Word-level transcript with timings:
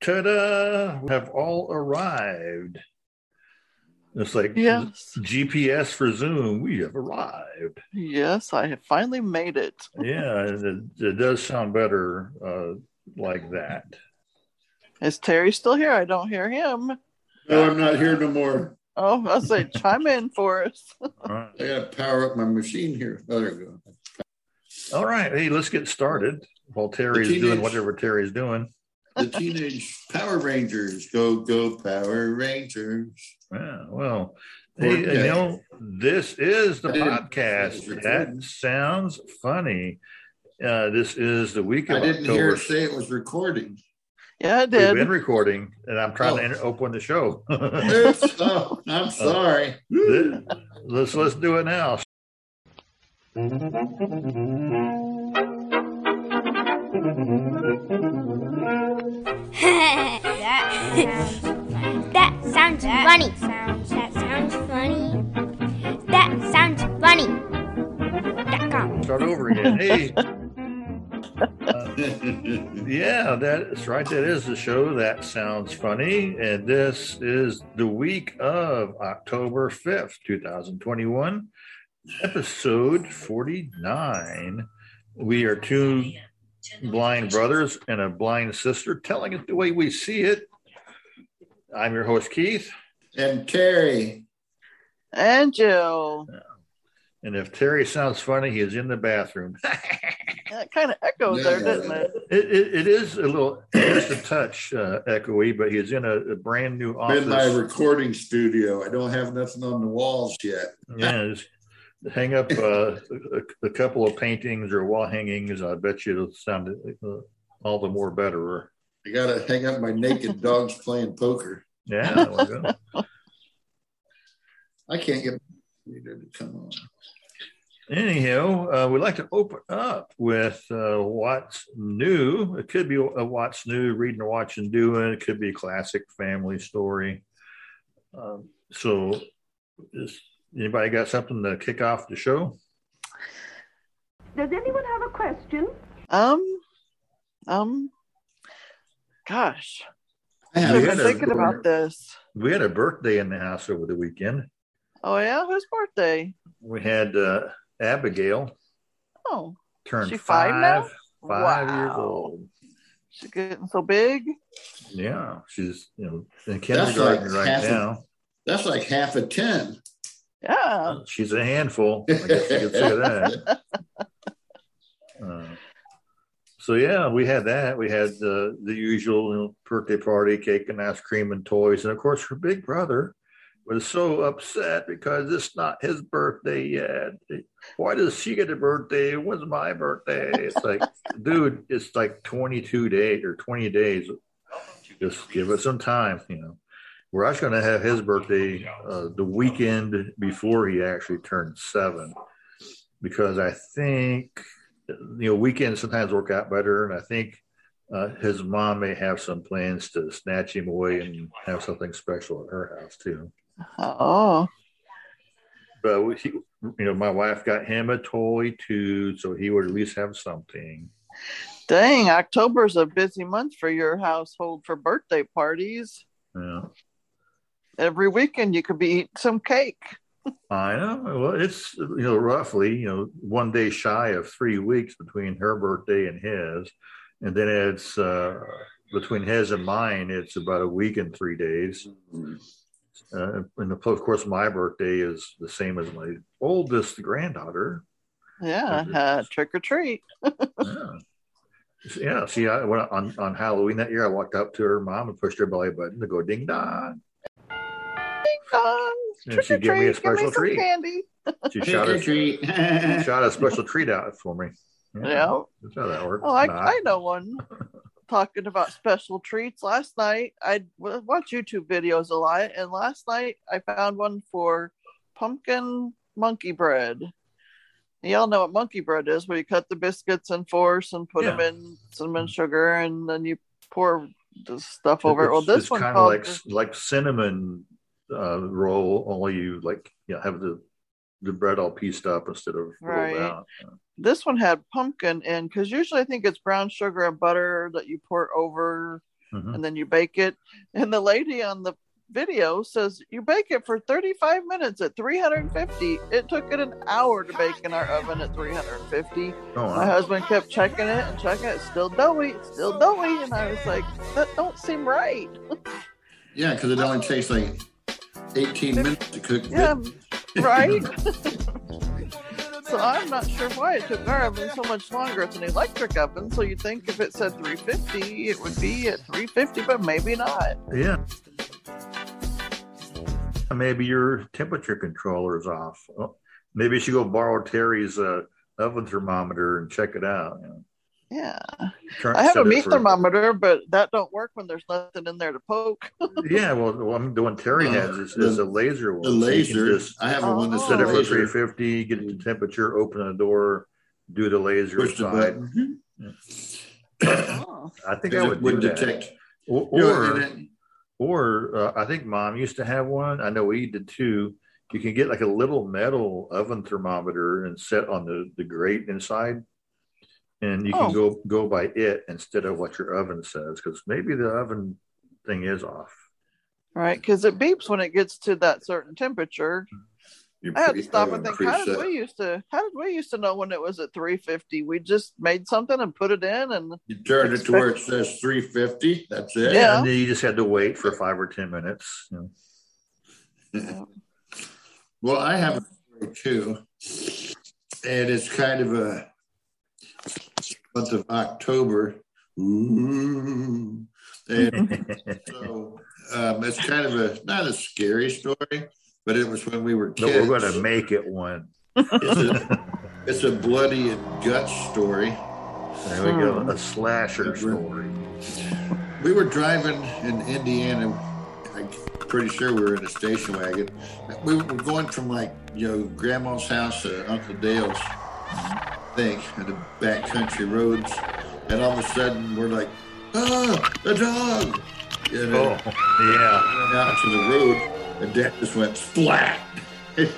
ta-da! 0.00 1.00
We 1.02 1.10
have 1.10 1.28
all 1.30 1.68
arrived. 1.72 2.78
It's 4.16 4.34
like 4.34 4.56
Yes. 4.56 5.12
GPS 5.18 5.92
for 5.92 6.10
Zoom. 6.12 6.62
We 6.62 6.78
have 6.80 6.96
arrived. 6.96 7.80
Yes, 7.92 8.52
I 8.52 8.66
have 8.66 8.82
finally 8.84 9.20
made 9.20 9.56
it. 9.56 9.74
Yeah, 9.98 10.42
it, 10.48 10.82
it 10.98 11.16
does 11.18 11.42
sound 11.42 11.72
better 11.72 12.32
uh, 12.44 12.74
like 13.16 13.50
that. 13.52 13.84
Is 15.00 15.18
Terry 15.18 15.52
still 15.52 15.76
here? 15.76 15.92
I 15.92 16.04
don't 16.04 16.28
hear 16.28 16.50
him. 16.50 16.90
No, 17.48 17.70
I'm 17.70 17.78
not 17.78 17.96
here 17.96 18.16
no 18.18 18.28
more. 18.28 18.76
Oh, 18.96 19.24
I'll 19.28 19.40
say 19.40 19.64
chime 19.76 20.06
in 20.08 20.28
for 20.30 20.64
us. 20.64 20.92
All 21.00 21.10
right. 21.28 21.50
I 21.60 21.66
gotta 21.66 21.86
power 21.86 22.28
up 22.30 22.36
my 22.36 22.44
machine 22.44 22.96
here. 22.96 23.22
Oh, 23.28 23.40
there 23.40 23.54
we 23.56 23.64
go. 23.64 23.80
All 24.92 25.06
right. 25.06 25.30
Hey, 25.32 25.48
let's 25.48 25.68
get 25.68 25.86
started 25.88 26.44
while 26.74 26.88
Terry's 26.88 27.28
teenage- 27.28 27.42
doing 27.42 27.60
whatever 27.62 27.92
Terry's 27.92 28.32
doing. 28.32 28.72
The 29.16 29.26
teenage 29.28 29.96
Power 30.12 30.38
Rangers. 30.38 31.08
Go, 31.10 31.40
go, 31.40 31.76
Power 31.76 32.34
Rangers. 32.34 33.08
Wow. 33.50 33.86
well, 33.90 34.36
hey, 34.78 35.02
Okay. 35.02 35.16
you 35.18 35.24
know, 35.24 35.60
this 35.80 36.34
is 36.38 36.80
the 36.80 36.90
I 36.90 36.98
podcast. 36.98 38.02
That 38.02 38.42
sounds 38.42 39.20
funny. 39.42 39.98
Uh, 40.64 40.90
this 40.90 41.16
is 41.16 41.54
the 41.54 41.62
week 41.62 41.90
of 41.90 42.02
I 42.02 42.06
didn't 42.06 42.24
hear 42.26 42.52
October. 42.52 42.54
it 42.54 42.58
say 42.58 42.82
it 42.84 42.92
was 42.94 43.10
recording. 43.10 43.78
Yeah, 44.40 44.60
I 44.60 44.66
did. 44.66 44.72
We've 44.72 44.80
did. 44.88 44.94
been 44.96 45.08
recording, 45.08 45.72
and 45.86 45.98
I'm 46.00 46.14
trying 46.14 46.36
to 46.36 46.42
Oh. 46.42 46.44
enter- 46.44 46.64
open 46.64 46.92
the 46.92 47.00
show. 47.00 47.42
Oops. 47.50 48.36
Oh, 48.40 48.80
I'm 48.86 49.10
sorry. 49.10 49.74
let's 50.86 51.14
let's 51.14 51.34
do 51.34 51.56
it 51.58 51.64
now. 51.64 51.98
that, 59.94 61.10
that 62.12 62.44
sounds 62.44 62.84
funny. 62.84 63.32
Sounds, 63.36 63.90
that 63.90 64.12
sounds 64.12 64.54
funny. 64.68 65.24
That 66.06 66.52
sounds 66.52 66.82
funny. 67.00 67.26
Dot 68.50 68.70
com. 68.70 69.02
Start 69.02 69.22
over 69.22 69.48
again. 69.48 69.78
Hey, 69.78 70.12
uh, 70.16 71.94
yeah, 72.86 73.36
that's 73.36 73.86
right. 73.88 74.08
That 74.08 74.24
is 74.24 74.46
the 74.46 74.56
show. 74.56 74.94
That 74.94 75.24
sounds 75.24 75.72
funny. 75.72 76.36
And 76.38 76.66
this 76.66 77.18
is 77.20 77.62
the 77.76 77.86
week 77.86 78.36
of 78.40 78.94
October 79.00 79.70
5th, 79.70 80.14
2021, 80.26 81.48
episode 82.22 83.06
49. 83.06 84.66
We 85.16 85.44
are 85.44 85.56
two 85.56 86.12
blind 86.82 87.30
brothers 87.30 87.78
and 87.88 88.00
a 88.00 88.08
blind 88.08 88.54
sister 88.54 88.98
telling 88.98 89.32
it 89.32 89.46
the 89.46 89.54
way 89.54 89.70
we 89.70 89.90
see 89.90 90.22
it. 90.22 90.48
I'm 91.74 91.94
your 91.94 92.04
host, 92.04 92.30
Keith. 92.30 92.70
and 93.16 93.48
Terry. 93.48 94.24
And 95.12 95.52
Jill. 95.52 96.28
And 97.22 97.36
if 97.36 97.52
Terry 97.52 97.84
sounds 97.84 98.20
funny, 98.20 98.50
he 98.50 98.60
is 98.60 98.74
in 98.74 98.88
the 98.88 98.96
bathroom. 98.96 99.56
That 100.50 100.72
kind 100.72 100.90
of 100.90 100.96
echoes 101.00 101.44
there, 101.44 101.60
doesn't 101.60 101.92
it? 101.92 102.10
It, 102.28 102.44
it, 102.50 102.74
it 102.74 102.86
is 102.88 103.16
a 103.18 103.22
little, 103.22 103.62
just 103.72 104.10
a 104.10 104.16
touch 104.16 104.74
uh, 104.74 104.98
echoey, 105.06 105.56
but 105.56 105.70
he's 105.70 105.92
in 105.92 106.04
a, 106.04 106.16
a 106.16 106.34
brand 106.34 106.76
new 106.76 106.98
I'm 106.98 107.18
in 107.18 107.28
my 107.28 107.44
recording 107.44 108.12
studio. 108.12 108.84
I 108.84 108.88
don't 108.88 109.12
have 109.12 109.32
nothing 109.32 109.62
on 109.62 109.80
the 109.80 109.86
walls 109.86 110.36
yet. 110.42 110.74
Yeah, 110.96 111.28
just 111.28 111.46
hang 112.12 112.34
up 112.34 112.50
uh, 112.52 112.96
a, 112.96 113.66
a 113.66 113.70
couple 113.70 114.06
of 114.06 114.16
paintings 114.16 114.72
or 114.72 114.84
wall 114.84 115.06
hangings. 115.06 115.62
I 115.62 115.74
bet 115.74 116.06
you 116.06 116.12
it'll 116.12 116.32
sound 116.32 116.68
uh, 117.04 117.16
all 117.62 117.78
the 117.78 117.88
more 117.88 118.10
better. 118.10 118.72
I 119.06 119.10
gotta 119.10 119.44
hang 119.46 119.66
up 119.66 119.80
my 119.80 119.92
naked 119.92 120.40
dogs 120.40 120.74
playing 120.74 121.16
poker. 121.16 121.64
Yeah, 121.86 122.12
there 122.12 122.30
we 122.30 122.44
go. 122.44 122.72
I 124.88 124.98
can't 124.98 125.22
get 125.22 125.40
to 125.86 126.20
come 126.32 126.56
on. 126.56 126.70
Anyhow, 127.90 128.68
uh, 128.70 128.88
we'd 128.88 129.00
like 129.00 129.16
to 129.16 129.28
open 129.32 129.58
up 129.68 130.12
with 130.16 130.64
uh, 130.70 130.98
what's 130.98 131.64
new. 131.74 132.56
It 132.56 132.68
could 132.68 132.88
be 132.88 132.94
a 132.94 133.24
what's 133.24 133.66
new, 133.66 133.94
reading 133.94 134.24
watching, 134.24 134.70
doing. 134.70 135.12
It 135.12 135.24
could 135.24 135.40
be 135.40 135.48
a 135.48 135.52
classic 135.52 136.02
family 136.16 136.60
story. 136.60 137.24
Um, 138.16 138.48
so, 138.70 139.20
is 139.92 140.20
anybody 140.56 140.90
got 140.90 141.08
something 141.08 141.42
to 141.42 141.56
kick 141.56 141.80
off 141.80 142.08
the 142.08 142.16
show? 142.16 142.58
Does 144.36 144.50
anyone 144.52 144.84
have 144.84 145.02
a 145.02 145.10
question? 145.10 145.68
Um, 146.08 146.44
um, 147.46 147.90
gosh, 149.26 149.82
I 150.54 150.60
I've 150.60 150.68
have 150.68 150.82
been 150.84 151.00
a- 151.00 151.04
thinking 151.04 151.30
about 151.30 151.62
this. 151.62 152.16
We 152.34 152.52
had 152.52 152.62
a 152.62 152.68
birthday 152.68 153.18
in 153.18 153.28
the 153.30 153.38
house 153.38 153.68
over 153.68 153.86
the 153.86 153.96
weekend. 153.96 154.46
Oh 155.02 155.18
yeah, 155.18 155.44
whose 155.46 155.66
birthday? 155.70 156.34
We 156.60 156.80
had 156.82 157.16
uh, 157.16 157.48
Abigail 157.80 158.56
Oh, 159.26 159.56
turned 159.84 160.10
She 160.10 160.16
five 160.16 160.54
now? 160.54 160.88
five 161.26 161.68
years 161.70 161.92
old. 161.96 162.46
she's 163.10 163.30
getting 163.30 163.66
so 163.66 163.82
big. 163.82 164.24
Yeah, 164.90 165.40
she's 165.48 165.90
you 165.96 166.06
know 166.06 166.52
in 166.52 166.60
kindergarten 166.60 167.24
like 167.24 167.32
right 167.32 167.46
half 167.48 167.64
a- 167.64 167.70
now. 167.70 168.04
That's 168.46 168.64
like 168.66 168.84
half 168.84 169.16
a 169.16 169.22
ten. 169.26 169.79
Yeah. 170.42 170.98
She's 171.06 171.32
a 171.32 171.44
handful. 171.44 172.06
I 172.08 172.12
guess 172.12 172.50
you 172.50 172.58
could 172.58 172.72
say 172.72 172.96
that. 172.96 173.60
Uh, 175.22 175.44
so 176.58 176.76
yeah, 176.76 177.08
we 177.08 177.26
had 177.26 177.44
that. 177.44 177.76
We 177.76 177.90
had 177.90 178.08
the 178.20 178.56
the 178.64 178.72
usual 178.72 179.32
you 179.32 179.36
know, 179.36 179.56
birthday 179.68 179.98
party, 179.98 180.38
cake 180.38 180.70
and 180.70 180.80
ice 180.80 180.98
cream 180.98 181.32
and 181.32 181.44
toys, 181.44 181.84
and 181.84 181.92
of 181.92 181.98
course 181.98 182.24
her 182.28 182.36
big 182.36 182.64
brother 182.64 183.14
was 183.66 183.86
so 183.86 184.22
upset 184.22 184.86
because 184.86 185.32
it's 185.32 185.56
not 185.56 185.78
his 185.80 186.02
birthday 186.02 186.66
yet. 186.66 187.12
Why 187.76 187.94
does 187.94 188.18
she 188.18 188.34
get 188.34 188.50
a 188.50 188.56
birthday? 188.56 189.16
When's 189.16 189.46
my 189.46 189.72
birthday? 189.72 190.30
It's 190.34 190.64
like, 190.64 190.82
dude, 191.22 191.64
it's 191.68 191.94
like 191.94 192.22
22 192.22 192.88
days 192.88 193.24
or 193.24 193.36
20 193.36 193.70
days. 193.70 194.10
Just 195.00 195.30
give 195.30 195.50
it 195.50 195.60
some 195.60 195.78
time, 195.78 196.20
you 196.28 196.36
know. 196.36 196.56
We're 197.12 197.24
actually 197.24 197.50
going 197.50 197.62
to 197.62 197.68
have 197.68 197.82
his 197.82 198.00
birthday 198.00 198.64
uh, 198.88 199.08
the 199.16 199.24
weekend 199.24 200.12
before 200.18 200.68
he 200.68 200.82
actually 200.82 201.18
turned 201.18 201.58
seven, 201.58 202.14
because 203.02 203.38
I 203.38 203.52
think 203.74 204.40
you 204.88 205.30
know 205.30 205.34
weekends 205.34 205.80
sometimes 205.80 206.12
work 206.12 206.30
out 206.30 206.50
better, 206.50 206.88
and 206.88 206.98
I 206.98 207.02
think 207.02 207.36
uh, 207.92 208.10
his 208.20 208.42
mom 208.44 208.80
may 208.80 208.94
have 208.94 209.20
some 209.20 209.42
plans 209.42 209.90
to 209.90 210.12
snatch 210.12 210.54
him 210.54 210.68
away 210.68 211.00
and 211.00 211.28
have 211.46 211.64
something 211.64 211.92
special 211.92 212.44
at 212.44 212.52
her 212.52 212.78
house 212.80 212.96
too. 212.96 213.32
Oh, 213.78 214.48
But 215.82 216.02
we, 216.02 216.14
he, 216.14 216.28
you 216.28 216.74
know, 216.78 216.94
my 216.94 217.10
wife 217.10 217.44
got 217.44 217.66
him 217.66 217.90
a 217.90 217.98
toy 217.98 218.54
too, 218.58 219.16
so 219.16 219.34
he 219.34 219.50
would 219.50 219.64
at 219.64 219.72
least 219.72 219.96
have 219.96 220.16
something. 220.16 220.88
dang! 221.66 222.08
October's 222.08 222.76
a 222.76 222.86
busy 222.86 223.24
month 223.24 223.56
for 223.56 223.68
your 223.68 223.96
household 223.96 224.64
for 224.64 224.76
birthday 224.76 225.24
parties. 225.24 226.04
Yeah. 226.36 226.60
Every 227.78 228.08
weekend 228.08 228.54
you 228.54 228.62
could 228.62 228.78
be 228.78 228.88
eating 228.88 229.08
some 229.16 229.40
cake. 229.40 229.82
I 230.50 230.76
know. 230.76 231.02
Well, 231.04 231.40
it's 231.40 231.74
you 231.76 232.02
know 232.02 232.16
roughly 232.16 232.76
you 232.76 232.86
know 232.86 233.10
one 233.20 233.52
day 233.52 233.70
shy 233.70 234.10
of 234.10 234.30
three 234.30 234.58
weeks 234.58 234.94
between 234.94 235.36
her 235.36 235.56
birthday 235.56 236.08
and 236.08 236.20
his, 236.20 236.70
and 237.22 237.34
then 237.34 237.48
it's 237.48 237.96
uh, 237.96 238.38
between 238.92 239.22
his 239.22 239.50
and 239.50 239.64
mine. 239.64 240.10
It's 240.10 240.36
about 240.36 240.62
a 240.62 240.68
week 240.68 240.98
and 240.98 241.14
three 241.14 241.36
days. 241.36 241.88
Uh, 243.12 243.42
and 243.58 243.72
of 243.72 243.80
course, 243.80 244.26
my 244.26 244.48
birthday 244.48 245.00
is 245.00 245.34
the 245.40 245.48
same 245.48 245.78
as 245.78 245.92
my 245.92 246.14
oldest 246.40 247.00
granddaughter. 247.02 247.84
Yeah, 248.40 248.84
uh, 248.94 249.22
trick 249.30 249.50
or 249.54 249.60
treat. 249.60 250.02
Yeah. 250.62 250.98
Yeah. 251.96 252.26
See, 252.26 252.46
I 252.46 252.62
when, 252.64 252.80
on 252.80 253.14
on 253.18 253.34
Halloween 253.34 253.78
that 253.78 253.90
year, 253.90 254.04
I 254.04 254.08
walked 254.08 254.34
up 254.34 254.52
to 254.54 254.62
her 254.62 254.80
mom 254.80 255.08
and 255.08 255.18
pushed 255.18 255.38
her 255.38 255.46
belly 255.46 255.70
button 255.70 255.98
to 256.00 256.06
go 256.06 256.20
ding 256.20 256.44
dong. 256.44 257.00
Ding 258.52 258.60
dong! 258.62 258.96
And 259.26 259.34
Trick 259.34 259.46
she 259.46 259.54
or 259.54 259.58
gave 259.58 259.72
me 259.78 259.86
a 259.86 259.92
treat! 259.92 260.02
Give 260.02 260.12
me 260.12 260.16
special 260.18 260.32
some 260.32 260.42
treat. 260.42 260.58
candy. 260.58 261.02
She 261.52 261.60
shot 261.62 261.88
a, 261.88 262.00
treat. 262.00 262.44
shot 263.04 263.22
a 263.22 263.30
special 263.30 263.64
treat 263.64 263.88
out 263.90 264.18
for 264.18 264.34
me. 264.34 264.48
Yeah. 264.94 265.40
That's 265.62 265.74
how 265.76 265.86
that 265.86 266.06
works. 266.06 266.24
Oh, 266.26 266.34
I, 266.34 266.46
I 266.46 266.80
know 266.84 267.00
one. 267.00 267.36
Talking 268.08 268.46
about 268.46 268.72
special 268.72 269.20
treats. 269.20 269.62
Last 269.62 269.96
night 269.96 270.32
I 270.42 270.64
watch 270.78 271.30
YouTube 271.32 271.66
videos 271.66 272.10
a 272.10 272.14
lot, 272.16 272.50
and 272.56 272.70
last 272.70 273.06
night 273.06 273.36
I 273.48 273.60
found 273.60 273.98
one 273.98 274.22
for 274.32 274.72
pumpkin 275.14 275.92
monkey 276.16 276.52
bread. 276.52 277.00
Y'all 278.02 278.26
know 278.26 278.40
what 278.40 278.52
monkey 278.52 278.80
bread 278.80 279.06
is, 279.08 279.28
where 279.28 279.36
you 279.38 279.44
cut 279.44 279.68
the 279.68 279.76
biscuits 279.76 280.30
in 280.30 280.44
fours 280.46 280.92
and 280.94 281.08
put 281.08 281.24
Yeah. 281.24 281.36
them 281.36 281.40
in 281.40 281.76
cinnamon 281.92 282.26
sugar, 282.26 282.72
and 282.74 283.08
then 283.08 283.24
you 283.26 283.36
pour 283.70 284.08
the 284.46 284.58
stuff 284.58 285.04
over 285.04 285.26
it. 285.26 285.30
Well, 285.30 285.42
this 285.42 285.58
it's 285.64 285.70
one 285.70 285.80
kind 285.82 285.90
of 285.90 285.96
called 285.96 286.08
like 286.08 286.26
like 286.46 286.74
cinnamon 286.74 287.66
uh, 288.10 288.40
roll, 288.48 289.04
only 289.08 289.34
you 289.34 289.60
like 289.62 289.90
you 290.06 290.14
know, 290.14 290.20
have 290.20 290.40
the 290.40 290.60
the 291.22 291.32
bread 291.32 291.58
all 291.58 291.70
pieced 291.70 292.06
up 292.06 292.28
instead 292.28 292.54
of 292.54 292.68
rolled 292.80 293.12
Right. 293.12 293.16
out. 293.16 293.46
this 293.98 294.24
one 294.24 294.38
had 294.38 294.62
pumpkin 294.72 295.20
in 295.22 295.46
because 295.46 295.70
usually 295.70 296.00
I 296.00 296.04
think 296.04 296.24
it's 296.24 296.38
brown 296.38 296.70
sugar 296.70 297.04
and 297.04 297.20
butter 297.20 297.70
that 297.74 297.86
you 297.86 298.00
pour 298.08 298.34
over 298.34 299.02
Mhm. 299.34 299.54
and 299.54 299.62
then 299.64 299.76
you 299.76 299.84
bake 299.84 300.16
it. 300.16 300.36
And 300.72 300.90
the 300.92 301.00
lady 301.00 301.42
on 301.42 301.62
the 301.62 301.74
video 302.10 302.62
says 302.62 303.02
you 303.10 303.20
bake 303.20 303.48
it 303.50 303.64
for 303.66 303.78
35 303.78 304.44
minutes 304.46 304.80
at 304.80 304.96
350. 304.96 305.98
It 306.10 306.28
took 306.28 306.50
it 306.50 306.58
an 306.58 306.72
hour 306.88 307.22
to 307.24 307.36
bake 307.36 307.60
in 307.62 307.72
our 307.74 307.84
oven 307.86 308.20
at 308.22 308.34
350. 308.34 309.34
Oh, 309.56 309.68
My 309.68 309.84
husband 309.86 310.24
kept 310.24 310.48
checking 310.48 310.88
it 310.88 311.04
and 311.06 311.18
checking 311.20 311.44
it. 311.44 311.56
It's 311.56 311.66
still 311.66 311.90
doughy, 311.90 312.30
it's 312.30 312.50
still 312.52 312.78
doughy. 312.78 313.22
And 313.22 313.32
I 313.34 313.50
was 313.50 313.64
like, 313.66 313.84
that 314.16 314.28
don't 314.36 314.58
seem 314.58 314.88
right. 314.88 315.28
Yeah, 316.34 316.54
because 316.54 316.70
it 316.70 316.78
only 316.78 317.00
takes 317.06 317.28
like 317.28 317.60
18 318.36 318.74
minutes 318.74 319.10
to 319.10 319.20
cook. 319.20 319.48
Yeah, 319.50 319.74
right. 320.36 320.82
so 322.64 322.78
I'm 322.78 323.10
not 323.10 323.28
sure 323.28 323.50
why 323.50 323.76
it 323.76 323.86
took 323.86 324.06
our 324.08 324.26
oven 324.26 324.50
so 324.54 324.62
much 324.68 324.90
longer. 324.92 325.22
It's 325.22 325.36
an 325.36 325.44
electric 325.44 325.96
oven, 325.96 326.30
so 326.30 326.42
you'd 326.42 326.60
think 326.60 326.88
if 326.88 327.00
it 327.00 327.12
said 327.12 327.32
350, 327.34 328.28
it 328.28 328.40
would 328.40 328.58
be 328.60 328.88
at 328.88 329.00
350, 329.06 329.62
but 329.62 329.82
maybe 329.82 330.14
not. 330.16 330.56
Yeah. 330.72 330.98
Maybe 333.52 333.84
your 333.84 334.28
temperature 334.32 334.76
controller 334.76 335.36
is 335.36 335.46
off. 335.46 335.84
Oh, 335.98 336.16
maybe 336.54 336.76
you 336.76 336.80
should 336.80 336.94
go 336.94 337.04
borrow 337.04 337.42
Terry's 337.42 337.98
uh, 337.98 338.22
oven 338.58 338.86
thermometer 338.86 339.58
and 339.58 339.70
check 339.70 339.96
it 339.96 340.04
out. 340.04 340.38
you 340.42 340.48
know. 340.48 340.64
Yeah, 341.10 341.38
Turn- 342.00 342.14
I 342.14 342.22
have 342.22 342.36
a 342.36 342.44
meat 342.44 342.62
for- 342.64 342.70
thermometer, 342.70 343.32
but 343.32 343.62
that 343.70 343.90
don't 343.90 344.12
work 344.12 344.30
when 344.34 344.46
there's 344.46 344.62
nothing 344.68 345.06
in 345.08 345.18
there 345.18 345.32
to 345.32 345.40
poke. 345.40 345.90
Yeah, 346.30 346.52
well, 346.52 346.72
the 346.72 346.84
one 346.84 347.14
the 347.14 347.22
one 347.22 347.36
Terry 347.36 347.66
Uh, 347.66 347.72
has 347.72 347.98
is, 347.98 348.16
is 348.16 348.36
the- 348.36 348.44
a 348.44 348.44
laser 348.44 348.92
one. 348.94 349.02
The 349.02 349.10
so 349.10 349.16
laser. 349.16 349.66
just 349.78 350.00
I 350.02 350.10
have 350.10 350.22
a 350.22 350.32
one 350.34 350.50
that's 350.52 350.68
set 350.68 350.78
a 350.80 350.84
it 350.84 350.86
for 350.86 351.02
350, 351.02 351.84
get 351.86 352.06
the 352.06 352.14
temperature, 352.22 352.78
open 352.78 353.04
the 353.06 353.14
door, 353.14 353.66
do 354.12 354.28
the 354.30 354.38
laser 354.38 354.76
Push 354.76 354.98
the 354.98 355.06
inside. 355.06 355.40
button. 355.40 355.80
Oh, 357.04 357.72
I 357.88 357.94
think 357.96 358.14
I 358.14 358.24
It 358.24 358.28
would 358.28 358.42
would 358.42 358.60
do 358.60 358.68
that. 358.68 358.76
detect. 358.76 359.12
Or, 359.48 359.68
or, 359.72 360.22
or 360.98 361.56
uh, 361.56 361.72
I 361.74 361.86
think 361.86 362.04
mom 362.06 362.36
used 362.36 362.56
to 362.56 362.64
have 362.64 362.86
one. 362.86 363.20
I 363.20 363.30
know 363.30 363.44
we 363.44 363.66
did 363.66 363.88
too. 363.88 364.34
You 364.72 364.78
can 364.80 364.94
get 364.94 365.08
like 365.08 365.22
a 365.22 365.26
little 365.26 365.66
metal 365.66 366.28
oven 366.30 366.62
thermometer 366.62 367.46
and 367.46 367.58
set 367.58 367.88
on 367.88 368.04
the, 368.04 368.30
the 368.36 368.44
grate 368.44 368.88
inside. 368.88 369.42
And 370.42 370.66
you 370.66 370.72
can 370.72 370.82
Oh. 370.86 370.92
go 370.92 371.20
go 371.26 371.48
by 371.48 371.64
it 371.64 372.04
instead 372.08 372.44
of 372.46 372.58
what 372.58 372.78
your 372.78 372.94
oven 372.94 373.22
says, 373.22 373.60
because 373.62 373.82
maybe 373.86 374.14
the 374.14 374.28
oven 374.28 374.78
thing 375.26 375.44
is 375.44 375.62
off. 375.62 375.92
right, 376.74 376.98
because 376.98 377.24
it 377.24 377.38
beeps 377.38 377.68
when 377.68 377.80
it 377.80 377.92
gets 377.92 378.16
to 378.18 378.36
that 378.36 378.64
certain 378.64 378.94
temperature. 378.94 379.66
you 380.40 380.52
I 380.56 380.60
had 380.60 380.76
to 380.76 380.82
stop 380.82 381.10
uh, 381.10 381.16
and 381.16 381.24
think, 381.26 381.42
how 381.42 381.62
did 381.62 381.76
preset. 381.76 381.84
we 381.86 381.92
used 381.94 382.16
to? 382.16 382.42
How 382.48 382.62
did 382.62 382.72
we 382.74 382.94
used 382.94 383.10
to 383.10 383.18
know 383.18 383.34
when 383.34 383.52
it 383.52 383.60
was 383.60 383.78
at 383.80 383.92
350? 383.92 384.62
We 384.62 384.78
just 384.78 385.12
made 385.18 385.46
something 385.46 385.78
and 385.78 385.94
put 385.94 386.10
it 386.10 386.24
in, 386.24 386.52
and 386.52 386.72
You 386.86 387.02
turn 387.02 387.34
it 387.34 387.44
to 387.44 387.52
where 387.52 387.68
it 387.70 387.78
says 387.80 388.18
350. 388.20 389.08
That's 389.10 389.36
it. 389.36 389.52
Yeah. 389.52 389.78
And 389.78 389.86
then 389.86 389.94
you 389.98 390.06
just 390.06 390.22
had 390.22 390.36
to 390.36 390.44
wait 390.44 390.78
for 390.78 390.92
five 390.92 391.18
or 391.20 391.26
ten 391.26 391.50
minutes. 391.50 392.06
you 392.10 392.30
know. 393.52 393.88
Well, 395.02 395.18
I 395.18 395.36
have 395.36 395.56
a 395.58 395.60
story 395.60 396.14
too, 396.14 396.58
and 397.84 398.08
it's 398.10 398.28
kind 398.34 398.60
of 398.62 398.72
a 398.74 399.09
month 400.74 400.92
of 400.92 401.04
October. 401.10 401.96
Ooh. 402.38 403.84
And 404.28 404.96
so 405.28 405.80
um, 406.14 406.44
it's 406.44 406.64
kind 406.64 406.86
of 406.86 406.94
a 406.94 407.24
not 407.24 407.46
a 407.46 407.52
scary 407.52 408.10
story, 408.10 408.68
but 409.04 409.16
it 409.16 409.26
was 409.26 409.44
when 409.46 409.64
we 409.64 409.74
were 409.74 409.88
No, 409.98 410.06
kids. 410.06 410.28
we're 410.28 410.38
going 410.38 410.52
to 410.52 410.60
make 410.60 410.92
it 410.92 411.06
one. 411.06 411.48
It's 411.76 411.92
a, 411.92 412.66
it's 413.06 413.24
a 413.24 413.32
bloody 413.32 413.90
and 413.90 414.24
guts 414.24 414.52
story. 414.70 415.10
There 415.88 416.04
we 416.04 416.22
go. 416.22 416.38
A 416.48 416.58
slasher 416.58 417.36
story. 417.36 417.88
We 419.02 419.12
were 419.12 419.24
driving 419.24 419.82
in 420.02 420.20
Indiana. 420.22 420.92
I'm 421.54 421.68
pretty 422.00 422.28
sure 422.28 422.52
we 422.54 422.62
were 422.62 422.74
in 422.76 422.84
a 422.84 422.88
station 422.88 423.36
wagon. 423.38 423.68
We 424.24 424.36
were 424.36 424.42
going 424.42 424.88
from 424.88 425.08
like 425.08 425.34
you 425.54 425.68
know 425.68 425.84
Grandma's 425.84 426.46
house 426.48 426.82
to 426.82 427.10
Uncle 427.10 427.34
Dale's, 427.36 427.78
think, 429.00 429.22
in 429.38 429.46
the 429.46 429.56
backcountry 429.80 430.50
roads, 430.50 430.92
and 431.48 431.60
all 431.62 431.72
of 431.72 431.78
a 431.78 431.88
sudden 431.94 432.36
we're 432.36 432.48
like, 432.48 432.68
"Ah, 433.14 433.72
a 433.86 433.94
dog!" 433.94 434.60
You 435.10 435.26
know, 435.26 435.56
Oh, 435.66 435.72
yeah. 436.12 436.36
went 436.60 436.74
out 436.76 436.96
to 437.02 437.08
the 437.16 437.22
road, 437.32 437.56
and 438.00 438.12
Dad 438.14 438.32
just 438.40 438.54
went 438.56 438.76
splat, 438.76 439.38
hit 439.96 440.12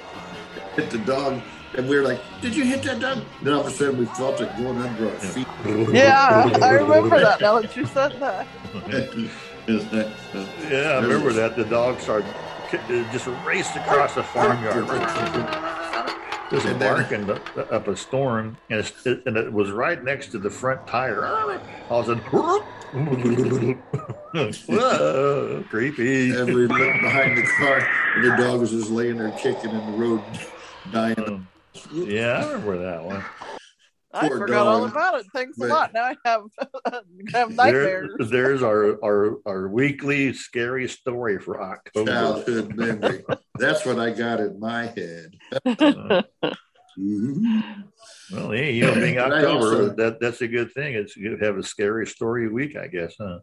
the 0.90 0.98
dog, 0.98 1.40
and 1.76 1.88
we 1.88 1.96
were 1.96 2.02
like, 2.02 2.20
"Did 2.40 2.56
you 2.56 2.64
hit 2.64 2.82
that 2.82 2.98
dog?" 3.00 3.18
Then 3.42 3.52
all 3.54 3.60
of 3.60 3.66
a 3.68 3.70
sudden 3.70 3.98
we 3.98 4.06
felt 4.06 4.40
it 4.40 4.50
going 4.56 4.78
under 4.78 5.04
our 5.10 5.18
feet. 5.32 5.46
yeah, 5.94 6.50
I 6.60 6.70
remember 6.70 7.20
that. 7.20 7.40
Now 7.40 7.60
that 7.60 7.76
you 7.76 7.86
said 7.86 8.12
that, 8.20 8.46
Yeah, 10.70 10.98
I 10.98 11.00
remember 11.02 11.32
that. 11.32 11.54
The 11.56 11.64
dog 11.64 12.00
started 12.00 12.26
just 13.12 13.28
raced 13.46 13.76
across 13.76 14.14
the 14.16 14.22
farmyard, 14.24 14.88
just 16.52 16.66
And 16.66 16.80
then- 16.80 16.94
barking 16.94 17.30
up- 17.30 17.72
up 17.72 17.88
a 17.88 17.96
storm, 17.96 18.56
and, 18.70 18.80
it's, 18.80 19.06
it, 19.06 19.22
and 19.26 19.36
it 19.36 19.52
was 19.52 19.70
right 19.70 20.02
next 20.04 20.28
to 20.32 20.38
the 20.38 20.50
front 20.50 20.86
tire. 20.86 21.24
All 21.90 22.00
of 22.00 22.08
a 22.08 22.22
sudden, 22.22 22.62
creepy. 25.68 26.30
And 26.30 26.54
we 26.54 26.66
looked 26.66 27.00
behind 27.00 27.36
the 27.38 27.42
car, 27.58 27.88
and 28.16 28.24
the 28.24 28.36
dog 28.36 28.60
was 28.60 28.70
just 28.70 28.90
laying 28.90 29.16
there 29.18 29.30
kicking 29.32 29.70
in 29.70 29.92
the 29.92 29.98
road, 29.98 30.22
dying. 30.92 31.18
Um, 31.18 31.48
yeah, 31.92 32.42
I 32.44 32.52
remember 32.52 32.78
that 32.78 33.04
one. 33.04 33.24
I 34.14 34.28
Poor 34.28 34.38
forgot 34.38 34.66
all 34.66 34.84
about 34.84 35.18
it. 35.20 35.26
Thanks 35.34 35.56
But- 35.58 35.66
a 35.70 35.72
lot. 35.72 35.94
Now 35.94 36.02
I 36.04 36.16
have 36.24 36.42
have 36.92 37.04
There, 37.32 37.48
nightmares. 37.48 38.30
there's 38.30 38.62
our, 38.62 39.02
our 39.04 39.38
our 39.46 39.68
weekly 39.68 40.32
scary 40.34 40.88
story 40.88 41.38
for 41.38 41.62
October. 41.62 42.10
Childhood 42.12 42.76
memory. 42.76 43.24
That's 43.58 43.86
what 43.86 43.98
I 43.98 44.10
got 44.10 44.40
in 44.40 44.60
my 44.60 44.86
head. 44.86 45.30
Uh, 45.64 46.22
Mhm. 46.98 47.84
well, 48.32 48.50
hey, 48.50 48.72
you 48.72 48.82
know, 48.84 48.94
being 48.94 49.18
October, 49.18 49.48
also- 49.48 49.94
that 49.94 50.20
that's 50.20 50.42
a 50.42 50.46
good 50.46 50.70
thing. 50.74 50.92
It's 50.92 51.16
you 51.16 51.38
have 51.38 51.56
a 51.56 51.62
scary 51.62 52.06
story 52.06 52.48
week, 52.48 52.76
I 52.76 52.86
guess, 52.86 53.14
huh? 53.18 53.38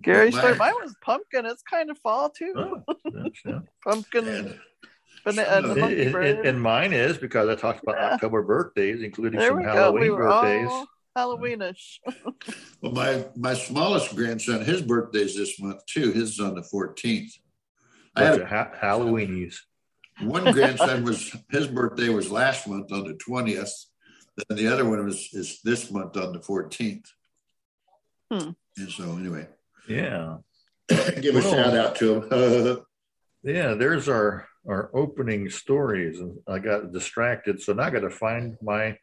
Gary 0.00 0.30
My- 0.30 0.38
story. 0.38 0.54
Mine 0.56 0.74
was 0.80 0.94
pumpkin. 1.02 1.44
It's 1.44 1.62
kind 1.64 1.90
of 1.90 1.98
fall 1.98 2.30
too. 2.30 2.54
Oh, 2.56 2.94
yeah. 3.44 3.58
Pumpkin 3.84 4.28
and 4.28 4.58
and, 5.26 5.34
Some 5.36 5.44
and 5.46 5.64
the 5.70 5.74
monkey 5.80 6.02
And, 6.06 6.14
and- 6.16 6.46
and 6.46 6.60
mine 6.62 6.92
is 6.92 7.16
because 7.18 7.48
I 7.48 7.54
talked 7.54 7.82
about 7.82 7.96
Yeah. 7.96 8.14
October 8.14 8.42
birthdays, 8.42 9.02
including 9.02 9.38
there 9.40 9.48
some 9.50 9.58
we 9.58 9.64
go. 9.64 9.70
Halloween 9.72 10.02
We 10.02 10.10
were 10.10 10.24
birthdays. 10.28 10.68
all 10.70 10.86
Halloweenish. 11.16 11.98
Well, 12.82 12.92
my 12.92 13.24
my 13.36 13.54
smallest 13.54 14.14
grandson, 14.16 14.64
his 14.64 14.82
birthday's 14.82 15.36
this 15.36 15.58
month 15.60 15.84
too. 15.86 16.10
His 16.12 16.32
is 16.32 16.40
on 16.40 16.54
the 16.54 16.62
14th. 16.62 17.30
I 18.16 18.20
Bunch 18.24 18.32
had 18.32 18.40
of 18.42 18.48
ha- 18.48 18.70
Halloweenies. 18.98 19.56
one 20.22 20.52
grandson 20.52 21.04
was 21.08 21.34
his 21.50 21.66
birthday 21.68 22.08
was 22.10 22.30
last 22.30 22.66
month 22.68 22.92
on 22.92 23.04
the 23.04 23.14
20th. 23.14 23.70
Then 24.48 24.56
the 24.58 24.66
other 24.66 24.84
one 24.88 25.04
was 25.04 25.28
is 25.32 25.60
this 25.62 25.90
month 25.90 26.16
on 26.16 26.32
the 26.32 26.40
14th. 26.40 27.06
Hmm. 28.30 28.50
And 28.76 28.90
so 28.90 29.04
anyway, 29.16 29.46
Yeah, 29.88 30.38
give 30.88 31.36
a 31.36 31.40
Cool. 31.40 31.52
shout 31.52 31.76
out 31.76 31.94
to 31.96 32.22
him. 32.22 32.80
yeah. 33.44 33.74
There's 33.74 34.08
our 34.08 34.48
our 34.68 34.90
opening 34.94 35.50
stories, 35.50 36.20
and 36.20 36.38
I 36.48 36.58
got 36.58 36.92
distracted, 36.92 37.60
so 37.60 37.72
now 37.72 37.84
I 37.84 37.90
got 37.90 38.00
to 38.00 38.10
find 38.10 38.56
my 38.62 38.96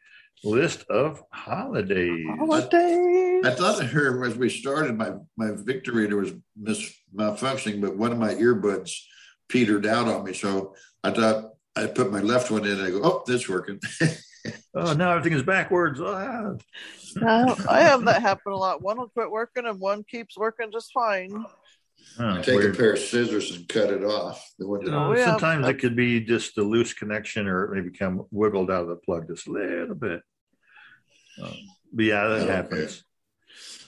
list 0.44 0.84
of 0.90 1.22
holidays. 1.32 2.26
Holidays. 2.38 3.44
I 3.46 3.54
thought 3.54 3.78
that 3.78 3.86
her 3.86 4.24
as 4.24 4.36
we 4.36 4.48
started, 4.48 4.96
my 4.96 5.12
my 5.36 5.52
Victor 5.54 5.92
reader 5.92 6.16
was 6.16 6.32
mis 6.56 6.92
malfunctioning, 7.14 7.80
but 7.80 7.96
one 7.96 8.12
of 8.12 8.18
my 8.18 8.34
earbuds 8.34 8.90
petered 9.48 9.86
out 9.86 10.08
on 10.08 10.24
me. 10.24 10.32
So 10.32 10.74
I 11.04 11.10
thought 11.10 11.50
I 11.76 11.86
put 11.86 12.10
my 12.10 12.20
left 12.20 12.50
one 12.50 12.64
in. 12.64 12.72
And 12.72 12.82
I 12.82 12.90
go, 12.90 13.00
oh, 13.02 13.22
this 13.26 13.48
working. 13.48 13.80
Oh, 14.74 14.92
now 14.94 15.12
everything 15.12 15.34
is 15.34 15.44
backwards. 15.44 16.00
Ah. 16.00 16.54
No, 17.16 17.56
I 17.68 17.82
have 17.82 18.04
that 18.06 18.22
happen 18.22 18.52
a 18.52 18.56
lot. 18.56 18.82
One 18.82 18.98
will 18.98 19.08
quit 19.08 19.30
working 19.30 19.66
and 19.66 19.78
one 19.78 20.02
keeps 20.02 20.36
working 20.36 20.72
just 20.72 20.92
fine. 20.92 21.44
Huh, 22.16 22.42
Take 22.42 22.58
weird. 22.58 22.74
a 22.74 22.78
pair 22.78 22.92
of 22.92 22.98
scissors 22.98 23.56
and 23.56 23.66
cut 23.68 23.90
it 23.90 24.04
off. 24.04 24.52
The 24.58 24.66
one 24.68 24.84
that, 24.84 24.94
Uh, 24.94 25.08
Oh. 25.08 25.14
Sometimes 25.16 25.66
it 25.68 25.78
could 25.78 25.96
be 25.96 26.20
just 26.20 26.58
a 26.58 26.62
loose 26.62 26.92
connection, 26.92 27.46
or 27.46 27.64
it 27.64 27.76
may 27.82 27.88
become 27.88 28.26
wiggled 28.30 28.70
out 28.70 28.82
of 28.82 28.88
the 28.88 28.96
plug 28.96 29.28
just 29.28 29.46
a 29.46 29.50
little 29.50 29.94
bit. 29.94 30.20
Um, 31.42 31.56
but 31.92 32.04
yeah, 32.04 32.28
that 32.28 32.42
Okay. 32.42 32.52
happens. 32.52 33.04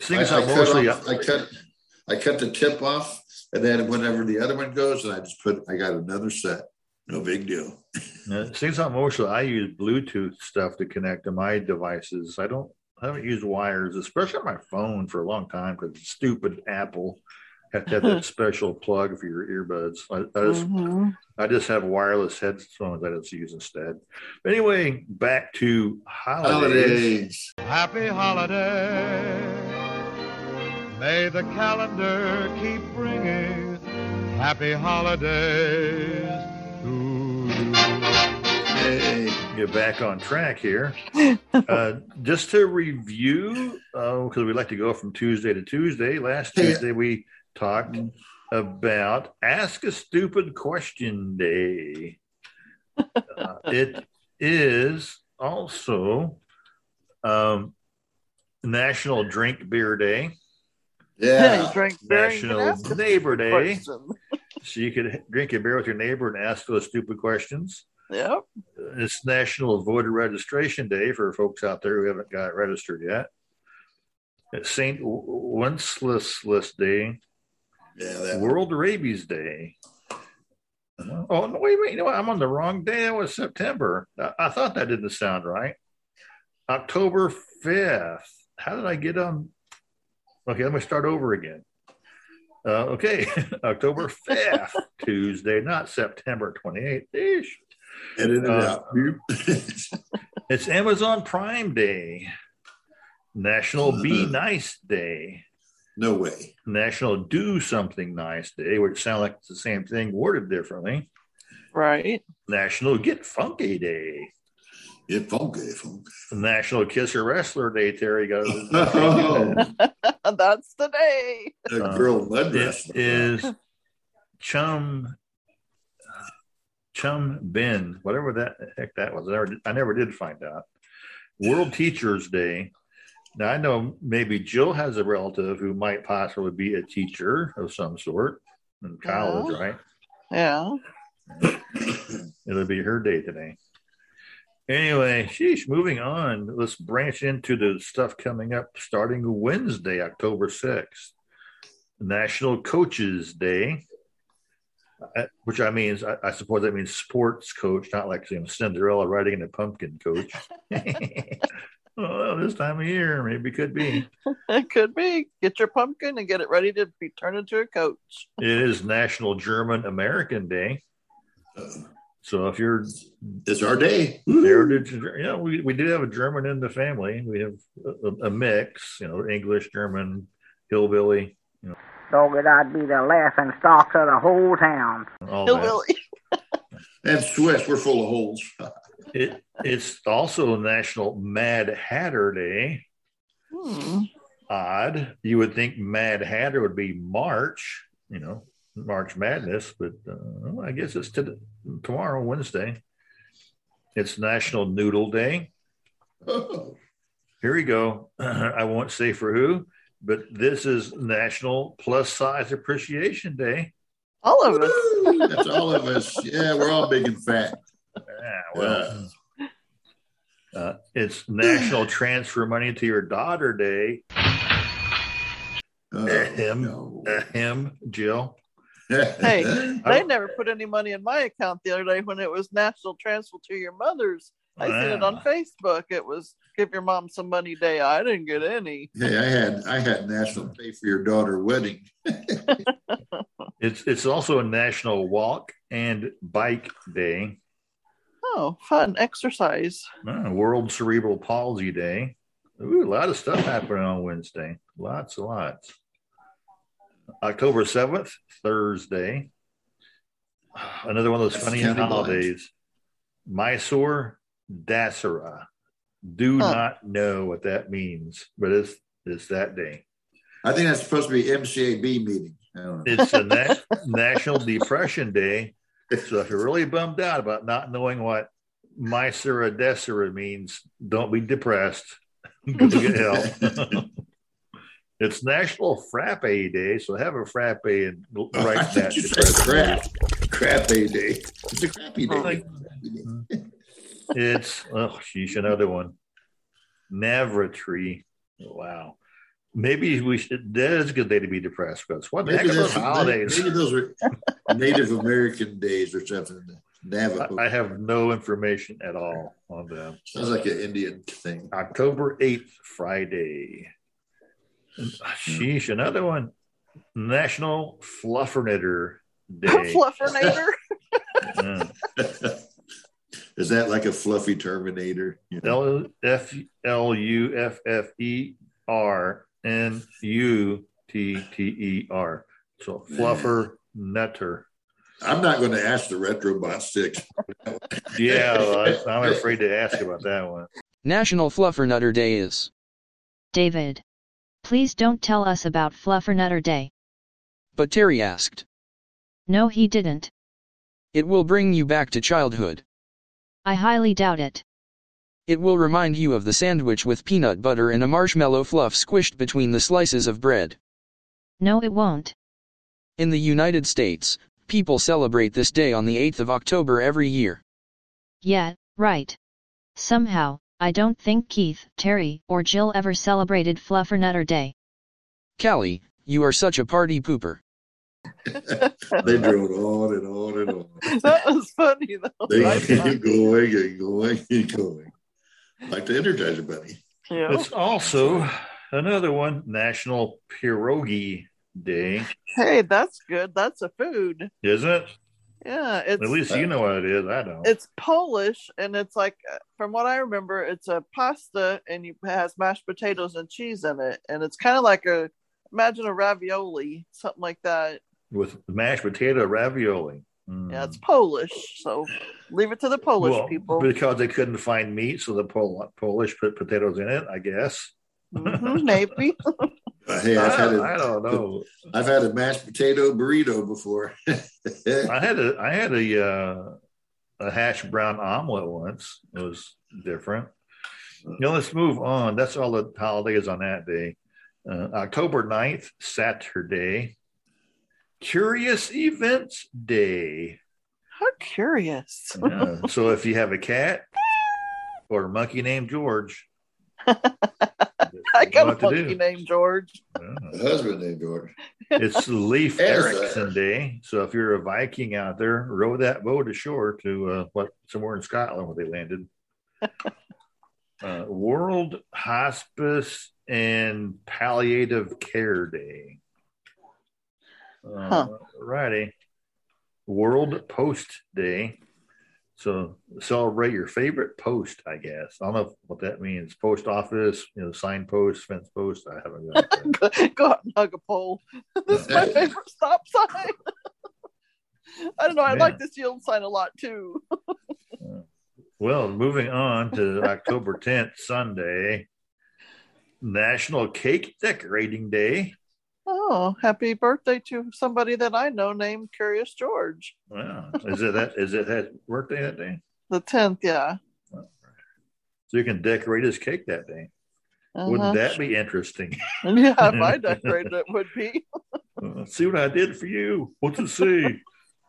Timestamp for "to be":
166.73-167.11, 271.09-271.25, 301.21-301.39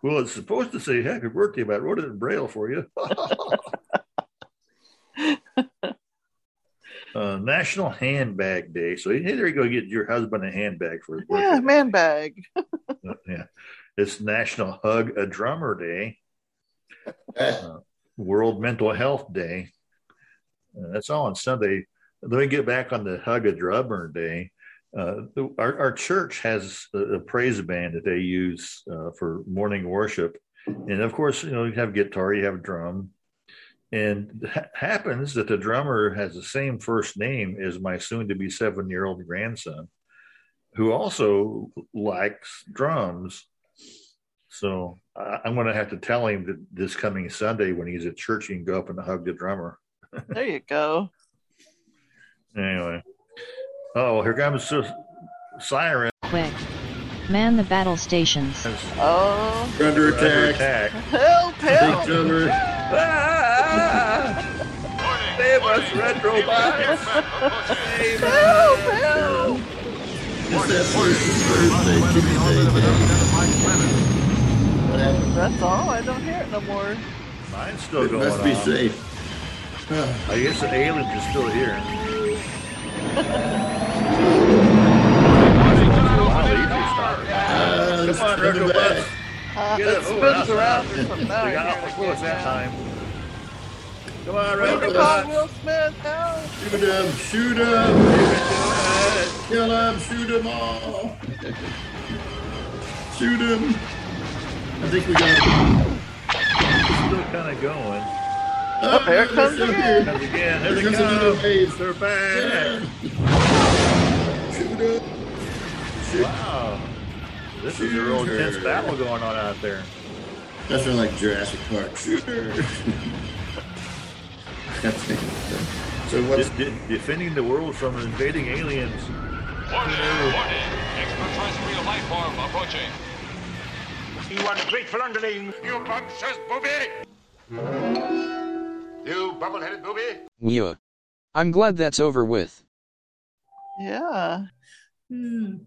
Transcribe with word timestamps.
well, 0.02 0.20
it's 0.20 0.32
supposed 0.32 0.72
to 0.72 0.80
say 0.80 1.04
happy 1.04 1.28
birthday, 1.28 1.64
but 1.64 1.76
I 1.76 1.80
wrote 1.80 2.00
it 2.00 2.06
in 2.06 2.18
Braille 2.18 2.48
for 2.48 2.72
you. 2.72 2.86
uh, 7.16 7.38
National 7.38 7.90
Handbag 7.90 8.74
Day. 8.74 8.96
So 8.98 9.10
hey, 9.12 9.20
there 9.22 9.48
you 9.48 9.54
go. 9.54 9.68
Get 9.68 9.86
your 9.86 10.06
husband 10.06 10.46
a 10.46 10.52
handbag 10.52 11.04
for 11.04 11.18
his 11.18 11.28
birthday. 11.28 11.46
Yeah, 11.46 11.60
man 11.62 11.90
bag. 11.90 12.44
yeah. 13.28 13.46
It's 13.98 14.20
National 14.20 14.80
Hug 14.84 15.18
a 15.18 15.26
Drummer 15.26 15.74
Day, 15.80 16.18
uh, 17.38 17.78
World 18.18 18.62
Mental 18.62 18.92
Health 18.94 19.32
Day. 19.32 19.70
Uh, 20.78 20.92
that's 20.92 21.10
all 21.10 21.28
on 21.28 21.36
Sunday. 21.36 21.86
Let 22.22 22.40
me 22.40 22.48
get 22.48 22.66
back 22.66 22.92
on 22.92 23.06
the 23.06 23.20
Hug 23.20 23.46
a 23.46 23.54
Drummer 23.54 24.10
Day. 24.10 24.52
Uh, 24.98 25.28
the- 25.36 25.56
our, 25.58 25.78
our 25.80 25.92
church 25.94 26.42
has 26.42 26.88
a, 26.94 26.98
a 27.00 27.20
praise 27.20 27.62
band 27.62 27.94
that 27.96 28.04
they 28.04 28.18
use 28.18 28.84
uh, 28.92 29.12
for 29.18 29.42
morning 29.48 29.88
worship. 29.88 30.38
And 30.68 31.02
of 31.02 31.14
course, 31.14 31.44
you 31.44 31.52
know, 31.52 31.64
you 31.66 31.74
have 31.74 31.94
guitar, 31.94 32.34
you 32.34 32.44
have 32.46 32.64
drum. 32.64 33.12
And 33.92 34.50
ha- 34.52 34.66
happens 34.74 35.34
that 35.36 35.48
the 35.48 35.58
drummer 35.58 36.14
has 36.14 36.34
the 36.34 36.44
same 36.44 36.80
first 36.80 37.18
name 37.18 37.58
as 37.62 37.80
my 37.80 37.98
soon 37.98 38.28
to 38.28 38.36
be 38.36 38.50
seven 38.50 38.90
year 38.90 39.06
old 39.06 39.26
grandson, 39.26 39.88
who 40.74 40.92
also 40.92 41.72
likes 41.94 42.64
drums. 42.74 43.46
So 44.50 44.98
I, 45.16 45.40
I'm 45.46 45.54
going 45.56 45.68
to 45.68 45.74
have 45.74 45.90
to 45.92 45.98
tell 45.98 46.28
him 46.28 46.46
that 46.48 46.58
this 46.74 46.96
coming 46.96 47.30
Sunday 47.30 47.72
when 47.74 47.88
he's 47.88 48.06
at 48.06 48.18
church, 48.18 48.48
he 48.48 48.56
can 48.56 48.66
go 48.66 48.78
up 48.80 48.90
and 48.90 49.00
hug 49.00 49.26
the 49.26 49.34
drummer. 49.34 49.78
There 50.30 50.46
you 50.48 50.62
go. 50.62 51.10
Anyway. 52.58 53.04
Oh, 53.96 54.22
here 54.22 54.34
comes 54.34 54.68
the 54.70 54.90
siren. 55.60 56.10
Quick. 56.24 56.54
Man 57.30 57.58
the 57.58 57.64
battle 57.64 57.98
stations. 57.98 58.64
Oh, 58.98 59.76
We're 59.80 59.90
under 59.90 60.02
We're 60.12 60.18
under 60.18 60.46
attack. 60.52 60.92
attack. 60.92 60.92
help, 60.92 61.56
Big 61.60 61.70
help. 61.70 62.06
drummer. 62.06 62.48
Ah! 62.52 63.45
Save 65.56 65.64
us, 65.64 65.88
Retrobot! 65.92 66.98
Save 67.98 68.20
Help, 68.20 68.80
help. 68.92 69.58
It's 70.52 70.68
that 70.68 70.86
person's 70.92 71.44
birthday 71.48 72.00
today. 72.12 72.36
What 74.92 75.00
happened? 75.00 75.34
That's 75.38 75.62
all. 75.62 75.90
I 75.92 76.02
don't 76.02 76.22
hear 76.24 76.42
it 76.42 76.52
no 76.52 76.60
more. 76.60 76.98
Mine's 77.54 77.82
still 77.84 78.04
It 78.04 78.12
going 78.12 78.28
must 78.28 78.44
be 78.44 78.54
safe. 78.54 79.00
I 80.30 80.40
guess 80.42 80.60
the 80.60 80.74
aliens 80.74 81.08
are 81.08 81.30
still 81.32 81.48
here. 81.48 81.80
Wow, 85.16 86.42
they 86.44 86.52
usually 86.52 86.84
stop. 86.92 87.20
Uh, 87.30 88.14
Come 88.14 88.28
on, 88.28 88.36
coming 88.40 88.52
Retrobot! 88.62 89.08
Uh, 89.56 89.78
Get 89.78 89.88
it 89.88 89.92
it. 89.94 89.98
Oh, 90.00 90.02
spins 90.02 90.22
that's 90.22 90.50
around 90.50 90.86
not- 90.86 90.96
or. 91.30 91.46
We 91.46 91.52
got 91.54 91.68
hear 91.68 91.68
off 91.68 91.82
the 91.86 91.92
course 91.96 92.20
that 92.20 92.44
time. 92.44 92.95
Come 94.26 94.38
on, 94.38 94.58
Come 94.58 94.68
on, 94.68 94.80
Retrobot! 94.82 95.28
Will 95.28 95.48
Smith, 95.48 95.98
help. 96.00 96.50
Shoot 96.50 96.82
him! 96.82 97.12
Shoot 97.14 97.58
him! 97.58 97.94
Kill 99.48 99.70
him! 99.70 100.00
Shoot 100.00 100.28
them 100.28 100.48
all! 100.48 101.16
Shoot 103.18 103.40
him! 103.40 103.76
I 104.82 104.90
think 104.90 105.08
we 105.08 105.14
got 105.14 105.30
him. 105.30 106.00
Still 107.08 107.24
kind 107.32 107.50
of 107.56 107.62
going. 107.62 108.02
Uh, 108.02 109.00
oh, 109.00 109.06
here 109.06 109.24
it 109.24 109.30
comes 109.30 109.58
they're 109.58 109.68
still 109.68 109.70
again. 109.70 110.06
Comes 110.06 110.24
again. 110.24 110.62
Here 110.62 110.74
Here 110.74 110.76
they 110.76 110.82
comes 110.84 110.98
another 110.98 111.34
come. 111.34 111.44
wave. 111.44 111.78
They're 111.78 111.94
back. 111.94 112.82
Shoot 114.56 114.80
him! 114.80 116.24
Wow. 116.24 116.82
This 117.62 117.80
is 117.80 117.94
a 117.94 118.02
real 118.02 118.22
intense 118.24 118.58
battle 118.64 118.98
going 118.98 119.22
on 119.22 119.36
out 119.36 119.62
there. 119.62 119.84
That's 120.68 120.84
sort 120.84 120.96
like 120.96 121.16
Jurassic 121.18 121.60
Park. 121.70 121.96
Shooter. 121.96 122.54
So 124.82 126.24
what's 126.24 126.50
De- 126.52 126.66
de- 126.66 126.88
defending 126.88 127.34
the 127.34 127.44
world 127.44 127.76
from 127.76 127.98
invading 128.00 128.48
aliens. 128.48 129.02
Warning, 129.72 129.98
warning. 130.34 130.70
Extraterrestrial 131.00 131.84
life 131.86 132.04
form 132.08 132.38
approaching. 132.40 132.92
You 134.30 134.38
ungrateful 134.48 135.02
underling! 135.02 135.54
You 135.64 135.80
monstrous 135.80 136.38
booby! 136.50 136.70
You 139.06 139.34
bubble-headed 139.40 139.84
booby! 139.84 140.26
Yeah. 140.40 140.74
I'm 141.36 141.52
glad 141.52 141.78
that's 141.78 142.00
over 142.00 142.26
with. 142.26 142.64
Yeah. 143.80 144.46
Hmm. 145.10 145.58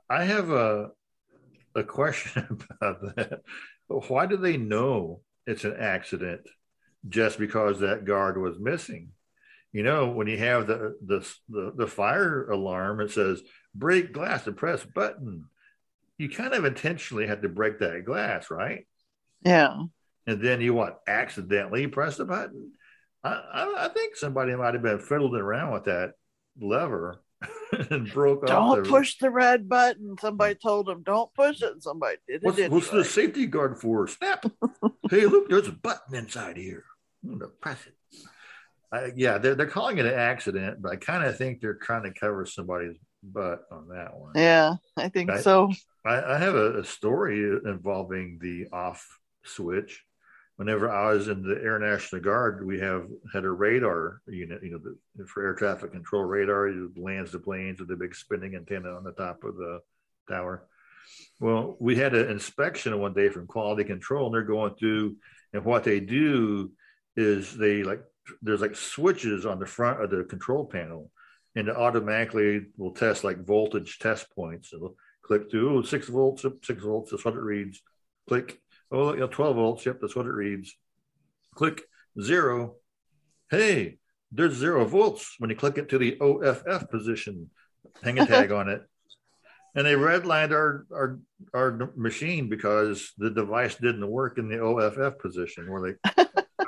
I 0.08 0.24
have 0.24 0.50
a 0.50 0.90
a 1.74 1.82
question 1.82 2.58
about 2.80 3.16
that. 3.16 3.40
Why 3.88 4.26
do 4.26 4.36
they 4.36 4.56
know 4.56 5.20
it's 5.46 5.64
an 5.64 5.76
accident 5.78 6.42
just 7.08 7.38
because 7.38 7.80
that 7.80 8.04
guard 8.04 8.38
was 8.38 8.58
missing? 8.58 9.10
You 9.72 9.82
know, 9.82 10.08
when 10.08 10.26
you 10.26 10.38
have 10.38 10.66
the 10.66 10.96
the 11.04 11.26
the, 11.48 11.72
the 11.74 11.86
fire 11.86 12.50
alarm, 12.50 13.00
it 13.00 13.10
says 13.10 13.42
break 13.74 14.12
glass 14.12 14.46
and 14.46 14.56
press 14.56 14.84
button. 14.84 15.46
You 16.18 16.28
kind 16.28 16.52
of 16.52 16.64
intentionally 16.64 17.26
had 17.26 17.42
to 17.42 17.48
break 17.48 17.78
that 17.78 18.04
glass, 18.04 18.50
right? 18.50 18.86
Yeah. 19.44 19.84
And 20.26 20.40
then 20.40 20.60
you 20.60 20.74
what? 20.74 21.00
Accidentally 21.08 21.86
press 21.86 22.16
the 22.16 22.24
button. 22.24 22.72
I, 23.24 23.30
I, 23.30 23.84
I 23.86 23.88
think 23.88 24.16
somebody 24.16 24.54
might 24.54 24.74
have 24.74 24.82
been 24.82 24.98
fiddling 24.98 25.40
around 25.40 25.72
with 25.72 25.84
that 25.84 26.12
lever 26.60 27.22
and 27.90 28.10
broke 28.12 28.42
off. 28.44 28.48
Don't 28.48 28.84
the- 28.84 28.90
push 28.90 29.18
the 29.18 29.30
red 29.30 29.68
button. 29.68 30.16
Somebody 30.20 30.54
told 30.54 30.88
him, 30.88 31.02
don't 31.02 31.32
push 31.34 31.62
it, 31.62 31.72
and 31.72 31.82
somebody 31.82 32.16
did 32.28 32.42
it. 32.42 32.42
What's, 32.44 32.68
what's 32.68 32.90
the 32.90 33.04
safety 33.04 33.46
guard 33.46 33.80
for? 33.80 34.06
Snap. 34.06 34.44
hey, 35.10 35.26
look, 35.26 35.48
there's 35.48 35.68
a 35.68 35.72
button 35.72 36.14
inside 36.14 36.56
here. 36.56 36.84
Press 37.60 37.78
it. 37.86 37.94
I, 38.92 39.12
yeah, 39.16 39.38
they're, 39.38 39.54
they're 39.54 39.66
calling 39.66 39.98
it 39.98 40.06
an 40.06 40.14
accident, 40.14 40.82
but 40.82 40.92
I 40.92 40.96
kind 40.96 41.24
of 41.24 41.36
think 41.38 41.60
they're 41.60 41.74
trying 41.74 42.02
to 42.02 42.12
cover 42.18 42.44
somebody's 42.44 42.96
butt 43.22 43.62
on 43.70 43.88
that 43.88 44.14
one. 44.14 44.32
Yeah, 44.34 44.74
I 44.96 45.08
think 45.08 45.30
I- 45.30 45.40
so. 45.40 45.70
I, 46.04 46.34
I 46.34 46.38
have 46.38 46.54
a, 46.56 46.80
a 46.80 46.84
story 46.84 47.38
involving 47.64 48.38
the 48.40 48.66
off 48.72 49.06
switch. 49.44 50.02
Whenever 50.56 50.90
I 50.90 51.12
was 51.12 51.28
in 51.28 51.42
the 51.42 51.54
Air 51.62 51.78
National 51.78 52.20
Guard, 52.20 52.66
we 52.66 52.78
have 52.80 53.06
had 53.32 53.44
a 53.44 53.50
radar 53.50 54.20
unit, 54.26 54.62
you 54.62 54.72
know, 54.72 54.78
the, 54.78 55.26
for 55.26 55.42
air 55.44 55.54
traffic 55.54 55.92
control 55.92 56.24
radar. 56.24 56.68
It 56.68 56.98
lands 56.98 57.32
the 57.32 57.38
planes 57.38 57.78
with 57.80 57.88
the 57.88 57.96
big 57.96 58.14
spinning 58.14 58.54
antenna 58.56 58.94
on 58.94 59.04
the 59.04 59.12
top 59.12 59.44
of 59.44 59.56
the 59.56 59.80
tower. 60.28 60.66
Well, 61.40 61.76
we 61.80 61.96
had 61.96 62.14
an 62.14 62.30
inspection 62.30 62.98
one 63.00 63.14
day 63.14 63.28
from 63.28 63.46
quality 63.46 63.84
control, 63.84 64.26
and 64.26 64.34
they're 64.34 64.42
going 64.42 64.74
through, 64.74 65.16
and 65.52 65.64
what 65.64 65.84
they 65.84 66.00
do 66.00 66.70
is 67.16 67.56
they 67.56 67.82
like 67.82 68.02
there's 68.40 68.60
like 68.60 68.76
switches 68.76 69.46
on 69.46 69.58
the 69.58 69.66
front 69.66 70.02
of 70.02 70.10
the 70.10 70.24
control 70.24 70.64
panel, 70.64 71.10
and 71.54 71.68
it 71.68 71.76
automatically 71.76 72.66
will 72.76 72.92
test 72.92 73.24
like 73.24 73.44
voltage 73.44 73.98
test 73.98 74.26
points. 74.34 74.72
It'll 74.72 74.96
click 75.22 75.50
to 75.50 75.70
oh, 75.70 75.82
six 75.82 76.08
volts, 76.08 76.44
six 76.62 76.82
volts. 76.82 77.10
That's 77.10 77.24
what 77.24 77.34
it 77.34 77.40
reads. 77.40 77.82
Click. 78.28 78.60
Oh, 78.90 79.14
yeah, 79.14 79.26
12 79.26 79.56
volts. 79.56 79.86
Yep, 79.86 79.98
that's 80.00 80.14
what 80.14 80.26
it 80.26 80.32
reads. 80.32 80.76
Click 81.54 81.82
zero. 82.20 82.76
Hey, 83.50 83.98
there's 84.30 84.54
zero 84.54 84.84
volts 84.84 85.36
when 85.38 85.50
you 85.50 85.56
click 85.56 85.78
it 85.78 85.88
to 85.90 85.98
the 85.98 86.18
OFF 86.20 86.90
position. 86.90 87.50
Hang 88.02 88.18
a 88.18 88.26
tag 88.26 88.52
on 88.52 88.68
it. 88.68 88.82
And 89.74 89.86
they 89.86 89.94
redlined 89.94 90.52
our, 90.52 90.86
our 90.92 91.18
our 91.54 91.92
machine 91.96 92.50
because 92.50 93.12
the 93.16 93.30
device 93.30 93.74
didn't 93.76 94.06
work 94.06 94.36
in 94.36 94.48
the 94.48 94.62
OFF 94.62 95.18
position. 95.18 95.70
We're 95.70 95.88
like, 95.88 95.98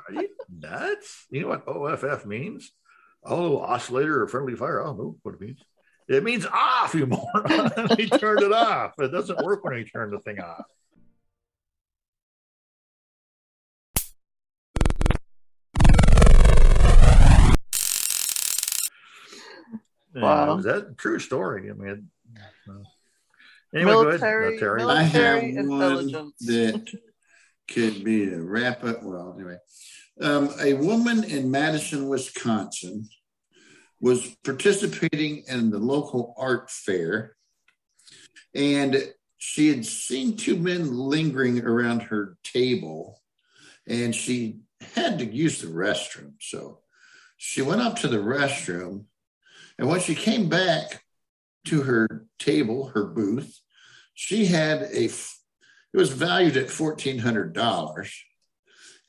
are 0.08 0.14
you 0.14 0.28
nuts? 0.50 1.26
You 1.30 1.42
know 1.42 1.48
what 1.48 1.66
OFF 1.68 2.26
means? 2.26 2.72
Oh, 3.22 3.58
oscillator 3.58 4.22
or 4.22 4.28
friendly 4.28 4.54
fire. 4.54 4.82
I 4.82 4.86
don't 4.86 4.98
know 4.98 5.16
what 5.22 5.34
it 5.34 5.40
means. 5.40 5.60
It 6.08 6.22
means 6.22 6.44
off, 6.46 6.94
you 6.94 7.06
moron. 7.06 7.88
he 7.96 8.08
turned 8.08 8.42
it 8.42 8.52
off. 8.52 8.92
It 8.98 9.08
doesn't 9.08 9.42
work 9.42 9.64
when 9.64 9.78
he 9.78 9.84
turned 9.84 10.12
the 10.12 10.18
thing 10.20 10.38
off. 10.40 10.64
Wow. 20.14 20.58
Is 20.58 20.64
that 20.64 20.76
a 20.90 20.94
true 20.96 21.18
story? 21.18 21.70
I 21.70 21.72
mean, 21.72 22.08
uh, 22.68 22.72
anyway, 23.74 23.92
go 23.92 24.08
ahead, 24.08 24.20
Military- 24.20 24.56
uh, 24.56 24.60
Terry. 24.60 24.82
I 24.84 25.02
have 25.02 25.42
Military 25.42 25.66
one 25.66 25.72
intelligence. 25.98 26.34
that 26.40 26.98
could 27.70 28.04
be 28.04 28.32
a 28.32 28.40
wrap 28.40 28.84
up. 28.84 29.02
Well, 29.02 29.34
anyway, 29.36 29.56
um, 30.20 30.50
a 30.60 30.74
woman 30.74 31.24
in 31.24 31.50
Madison, 31.50 32.08
Wisconsin, 32.08 33.08
was 34.00 34.36
participating 34.44 35.44
in 35.48 35.70
the 35.70 35.78
local 35.78 36.34
art 36.36 36.70
fair, 36.70 37.36
and 38.54 39.12
she 39.38 39.68
had 39.68 39.84
seen 39.84 40.36
two 40.36 40.56
men 40.56 40.94
lingering 40.94 41.64
around 41.64 42.02
her 42.02 42.36
table, 42.42 43.20
and 43.86 44.14
she 44.14 44.60
had 44.94 45.18
to 45.18 45.24
use 45.24 45.60
the 45.60 45.68
restroom. 45.68 46.34
So 46.40 46.80
she 47.36 47.62
went 47.62 47.80
up 47.80 47.96
to 48.00 48.08
the 48.08 48.18
restroom, 48.18 49.04
and 49.78 49.88
when 49.88 50.00
she 50.00 50.14
came 50.14 50.48
back 50.48 51.02
to 51.66 51.82
her 51.82 52.26
table, 52.38 52.88
her 52.94 53.06
booth, 53.06 53.58
she 54.14 54.46
had 54.46 54.82
a 54.82 55.08
it 55.94 55.96
was 55.96 56.10
valued 56.10 56.58
at 56.58 56.66
$1400 56.66 58.10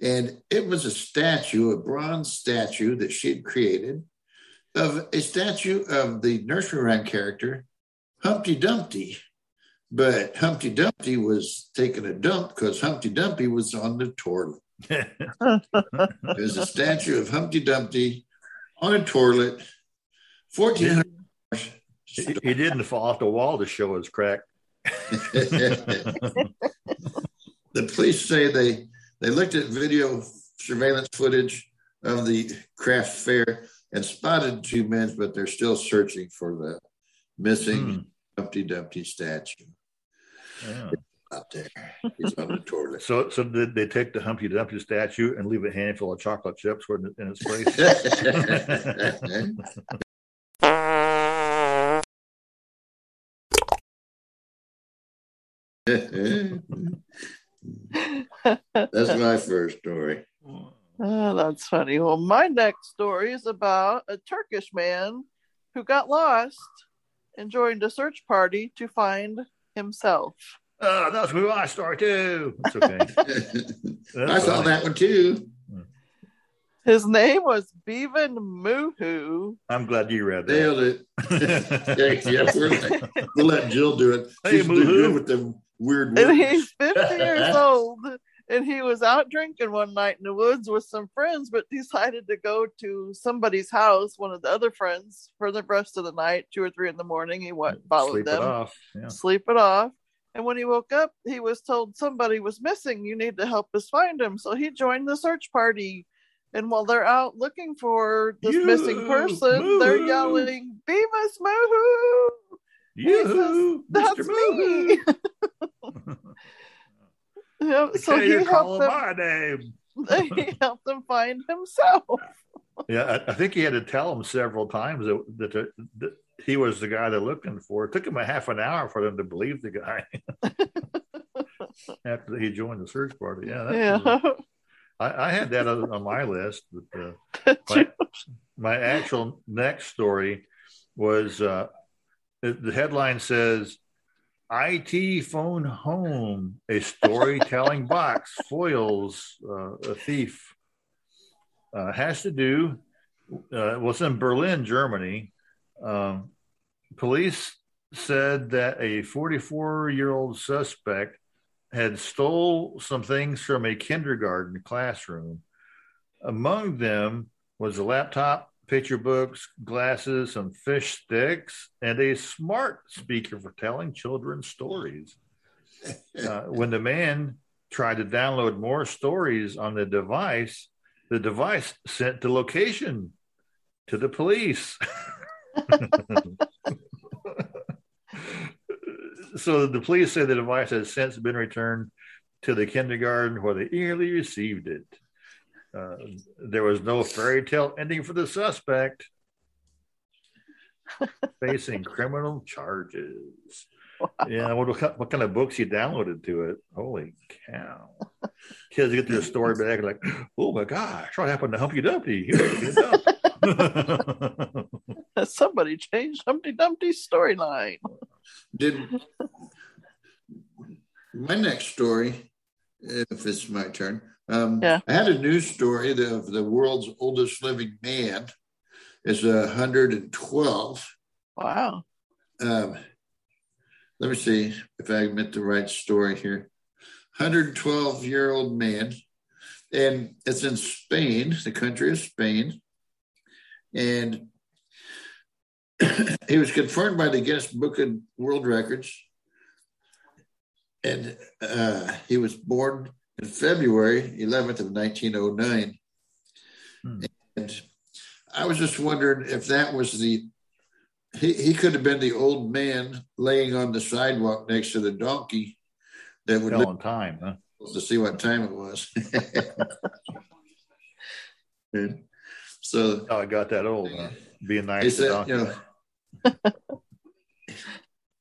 and 0.01 0.41
it 0.49 0.67
was 0.67 0.85
a 0.85 0.91
statue 0.91 1.71
a 1.71 1.77
bronze 1.77 2.31
statue 2.31 2.95
that 2.97 3.11
she 3.11 3.29
had 3.29 3.43
created 3.43 4.03
of 4.75 5.07
a 5.13 5.21
statue 5.21 5.83
of 5.89 6.21
the 6.21 6.43
nursery 6.43 6.81
rhyme 6.83 7.05
character 7.05 7.65
humpty 8.21 8.55
dumpty. 8.55 9.17
But 9.91 10.35
humpty 10.35 10.71
dumpty 10.71 11.15
was 11.15 11.69
taking 11.75 12.05
a 12.05 12.13
dump 12.13 12.49
because 12.49 12.81
humpty 12.81 13.09
dumpty 13.09 13.47
was 13.47 13.73
on 13.73 13.97
the 13.97 14.07
toilet. 14.11 14.61
There's 14.89 16.57
a 16.57 16.65
statue 16.65 17.21
of 17.21 17.29
humpty 17.29 17.61
dumpty 17.61 18.25
on 18.81 18.95
a 18.95 19.05
toilet 19.05 19.61
$1400 20.53 21.03
He, 22.03 22.23
he 22.43 22.53
didn't 22.53 22.83
fall 22.83 23.03
off 23.03 23.19
the 23.19 23.25
wall 23.25 23.59
to 23.59 23.65
show 23.65 23.95
his 23.95 24.09
crack. 24.09 24.41
the 27.75 27.83
police 27.83 28.27
say 28.27 28.51
they 28.51 28.87
they 29.21 29.29
looked 29.29 29.53
at 29.53 29.67
video 29.67 30.23
surveillance 30.57 31.07
footage 31.13 31.69
of 32.03 32.25
the 32.25 32.49
craft 32.77 33.15
fair 33.17 33.65
and 33.93 34.03
spotted 34.03 34.63
two 34.63 34.87
men, 34.87 35.13
but 35.17 35.35
they're 35.35 35.45
still 35.45 35.75
searching 35.75 36.29
for 36.29 36.55
the 36.55 36.79
missing 37.37 37.83
hmm. 37.83 37.99
Humpty 38.37 38.63
Dumpty 38.63 39.03
statue 39.03 39.65
Yeah. 40.65 40.91
out 41.33 41.51
there. 41.51 41.67
He's 42.17 42.33
on 42.35 42.47
the 42.47 42.61
toilet. 42.65 43.01
So, 43.01 43.29
so 43.29 43.43
did 43.43 43.75
they 43.75 43.87
take 43.87 44.13
the 44.13 44.21
Humpty 44.21 44.47
Dumpty 44.47 44.79
statue 44.79 45.37
and 45.37 45.47
leave 45.47 45.65
a 45.65 45.71
handful 45.71 46.13
of 46.13 46.19
chocolate 46.19 46.57
chips 46.57 46.85
in 46.89 47.13
its 47.17 47.43
place? 47.43 47.75
That's 58.73 59.15
my 59.19 59.37
first 59.37 59.79
story. 59.79 60.25
Oh, 60.99 61.35
that's 61.35 61.67
funny. 61.67 61.99
Well, 61.99 62.17
my 62.17 62.47
next 62.47 62.89
story 62.89 63.33
is 63.33 63.45
about 63.45 64.03
a 64.07 64.17
Turkish 64.17 64.73
man 64.73 65.25
who 65.73 65.83
got 65.83 66.09
lost 66.09 66.59
and 67.37 67.51
joined 67.51 67.83
a 67.83 67.89
search 67.89 68.23
party 68.27 68.71
to 68.77 68.87
find 68.87 69.41
himself. 69.75 70.35
oh, 70.81 71.09
that's 71.11 71.33
my 71.33 71.65
story 71.65 71.97
too. 71.97 72.55
It's 72.65 72.75
okay. 72.75 72.97
I 74.31 74.39
saw 74.39 74.61
that 74.61 74.83
one 74.83 74.93
too. 74.93 75.49
His 76.85 77.07
name 77.07 77.43
was 77.43 77.73
Bevan 77.87 78.35
Muhu. 78.35 79.57
I'm 79.69 79.87
glad 79.87 80.11
you 80.11 80.23
read 80.23 80.45
that. 80.45 80.53
Nailed 80.53 80.79
it. 80.79 81.05
yeah, 81.31 82.31
yeah, 82.31 82.51
we're 82.55 82.69
like, 82.69 83.09
we'll 83.35 83.47
let 83.47 83.71
Jill 83.71 83.97
do 83.97 84.13
it. 84.13 84.27
Hey, 84.43 84.57
She's 84.57 84.67
doing 84.67 84.85
good 84.85 85.13
with 85.15 85.25
them 85.25 85.55
weird 85.79 86.17
And 86.17 86.37
words. 86.37 86.51
he's 86.51 86.73
50 86.79 87.15
years 87.15 87.55
old. 87.55 87.99
And 88.47 88.63
he 88.63 88.83
was 88.83 89.01
out 89.01 89.29
drinking 89.31 89.71
one 89.71 89.95
night 89.95 90.17
in 90.19 90.23
the 90.23 90.33
woods 90.33 90.69
with 90.69 90.83
some 90.83 91.07
friends, 91.15 91.49
but 91.49 91.65
decided 91.71 92.27
to 92.27 92.37
go 92.37 92.67
to 92.81 93.11
somebody's 93.13 93.71
house, 93.71 94.13
one 94.17 94.31
of 94.31 94.43
the 94.43 94.49
other 94.51 94.69
friends, 94.69 95.31
for 95.39 95.51
the 95.51 95.63
rest 95.63 95.97
of 95.97 96.03
the 96.03 96.11
night, 96.11 96.45
two 96.53 96.61
or 96.61 96.69
three 96.69 96.87
in 96.87 96.95
the 96.95 97.03
morning. 97.03 97.41
He 97.41 97.51
went, 97.51 97.79
followed 97.89 98.11
Sleep 98.11 98.25
them. 98.25 98.41
it 98.43 98.45
off. 98.47 98.73
Yeah. 98.93 99.07
sleep 99.07 99.43
it 99.47 99.57
off. 99.57 99.91
And 100.35 100.45
when 100.45 100.57
he 100.57 100.65
woke 100.65 100.91
up, 100.93 101.11
he 101.25 101.39
was 101.39 101.61
told 101.61 101.97
somebody 101.97 102.39
was 102.39 102.61
missing. 102.61 103.03
You 103.03 103.15
need 103.15 103.37
to 103.37 103.47
help 103.47 103.69
us 103.73 103.89
find 103.89 104.21
him. 104.21 104.37
So 104.37 104.53
he 104.53 104.69
joined 104.69 105.07
the 105.07 105.17
search 105.17 105.51
party. 105.51 106.05
And 106.53 106.69
while 106.69 106.85
they're 106.85 107.03
out 107.05 107.37
looking 107.37 107.73
for 107.73 108.37
this 108.43 108.53
You 108.53 108.65
missing 108.65 109.07
person, 109.07 109.79
they're 109.79 109.99
moo. 110.01 110.05
yelling, 110.07 110.75
Beavis 110.87 111.39
Moo! 111.39 112.29
Yoo-hoo, 112.95 113.83
That's 113.89 114.19
Mr. 114.19 114.27
me. 114.27 114.99
Yep, 117.61 117.97
so 117.97 118.19
he 118.19 118.29
you're 118.29 118.43
helped 118.49 118.81
them. 118.81 118.89
my 118.91 119.13
name. 119.13 119.73
he 120.35 120.57
helped 120.61 120.87
him 120.87 121.03
find 121.07 121.41
himself. 121.47 122.03
Yeah, 122.89 123.03
I, 123.27 123.31
I 123.31 123.33
think 123.33 123.53
he 123.53 123.61
had 123.61 123.73
to 123.73 123.81
tell 123.81 124.11
him 124.11 124.23
several 124.23 124.67
times 124.67 125.05
that, 125.05 125.23
that, 125.37 125.53
that, 125.53 125.67
that 125.99 126.13
he 126.45 126.57
was 126.57 126.79
the 126.81 126.87
guy 126.89 127.09
they're 127.09 127.19
looking 127.21 127.59
for. 127.61 127.85
It 127.85 127.93
took 127.93 128.05
him 128.05 128.17
a 128.17 128.25
half 128.25 128.49
an 128.49 128.59
hour 128.59 128.89
for 128.89 129.01
them 129.01 129.17
to 129.17 129.23
believe 129.23 129.61
the 129.61 129.71
guy 129.71 130.05
after 132.05 132.37
he 132.37 132.51
joined 132.51 132.81
the 132.81 132.87
search 132.87 133.17
party. 133.17 133.47
Yeah, 133.47 133.63
that 133.63 133.75
Yeah. 133.75 133.97
was- 134.21 134.41
I, 134.99 135.25
I 135.27 135.29
had 135.31 135.49
that 135.51 135.67
on, 135.67 135.91
on 135.91 136.03
my 136.03 136.23
list. 136.23 136.63
But, 136.71 136.99
uh, 137.47 137.55
my, 137.69 137.87
my 138.57 138.75
actual 138.77 139.41
next 139.47 139.87
story 139.87 140.47
was 140.95 141.41
uh, 141.41 141.67
the, 142.53 142.71
headline 142.71 143.19
says 143.19 143.77
IT 144.51 145.21
phone 145.25 145.63
home, 145.63 146.61
a 146.69 146.79
storytelling 146.79 147.85
box 147.87 148.35
foils 148.49 149.35
uh, 149.47 149.75
a 149.75 149.95
thief. 149.95 150.53
Uh, 151.73 151.91
has 151.91 152.21
to 152.21 152.31
do, 152.31 152.79
uh, 153.51 153.77
was 153.79 154.01
in 154.01 154.17
Berlin, 154.17 154.63
Germany. 154.63 155.33
Um, 155.83 156.29
police 156.95 157.53
said 157.93 158.51
that 158.51 158.77
a 158.79 159.01
44 159.01 159.89
year 159.89 160.11
old 160.11 160.39
suspect 160.39 161.17
had 161.73 161.99
stole 161.99 162.79
some 162.79 163.03
things 163.03 163.41
from 163.41 163.65
a 163.65 163.75
kindergarten 163.75 164.61
classroom. 164.63 165.41
Among 166.23 166.77
them 166.77 167.29
was 167.59 167.77
a 167.77 167.83
laptop, 167.83 168.49
picture 168.67 168.97
books, 168.97 169.47
glasses, 169.63 170.33
some 170.33 170.51
fish 170.51 171.01
sticks, 171.03 171.69
and 171.81 171.99
a 171.99 172.15
smart 172.15 172.79
speaker 172.87 173.39
for 173.39 173.53
telling 173.57 173.93
children 173.93 174.43
stories. 174.43 175.17
Uh, 176.17 176.41
when 176.43 176.71
the 176.71 176.79
man 176.79 177.37
tried 177.71 177.97
to 177.97 178.05
download 178.05 178.57
more 178.57 178.85
stories 178.85 179.57
on 179.57 179.75
the 179.75 179.85
device, 179.85 180.69
the 181.09 181.19
device 181.19 181.73
sent 181.85 182.21
the 182.21 182.29
location 182.29 183.11
to 183.87 183.97
the 183.97 184.09
police. 184.09 184.77
so 189.37 189.67
the 189.67 189.81
police 189.81 190.11
say 190.11 190.25
the 190.25 190.35
device 190.35 190.71
has 190.71 190.91
since 190.93 191.17
been 191.17 191.35
returned 191.35 191.91
to 192.43 192.55
the 192.55 192.65
kindergarten 192.65 193.41
where 193.41 193.53
they 193.53 193.65
eagerly 193.65 194.11
received 194.11 194.67
it. 194.67 194.85
Uh, 195.75 195.97
there 196.37 196.63
was 196.63 196.81
no 196.81 197.03
fairy 197.03 197.43
tale 197.43 197.73
ending 197.77 198.03
for 198.03 198.13
the 198.13 198.25
suspect 198.25 199.05
facing 201.39 201.83
criminal 201.83 202.41
charges. 202.45 203.67
Yeah, 204.27 204.53
what, 204.53 204.67
what 204.99 205.09
kind 205.09 205.23
of 205.23 205.33
books 205.33 205.57
you 205.57 205.65
downloaded 205.65 206.23
to 206.25 206.43
it? 206.43 206.57
Holy 206.73 207.13
cow! 207.47 207.89
kids 208.71 208.93
get 208.93 209.07
their 209.07 209.21
story 209.21 209.55
back 209.59 209.79
and 209.79 209.87
like, 209.87 210.01
oh 210.37 210.51
my 210.51 210.65
gosh, 210.65 211.17
what 211.17 211.29
happened 211.29 211.53
to 211.53 211.59
Humpty 211.59 211.81
Dumpty? 211.81 212.31
Somebody 215.25 215.77
changed 215.77 216.23
Humpty 216.27 216.51
Dumpty's 216.51 217.07
storyline. 217.07 217.79
Did 218.55 218.77
my 221.13 221.35
next 221.35 221.67
story, 221.67 222.31
if 222.81 223.25
it's 223.25 223.47
my 223.49 223.69
turn, 223.69 224.01
um, 224.27 224.61
Yeah. 224.61 224.79
I 224.87 224.93
had 224.93 225.07
a 225.07 225.19
news 225.19 225.49
story 225.49 225.91
of 225.91 226.31
the 226.31 226.43
world's 226.43 226.89
oldest 226.99 227.43
living 227.43 227.77
man 227.81 228.27
is 229.03 229.23
112. 229.23 230.95
Wow. 231.37 231.83
Um, 232.41 232.77
let 233.99 234.09
me 234.09 234.15
see 234.15 234.53
if 234.79 234.89
I 234.89 235.07
get 235.07 235.33
the 235.33 235.41
right 235.41 235.69
story 235.69 236.15
here. 236.15 236.49
112 237.17 238.03
year 238.03 238.31
old 238.31 238.57
man, 238.57 238.93
and 239.71 240.15
it's 240.25 240.43
in 240.43 240.57
Spain, 240.57 241.35
the 241.43 241.51
country 241.51 241.91
of 241.91 241.99
Spain. 241.99 242.61
And 243.73 244.27
he 246.27 246.37
was 246.37 246.51
confirmed 246.51 246.97
by 246.97 247.07
the 247.07 247.21
Guinness 247.21 247.47
Book 247.47 247.79
of 247.79 247.95
World 248.17 248.45
Records. 248.45 248.93
And 250.83 251.17
uh, 251.41 251.93
he 252.07 252.17
was 252.17 252.35
born 252.35 252.89
in 253.21 253.27
February 253.27 254.01
11th 254.19 254.59
of 254.59 254.71
1909. 254.71 255.77
And 257.37 257.61
I 258.33 258.45
was 258.45 258.57
just 258.57 258.79
wondering 258.79 259.29
if 259.29 259.47
that 259.47 259.73
was 259.73 259.99
the 259.99 260.23
he, 261.19 261.33
he 261.33 261.53
could 261.53 261.73
have 261.73 261.83
been 261.83 261.99
the 262.01 262.11
old 262.11 262.51
man 262.51 263.01
laying 263.17 263.55
on 263.55 263.71
the 263.71 263.79
sidewalk 263.79 264.49
next 264.49 264.73
to 264.73 264.81
the 264.81 264.91
donkey 264.91 265.57
that 266.25 266.41
would 266.41 266.51
Telling 266.51 266.77
time, 266.77 267.19
huh? 267.23 267.35
to 267.73 267.79
see 267.79 267.97
what 267.97 268.19
time 268.19 268.43
it 268.43 268.51
was. 268.51 268.91
And 271.73 272.03
so 272.61 273.05
Oh, 273.09 273.19
I 273.19 273.25
got 273.25 273.49
that 273.49 273.65
old. 273.65 273.91
Huh? 273.91 274.09
Being 274.47 274.65
they 274.65 274.73
nice 274.73 274.83
to 274.83 274.91
said, 274.91 275.09
donkey. 275.09 275.31
you 275.31 275.37
know, 275.37 276.33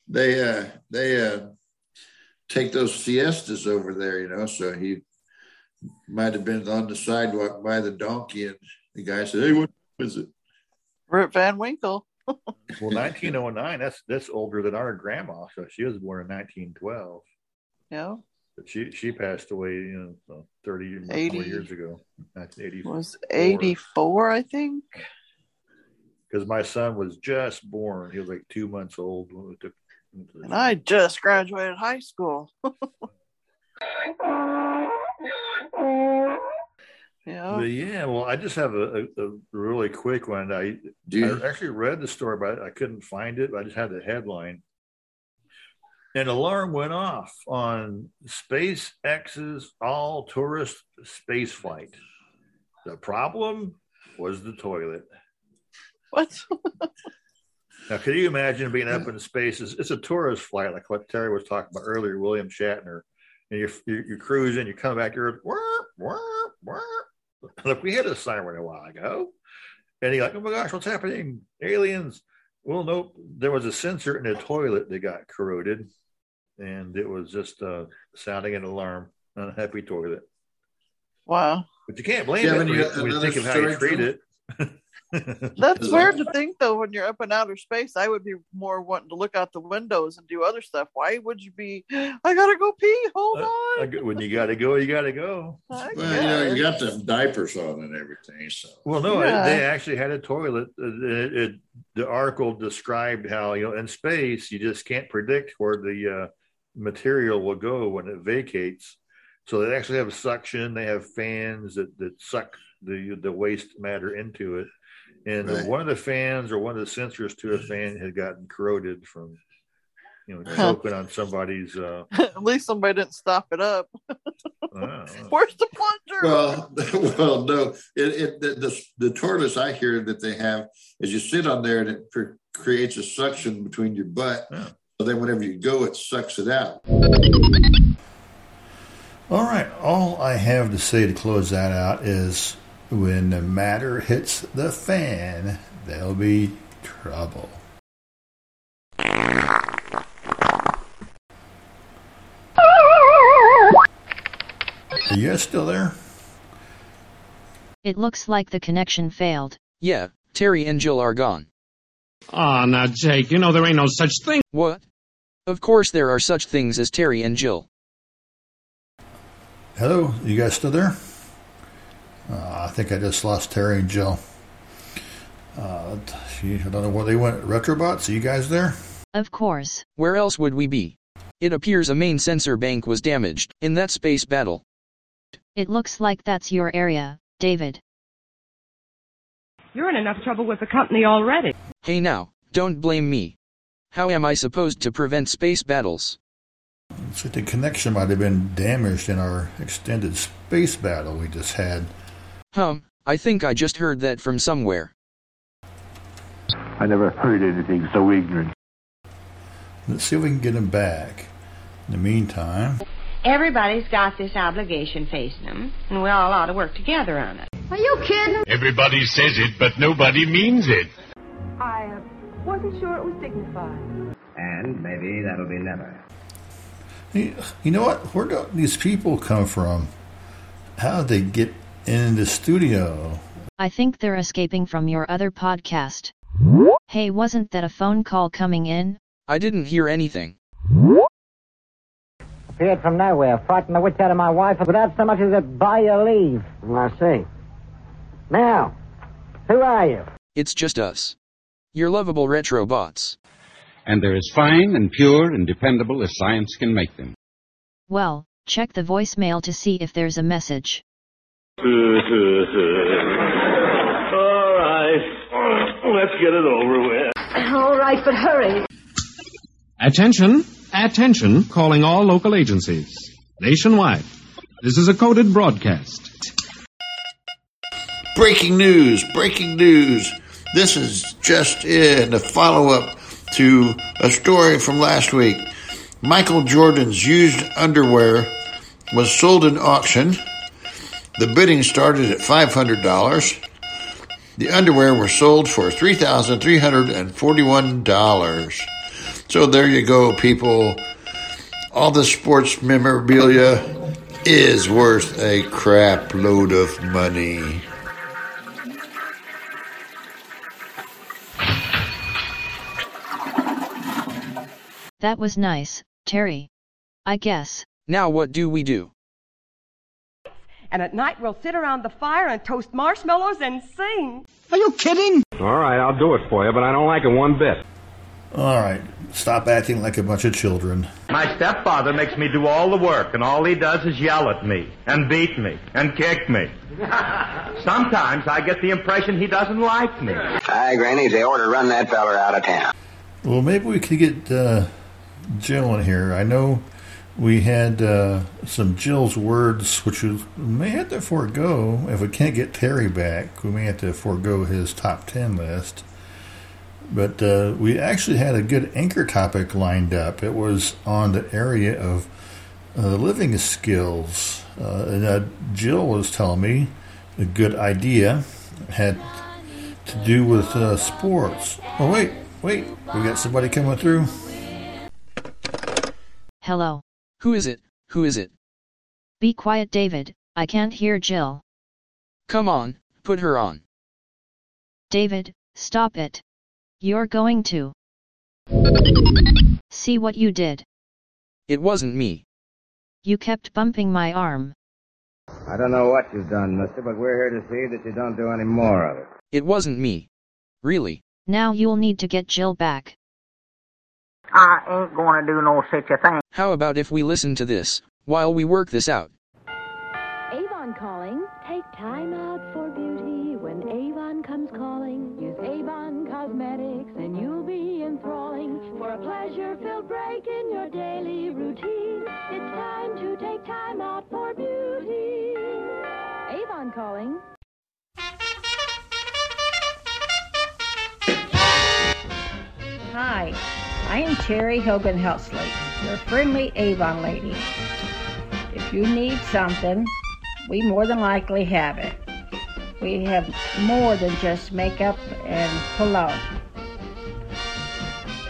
they 0.09 0.43
uh 0.43 0.65
they 0.91 1.25
uh 1.25 1.41
take 2.49 2.73
those 2.73 2.95
siestas 2.95 3.67
over 3.67 3.95
there, 3.95 4.21
you 4.21 4.29
know. 4.29 4.47
So 4.47 4.73
he 4.73 5.03
might 6.09 6.33
have 6.35 6.45
been 6.45 6.69
on 6.69 6.87
the 6.87 6.97
sidewalk 6.97 7.63
by 7.63 7.81
the 7.81 7.91
donkey, 7.91 8.47
and 8.47 8.57
the 8.95 9.03
guy 9.03 9.25
said, 9.25 9.43
"Hey, 9.43 9.53
what 9.53 9.71
is 9.99 10.17
it?" 10.17 10.29
Rip 11.09 11.33
Van 11.33 11.59
Winkle. 11.59 12.07
Well, 12.81 12.91
1909, 12.91 13.79
that's 13.79 14.03
that's 14.09 14.29
older 14.31 14.61
than 14.63 14.75
our 14.75 14.95
grandma. 14.95 15.47
So 15.55 15.67
she 15.71 15.85
was 15.85 15.99
born 15.99 16.23
in 16.23 16.29
1912. 16.29 17.23
Yeah. 17.91 18.17
But 18.57 18.69
she 18.69 18.91
she 18.91 19.13
passed 19.13 19.51
away, 19.53 19.73
you 19.75 20.17
know, 20.27 20.47
30 20.65 20.89
years, 20.89 21.09
80. 21.11 21.37
years 21.39 21.71
ago, 21.71 22.01
1984. 22.33 22.93
Was 22.93 23.17
84, 23.31 24.31
I 24.31 24.43
think. 24.43 24.85
Because 26.29 26.49
my 26.49 26.63
son 26.63 26.97
was 26.97 27.19
just 27.19 27.71
born. 27.71 28.11
He 28.11 28.19
was 28.19 28.29
like 28.29 28.43
two 28.49 28.67
months 28.67 28.99
old. 28.99 29.33
when 29.33 29.49
we 29.51 29.57
took 29.57 29.65
him 29.65 29.71
to 29.71 29.73
the- 29.77 29.84
And 30.43 30.55
I 30.55 30.75
just 30.75 31.21
graduated 31.21 31.77
high 31.77 31.99
school. 32.01 32.51
yeah. 37.27 37.57
But 37.57 37.63
yeah, 37.71 38.05
well, 38.05 38.25
I 38.25 38.37
just 38.37 38.57
have 38.57 38.75
a, 38.75 39.07
a, 39.17 39.27
a 39.27 39.31
really 39.53 39.89
quick 39.89 40.29
one. 40.29 40.53
I, 40.53 40.77
you- 41.09 41.41
I 41.43 41.49
actually 41.49 41.71
read 41.71 42.01
the 42.01 42.09
story, 42.09 42.37
but 42.39 42.63
I 42.63 42.71
couldn't 42.71 43.03
find 43.03 43.39
it. 43.39 43.51
I 43.57 43.63
just 43.65 43.77
had 43.77 43.91
the 43.91 44.01
headline. 44.01 44.63
An 46.17 46.29
alarm 46.29 46.73
went 46.73 46.93
off 46.93 47.35
on 47.49 48.11
SpaceX's 48.27 49.73
all 49.81 50.27
tourist 50.27 50.77
space 51.03 51.51
flight. 51.51 51.91
The 52.87 52.97
problem 52.97 53.75
was 54.19 54.43
the 54.43 54.53
toilet. 54.53 55.05
What? 56.11 56.39
Now, 57.91 57.99
could 57.99 58.15
you 58.17 58.27
imagine 58.27 58.73
being 58.73 58.89
up 58.89 59.07
in 59.09 59.19
space? 59.19 59.61
It's, 59.61 59.75
it's 59.75 59.91
a 59.91 59.97
tourist 59.97 60.43
flight, 60.43 60.73
like 60.73 60.89
what 60.89 61.09
Terry 61.09 61.33
was 61.33 61.45
talking 61.45 61.69
about 61.73 61.85
earlier, 61.87 62.19
William 62.19 62.49
Shatner. 62.49 63.01
And 63.51 63.61
you're, 63.61 63.71
you're, 63.87 64.07
you're 64.07 64.19
cruising, 64.19 64.67
you 64.67 64.75
come 64.75 64.97
back, 64.97 65.15
you're, 65.15 65.41
"Wah, 65.45 65.55
wah, 65.99 66.19
wah." 66.63 66.81
look, 67.65 67.83
we 67.83 67.93
had 67.93 68.07
a 68.07 68.17
siren 68.17 68.59
a 68.59 68.63
while 68.63 68.85
ago. 68.89 69.29
And 70.01 70.15
you're 70.15 70.25
like, 70.25 70.35
oh 70.35 70.41
my 70.41 70.51
gosh, 70.51 70.73
what's 70.73 70.87
happening? 70.87 71.43
Aliens. 71.63 72.23
Well, 72.63 72.85
nope. 72.85 73.15
There 73.39 73.51
was 73.51 73.67
a 73.67 73.73
sensor 73.73 74.17
in 74.17 74.25
the 74.25 74.35
toilet 74.41 74.89
that 74.89 74.99
got 75.01 75.29
corroded, 75.29 75.91
and 76.59 76.97
it 76.97 77.09
was 77.09 77.31
just 77.31 77.63
uh, 77.63 77.85
sounding 78.17 78.55
an 78.55 78.65
alarm 78.65 79.11
on 79.37 79.49
a 79.51 79.53
happy 79.55 79.83
toilet. 79.83 80.23
Wow. 81.27 81.65
But 81.87 81.99
you 81.99 82.05
can't 82.05 82.27
blame 82.27 82.47
Yeah, 82.47 82.55
it 82.55 82.59
when 82.59 82.69
when 82.71 82.79
you- 82.79 82.85
you, 82.85 83.03
when 83.03 83.13
you 83.13 83.21
think 83.21 83.37
of 83.37 83.45
how 83.45 83.59
you 83.59 83.77
treat 83.77 83.99
Joe? 83.99 84.15
it. 84.59 84.71
That's 85.57 85.89
weird 85.93 86.17
to 86.19 86.25
think, 86.33 86.59
though, 86.59 86.79
when 86.79 86.93
you're 86.93 87.07
up 87.07 87.21
in 87.23 87.33
outer 87.33 87.57
space. 87.57 87.97
I 87.97 88.09
would 88.09 88.25
be 88.25 88.35
more 88.55 88.81
wanting 88.83 89.09
to 89.11 89.15
look 89.15 89.37
out 89.37 89.53
the 89.53 89.61
windows 89.61 90.19
and 90.19 90.27
do 90.27 90.43
other 90.43 90.61
stuff. 90.61 90.89
Why 90.95 91.19
would 91.19 91.43
you 91.43 91.53
be, 91.53 91.85
I 91.93 92.35
gotta 92.35 92.57
go 92.59 92.73
pee, 92.73 93.07
hold 93.15 93.39
Uh, 93.41 93.45
on. 93.45 93.81
I 93.99 94.03
when 94.03 94.21
you 94.21 94.31
got 94.31 94.47
to 94.47 94.57
go, 94.57 94.77
you 94.77 94.87
got 94.87 95.03
to 95.03 95.13
go. 95.13 95.61
I 95.71 95.89
Well, 95.97 96.23
you 96.23 96.29
know, 96.29 96.55
you 96.55 96.63
got 96.63 96.79
the 96.79 97.03
diapers 97.05 97.57
on 97.57 97.81
and 97.81 97.97
everything. 97.97 98.49
So 98.51 98.69
Well, 98.85 99.01
no, 99.01 99.23
Yeah. 99.23 99.45
they 99.45 99.63
actually 99.65 99.97
had 99.97 100.11
a 100.11 100.19
toilet. 100.19 100.69
It, 100.79 101.35
it, 101.35 101.55
the 101.95 102.09
article 102.09 102.55
described 102.55 103.29
how 103.29 103.55
you 103.55 103.65
know 103.65 103.77
in 103.77 103.89
space 103.89 104.51
you 104.51 104.59
just 104.59 104.85
can't 104.85 105.09
predict 105.09 105.55
where 105.59 105.77
the 105.77 106.23
uh, 106.25 106.29
material 106.77 107.41
will 107.41 107.55
go 107.57 107.89
when 107.89 108.09
it 108.09 108.19
vacates. 108.19 108.97
So 109.47 109.61
they 109.61 109.77
actually 109.77 109.99
have 109.99 110.15
suction. 110.15 110.73
They 110.75 110.87
have 110.87 111.11
fans 111.13 111.75
that, 111.75 111.97
that 111.99 112.21
suck 112.21 112.57
the 112.83 113.17
the 113.21 113.33
waste 113.33 113.79
matter 113.79 114.17
into 114.17 114.59
it. 114.59 114.69
And 115.27 115.49
Right. 115.49 115.67
one 115.67 115.81
of 115.81 115.87
the 115.87 115.97
fans 115.97 116.53
or 116.53 116.59
one 116.59 116.79
of 116.79 116.85
the 116.85 116.91
sensors 117.01 117.37
to 117.39 117.55
a 117.55 117.59
fan 117.59 117.97
had 117.99 118.15
gotten 118.15 118.47
corroded 118.49 119.07
from 119.07 119.37
you 120.27 120.35
know 120.37 120.43
Huh. 120.47 120.75
choking 120.75 120.93
on 120.93 121.09
somebody's. 121.11 121.77
Uh, 121.77 122.05
At 122.13 122.43
least 122.43 122.67
somebody 122.67 122.95
didn't 123.01 123.15
stop 123.15 123.47
it 123.53 123.61
up. 123.61 123.89
Where's 124.71 125.55
the 125.57 125.69
plunger? 125.75 126.21
well, 126.23 126.73
well, 127.19 127.45
no. 127.45 127.75
It, 127.97 128.09
it 128.23 128.41
the, 128.41 128.55
the 128.55 128.83
the 128.99 129.11
tortoise 129.11 129.57
I 129.57 129.73
hear 129.73 130.01
that 130.05 130.21
they 130.21 130.35
have 130.35 130.69
is 131.01 131.13
you 131.13 131.19
sit 131.21 131.47
on 131.47 131.63
there 131.63 131.81
and 131.81 131.89
it 131.91 132.11
pr- 132.11 132.33
creates 132.53 132.97
a 132.97 133.03
suction 133.03 133.63
between 133.63 133.95
your 133.95 134.07
butt. 134.07 134.47
Yeah. 134.51 134.69
So 135.01 135.07
then 135.07 135.21
whenever 135.21 135.43
you 135.45 135.59
go, 135.59 135.85
it 135.85 135.97
sucks 135.97 136.39
it 136.39 136.49
out. 136.49 136.81
All 139.31 139.43
right. 139.43 139.67
All 139.81 140.21
I 140.21 140.35
have 140.35 140.71
to 140.71 140.79
say 140.79 141.07
to 141.07 141.13
close 141.13 141.51
that 141.51 141.73
out 141.73 142.03
is 142.05 142.57
when 143.01 143.31
the 143.31 143.43
matter 143.43 144.01
hits 144.01 144.41
the 144.55 144.71
fan, 144.71 145.59
there'll 145.87 146.15
be 146.15 146.51
trouble. 146.83 147.49
Are 155.11 155.17
you 155.17 155.29
guys 155.29 155.43
still 155.43 155.67
there? 155.67 155.93
It 157.83 157.99
looks 157.99 158.29
like 158.29 158.51
the 158.51 158.61
connection 158.61 159.11
failed. 159.11 159.59
Yeah, 159.81 160.09
Terry 160.33 160.65
and 160.67 160.81
Jill 160.81 161.01
are 161.01 161.15
gone. 161.15 161.47
Aw, 162.33 162.65
now, 162.65 162.87
Jake, 162.87 163.31
you 163.31 163.39
know 163.39 163.53
there 163.53 163.67
ain't 163.67 163.77
no 163.77 163.87
such 163.87 164.13
thing. 164.25 164.41
What? 164.53 164.81
Of 165.47 165.61
course 165.61 165.91
there 165.91 166.11
are 166.11 166.19
such 166.19 166.47
things 166.47 166.79
as 166.79 166.91
Terry 166.91 167.23
and 167.23 167.37
Jill. 167.37 167.69
Hello, 169.77 170.15
you 170.25 170.39
guys 170.39 170.55
still 170.55 170.71
there? 170.71 170.97
Uh, 172.31 172.67
I 172.67 172.69
think 172.69 172.91
I 172.93 172.99
just 172.99 173.25
lost 173.25 173.53
Terry 173.53 173.81
and 173.81 173.89
Jill. 173.89 174.19
Uh, 175.59 175.97
gee, 176.41 176.57
I 176.57 176.69
don't 176.69 176.83
know 176.83 176.89
where 176.89 177.05
they 177.05 177.17
went. 177.17 177.43
Retrobots, 177.43 178.09
are 178.09 178.13
you 178.13 178.21
guys 178.21 178.49
there? 178.49 178.75
Of 179.13 179.31
course. 179.31 179.85
Where 179.97 180.17
else 180.17 180.39
would 180.39 180.55
we 180.55 180.67
be? 180.67 180.97
It 181.41 181.53
appears 181.53 181.89
a 181.89 181.95
main 181.95 182.19
sensor 182.19 182.57
bank 182.57 182.87
was 182.87 183.01
damaged 183.01 183.53
in 183.61 183.75
that 183.75 183.91
space 183.91 184.25
battle. 184.25 184.63
It 185.55 185.69
looks 185.69 186.01
like 186.01 186.25
that's 186.25 186.51
your 186.51 186.75
area, 186.75 187.19
David. 187.39 187.79
You're 189.75 189.91
in 189.91 189.97
enough 189.97 190.23
trouble 190.25 190.47
with 190.47 190.61
the 190.61 190.67
company 190.67 191.05
already. 191.05 191.55
Hey 191.83 192.01
now, 192.01 192.33
don't 192.53 192.81
blame 192.81 193.11
me. 193.11 193.37
How 193.93 194.11
am 194.11 194.25
I 194.25 194.35
supposed 194.35 194.81
to 194.81 194.93
prevent 194.93 195.29
space 195.29 195.63
battles? 195.63 196.19
Looks 196.91 197.25
like 197.25 197.35
the 197.35 197.43
connection 197.43 197.93
might 197.93 198.11
have 198.11 198.19
been 198.19 198.55
damaged 198.55 199.09
in 199.09 199.19
our 199.19 199.51
extended 199.61 200.17
space 200.17 200.77
battle 200.77 201.17
we 201.17 201.29
just 201.29 201.55
had. 201.55 201.85
Hum, 202.55 202.85
I 203.05 203.17
think 203.17 203.43
I 203.43 203.53
just 203.53 203.79
heard 203.79 203.99
that 204.01 204.21
from 204.21 204.39
somewhere. 204.39 204.93
I 206.79 206.87
never 206.87 207.11
heard 207.11 207.43
anything 207.43 207.89
so 207.93 208.13
ignorant. 208.13 208.55
Let's 209.89 210.05
see 210.05 210.15
if 210.15 210.23
we 210.23 210.29
can 210.29 210.39
get 210.39 210.55
him 210.55 210.71
back. 210.71 211.27
In 211.89 211.93
the 211.93 211.99
meantime, 211.99 212.81
Everybody's 213.25 213.89
got 213.89 214.17
this 214.19 214.37
obligation 214.37 215.07
facing 215.07 215.47
them, 215.47 215.73
and 215.91 216.01
we 216.01 216.11
all 216.11 216.31
ought 216.31 216.47
to 216.47 216.53
work 216.53 216.75
together 216.75 217.19
on 217.19 217.39
it. 217.39 217.49
Are 217.71 217.77
you 217.77 217.97
kidding? 218.07 218.45
Everybody 218.47 219.05
says 219.05 219.33
it, 219.37 219.55
but 219.59 219.73
nobody 219.79 220.25
means 220.25 220.69
it. 220.69 220.89
I 221.59 221.87
uh, 221.87 222.01
wasn't 222.45 222.79
sure 222.79 222.97
it 222.99 223.05
was 223.05 223.15
dignified. 223.21 224.15
And 224.37 224.81
maybe 224.81 225.23
that'll 225.23 225.49
be 225.49 225.59
never. 225.59 226.05
you, 227.15 227.35
you 227.65 227.71
know 227.73 227.83
what? 227.83 228.15
Where 228.15 228.27
do 228.27 228.47
these 228.53 228.77
people 228.77 229.19
come 229.19 229.47
from? 229.47 229.89
How 230.79 231.03
did 231.03 231.09
they 231.09 231.21
get 231.23 231.55
in 231.87 232.17
the 232.17 232.27
studio? 232.27 233.19
I 233.59 233.69
think 233.69 233.99
they're 233.99 234.17
escaping 234.17 234.67
from 234.67 234.89
your 234.89 235.11
other 235.11 235.31
podcast. 235.31 236.11
Hey, 236.89 237.11
wasn't 237.11 237.51
that 237.53 237.65
a 237.65 237.69
phone 237.69 238.05
call 238.05 238.31
coming 238.31 238.67
in? 238.67 238.99
I 239.29 239.39
didn't 239.39 239.67
hear 239.67 239.89
anything. 239.89 240.37
Appeared 242.49 242.83
from 242.83 242.97
nowhere, 242.97 243.43
frightened 243.47 243.75
the 243.75 243.81
witch 243.81 243.99
out 243.99 244.11
of 244.11 244.17
my 244.17 244.31
wife 244.31 244.59
without 244.61 244.97
so 244.97 245.05
much 245.05 245.21
as 245.21 245.33
a 245.33 245.41
by 245.41 245.81
your 245.81 246.05
leave. 246.05 246.43
Mm, 246.63 246.79
I 246.79 246.99
see. 246.99 247.27
Now, 248.31 248.77
who 249.49 249.61
are 249.61 249.87
you? 249.89 250.05
It's 250.35 250.55
just 250.55 250.79
us. 250.79 251.17
Your 251.73 251.91
lovable 251.91 252.29
retro 252.29 252.65
bots. 252.67 253.17
And 253.87 254.03
they're 254.03 254.17
as 254.17 254.31
fine 254.35 254.77
and 254.77 254.91
pure 254.91 255.33
and 255.33 255.47
dependable 255.47 256.03
as 256.03 256.17
science 256.17 256.57
can 256.57 256.73
make 256.73 256.97
them. 256.97 257.15
Well, 257.89 258.25
check 258.47 258.73
the 258.73 258.83
voicemail 258.83 259.43
to 259.43 259.53
see 259.53 259.77
if 259.77 259.93
there's 259.93 260.19
a 260.19 260.23
message. 260.23 260.83
All 264.15 264.55
right. 264.59 265.01
Let's 265.95 266.13
get 266.21 266.33
it 266.35 266.45
over 266.45 266.81
with. 266.89 267.13
All 267.55 267.77
right, 267.79 268.05
but 268.05 268.15
hurry. 268.15 268.67
Attention, 269.81 270.45
attention, 270.73 271.45
calling 271.45 271.85
all 271.85 272.03
local 272.05 272.35
agencies. 272.35 272.95
Nationwide. 273.41 274.03
This 274.63 274.77
is 274.79 274.89
a 274.89 274.95
coded 274.95 275.33
broadcast. 275.33 276.11
Breaking 278.17 278.57
news, 278.57 279.05
breaking 279.13 279.57
news. 279.57 280.13
This 280.55 280.77
is 280.77 281.15
just 281.23 281.65
in 281.65 282.15
a 282.15 282.19
follow 282.19 282.69
up 282.73 282.99
to 283.35 283.75
a 284.01 284.11
story 284.11 284.59
from 284.59 284.79
last 284.81 285.13
week. 285.13 285.37
Michael 286.03 286.43
Jordan's 286.43 287.05
used 287.07 287.45
underwear 287.57 288.27
was 288.95 289.11
sold 289.11 289.45
in 289.45 289.59
auction. 289.59 290.15
The 291.19 291.27
bidding 291.29 291.63
started 291.63 292.11
at 292.11 292.19
$500. 292.19 293.51
The 294.37 294.51
underwear 294.51 294.93
were 294.95 295.07
sold 295.07 295.49
for 295.49 295.71
$3,341. 295.71 298.61
So 299.31 299.47
there 299.47 299.69
you 299.69 299.87
go, 299.87 300.13
people. 300.17 300.75
All 301.73 301.93
the 301.93 302.03
sports 302.05 302.61
memorabilia 302.63 303.63
is 304.25 304.69
worth 304.69 305.17
a 305.21 305.45
crap 305.51 306.13
load 306.15 306.51
of 306.53 306.83
money. 306.85 307.63
That 315.01 315.19
was 315.19 315.37
nice, 315.37 315.83
Terry. 316.07 316.49
I 317.05 317.19
guess. 317.19 317.67
Now 317.87 318.09
what 318.09 318.33
do 318.33 318.49
we 318.49 318.63
do? 318.63 318.94
And 320.75 320.83
at 320.83 320.93
night 320.93 321.21
we'll 321.21 321.37
sit 321.41 321.55
around 321.55 321.85
the 321.85 321.89
fire 321.89 322.27
and 322.27 322.45
toast 322.45 322.75
marshmallows 322.75 323.41
and 323.41 323.63
sing. 323.77 324.27
Are 324.51 324.59
you 324.59 324.73
kidding? 324.73 325.23
All 325.39 325.57
right, 325.57 325.79
I'll 325.79 325.97
do 325.97 326.17
it 326.17 326.29
for 326.29 326.45
you, 326.45 326.53
but 326.53 326.65
I 326.65 326.73
don't 326.73 326.89
like 326.89 327.05
it 327.05 327.11
one 327.11 327.39
bit. 327.39 327.65
All 328.35 328.57
right, 328.57 328.81
stop 329.13 329.47
acting 329.47 329.83
like 329.83 329.99
a 329.99 330.03
bunch 330.03 330.25
of 330.25 330.35
children. 330.35 330.89
My 331.11 331.33
stepfather 331.37 331.93
makes 331.93 332.19
me 332.19 332.27
do 332.27 332.49
all 332.49 332.71
the 332.71 332.77
work, 332.77 333.15
and 333.15 333.23
all 333.23 333.45
he 333.45 333.55
does 333.55 333.87
is 333.87 334.01
yell 334.01 334.29
at 334.29 334.45
me, 334.45 334.69
and 334.87 335.09
beat 335.09 335.39
me, 335.39 335.61
and 335.75 335.95
kick 335.95 336.29
me. 336.29 336.51
Sometimes 337.63 338.27
I 338.27 338.43
get 338.45 338.61
the 338.61 338.71
impression 338.71 339.17
he 339.17 339.29
doesn't 339.29 339.61
like 339.61 340.03
me. 340.03 340.13
Hi, 340.13 340.75
Granny. 340.75 341.07
They 341.07 341.23
order 341.23 341.49
run 341.49 341.69
that 341.69 341.89
feller 341.89 342.19
out 342.19 342.35
of 342.35 342.43
town. 342.43 342.75
Well, 343.23 343.43
maybe 343.43 343.67
we 343.67 343.79
could 343.79 344.01
get 344.01 344.29
uh, 344.33 344.67
Jill 345.39 345.73
in 345.77 345.85
here. 345.85 346.13
I 346.13 346.25
know 346.25 346.61
we 347.17 347.43
had 347.43 347.81
uh, 347.81 348.25
some 348.45 348.77
Jill's 348.77 349.17
words, 349.17 349.85
which 349.85 350.03
we 350.03 350.21
may 350.37 350.71
have 350.71 350.89
to 350.89 351.01
forego 351.01 351.87
if 351.89 352.01
we 352.01 352.09
can't 352.09 352.35
get 352.35 352.53
Terry 352.53 352.89
back. 352.89 353.45
We 353.45 353.51
may 353.51 353.65
have 353.67 353.79
to 353.79 353.93
forego 353.93 354.45
his 354.45 354.73
top 354.73 355.07
ten 355.07 355.37
list. 355.37 355.85
But 356.93 357.23
uh, 357.23 357.55
we 357.59 357.79
actually 357.79 358.19
had 358.19 358.35
a 358.35 358.43
good 358.43 358.71
anchor 358.75 359.07
topic 359.07 359.55
lined 359.55 359.95
up. 359.95 360.23
It 360.23 360.35
was 360.35 360.77
on 360.85 361.13
the 361.13 361.33
area 361.33 361.81
of 361.81 362.07
uh, 362.77 362.97
living 362.97 363.37
skills. 363.39 364.45
Uh, 364.61 364.85
and 364.89 365.05
uh, 365.05 365.21
Jill 365.53 365.87
was 365.87 366.11
telling 366.11 366.41
me 366.41 366.69
a 367.19 367.25
good 367.25 367.55
idea 367.55 368.25
had 368.71 368.99
to 369.87 370.05
do 370.05 370.25
with 370.25 370.55
uh, 370.57 370.77
sports. 370.77 371.59
Oh, 371.79 371.91
wait, 371.91 372.13
wait. 372.43 372.67
We 372.95 373.03
got 373.03 373.19
somebody 373.19 373.49
coming 373.49 373.77
through. 373.77 374.07
Hello. 376.41 376.84
Who 377.25 377.33
is 377.33 377.47
it? 377.47 377.63
Who 377.89 378.05
is 378.05 378.19
it? 378.19 378.31
Be 379.19 379.33
quiet, 379.33 379.71
David. 379.71 380.15
I 380.37 380.45
can't 380.45 380.75
hear 380.75 380.99
Jill. 380.99 381.41
Come 382.29 382.51
on, 382.51 382.77
put 383.03 383.19
her 383.21 383.39
on. 383.39 383.63
David, 384.91 385.33
stop 385.55 385.97
it. 385.97 386.21
You're 386.81 387.07
going 387.07 387.43
to. 387.45 387.73
See 389.71 389.97
what 389.97 390.17
you 390.17 390.33
did. 390.33 390.63
It 391.49 391.63
wasn't 391.63 391.95
me. 391.95 392.25
You 393.05 393.17
kept 393.17 393.55
bumping 393.55 393.91
my 393.91 394.13
arm. 394.13 394.53
I 395.49 395.57
don't 395.57 395.73
know 395.73 395.89
what 395.89 396.13
you've 396.13 396.29
done, 396.29 396.61
mister, 396.61 396.83
but 396.83 396.99
we're 396.99 397.31
here 397.31 397.41
to 397.41 397.49
see 397.49 397.75
that 397.75 397.87
you 397.87 397.93
don't 397.93 398.17
do 398.17 398.33
any 398.33 398.45
more 398.45 398.87
of 398.91 398.99
it. 398.99 399.09
It 399.33 399.47
wasn't 399.47 399.79
me. 399.79 400.09
Really. 400.63 401.01
Now 401.27 401.53
you'll 401.53 401.77
need 401.77 401.99
to 402.01 402.07
get 402.07 402.27
Jill 402.27 402.55
back. 402.55 402.95
I 404.33 404.59
ain't 404.69 404.95
gonna 404.95 405.27
do 405.27 405.43
no 405.43 405.63
such 405.71 405.91
a 405.91 405.97
thing. 405.99 406.21
How 406.33 406.53
about 406.53 406.77
if 406.77 406.91
we 406.91 407.03
listen 407.03 407.35
to 407.37 407.45
this, 407.45 407.83
while 408.05 408.33
we 408.35 408.45
work 408.45 408.71
this 408.71 408.89
out? 408.89 409.11
Avon 410.33 410.75
calling. 410.79 411.25
Take 411.47 411.65
time 411.79 412.13
out 412.15 412.41
for 412.53 412.71
beauty 412.71 413.37
when 413.37 413.63
Avon 413.69 414.23
comes 414.23 414.51
calling. 414.51 415.17
Use 415.21 415.37
Avon 415.43 416.07
Cosmetics 416.11 416.91
and 416.97 417.17
you'll 417.21 417.45
be 417.45 417.85
enthralling 417.85 418.59
for 418.79 418.91
a 418.91 418.99
pleasure-filled 418.99 419.87
break 419.87 420.27
in 420.27 420.51
your 420.51 420.69
daily 420.71 421.31
routine. 421.31 422.03
It's 422.33 422.55
time 422.57 422.97
to 422.97 423.17
take 423.17 423.45
time 423.45 423.81
out 423.81 424.09
for 424.11 424.35
beauty. 424.35 425.35
Avon 426.31 426.73
calling. 426.73 427.21
Hi, 432.93 433.33
I 433.95 433.99
am 433.99 434.17
Terry 434.17 434.59
Hogan 434.59 434.99
Heltsley, 434.99 435.47
your 435.87 435.97
friendly 435.99 436.51
Avon 436.57 437.01
lady. 437.01 437.33
If 438.53 438.73
you 438.73 438.85
need 438.85 439.21
something, 439.31 439.87
we 440.49 440.63
more 440.63 440.85
than 440.85 440.99
likely 440.99 441.45
have 441.45 441.79
it. 441.79 441.95
We 442.83 443.05
have 443.05 443.33
more 443.61 443.95
than 443.95 444.11
just 444.17 444.51
makeup 444.51 444.99
and 445.27 445.63
cologne. 445.77 446.19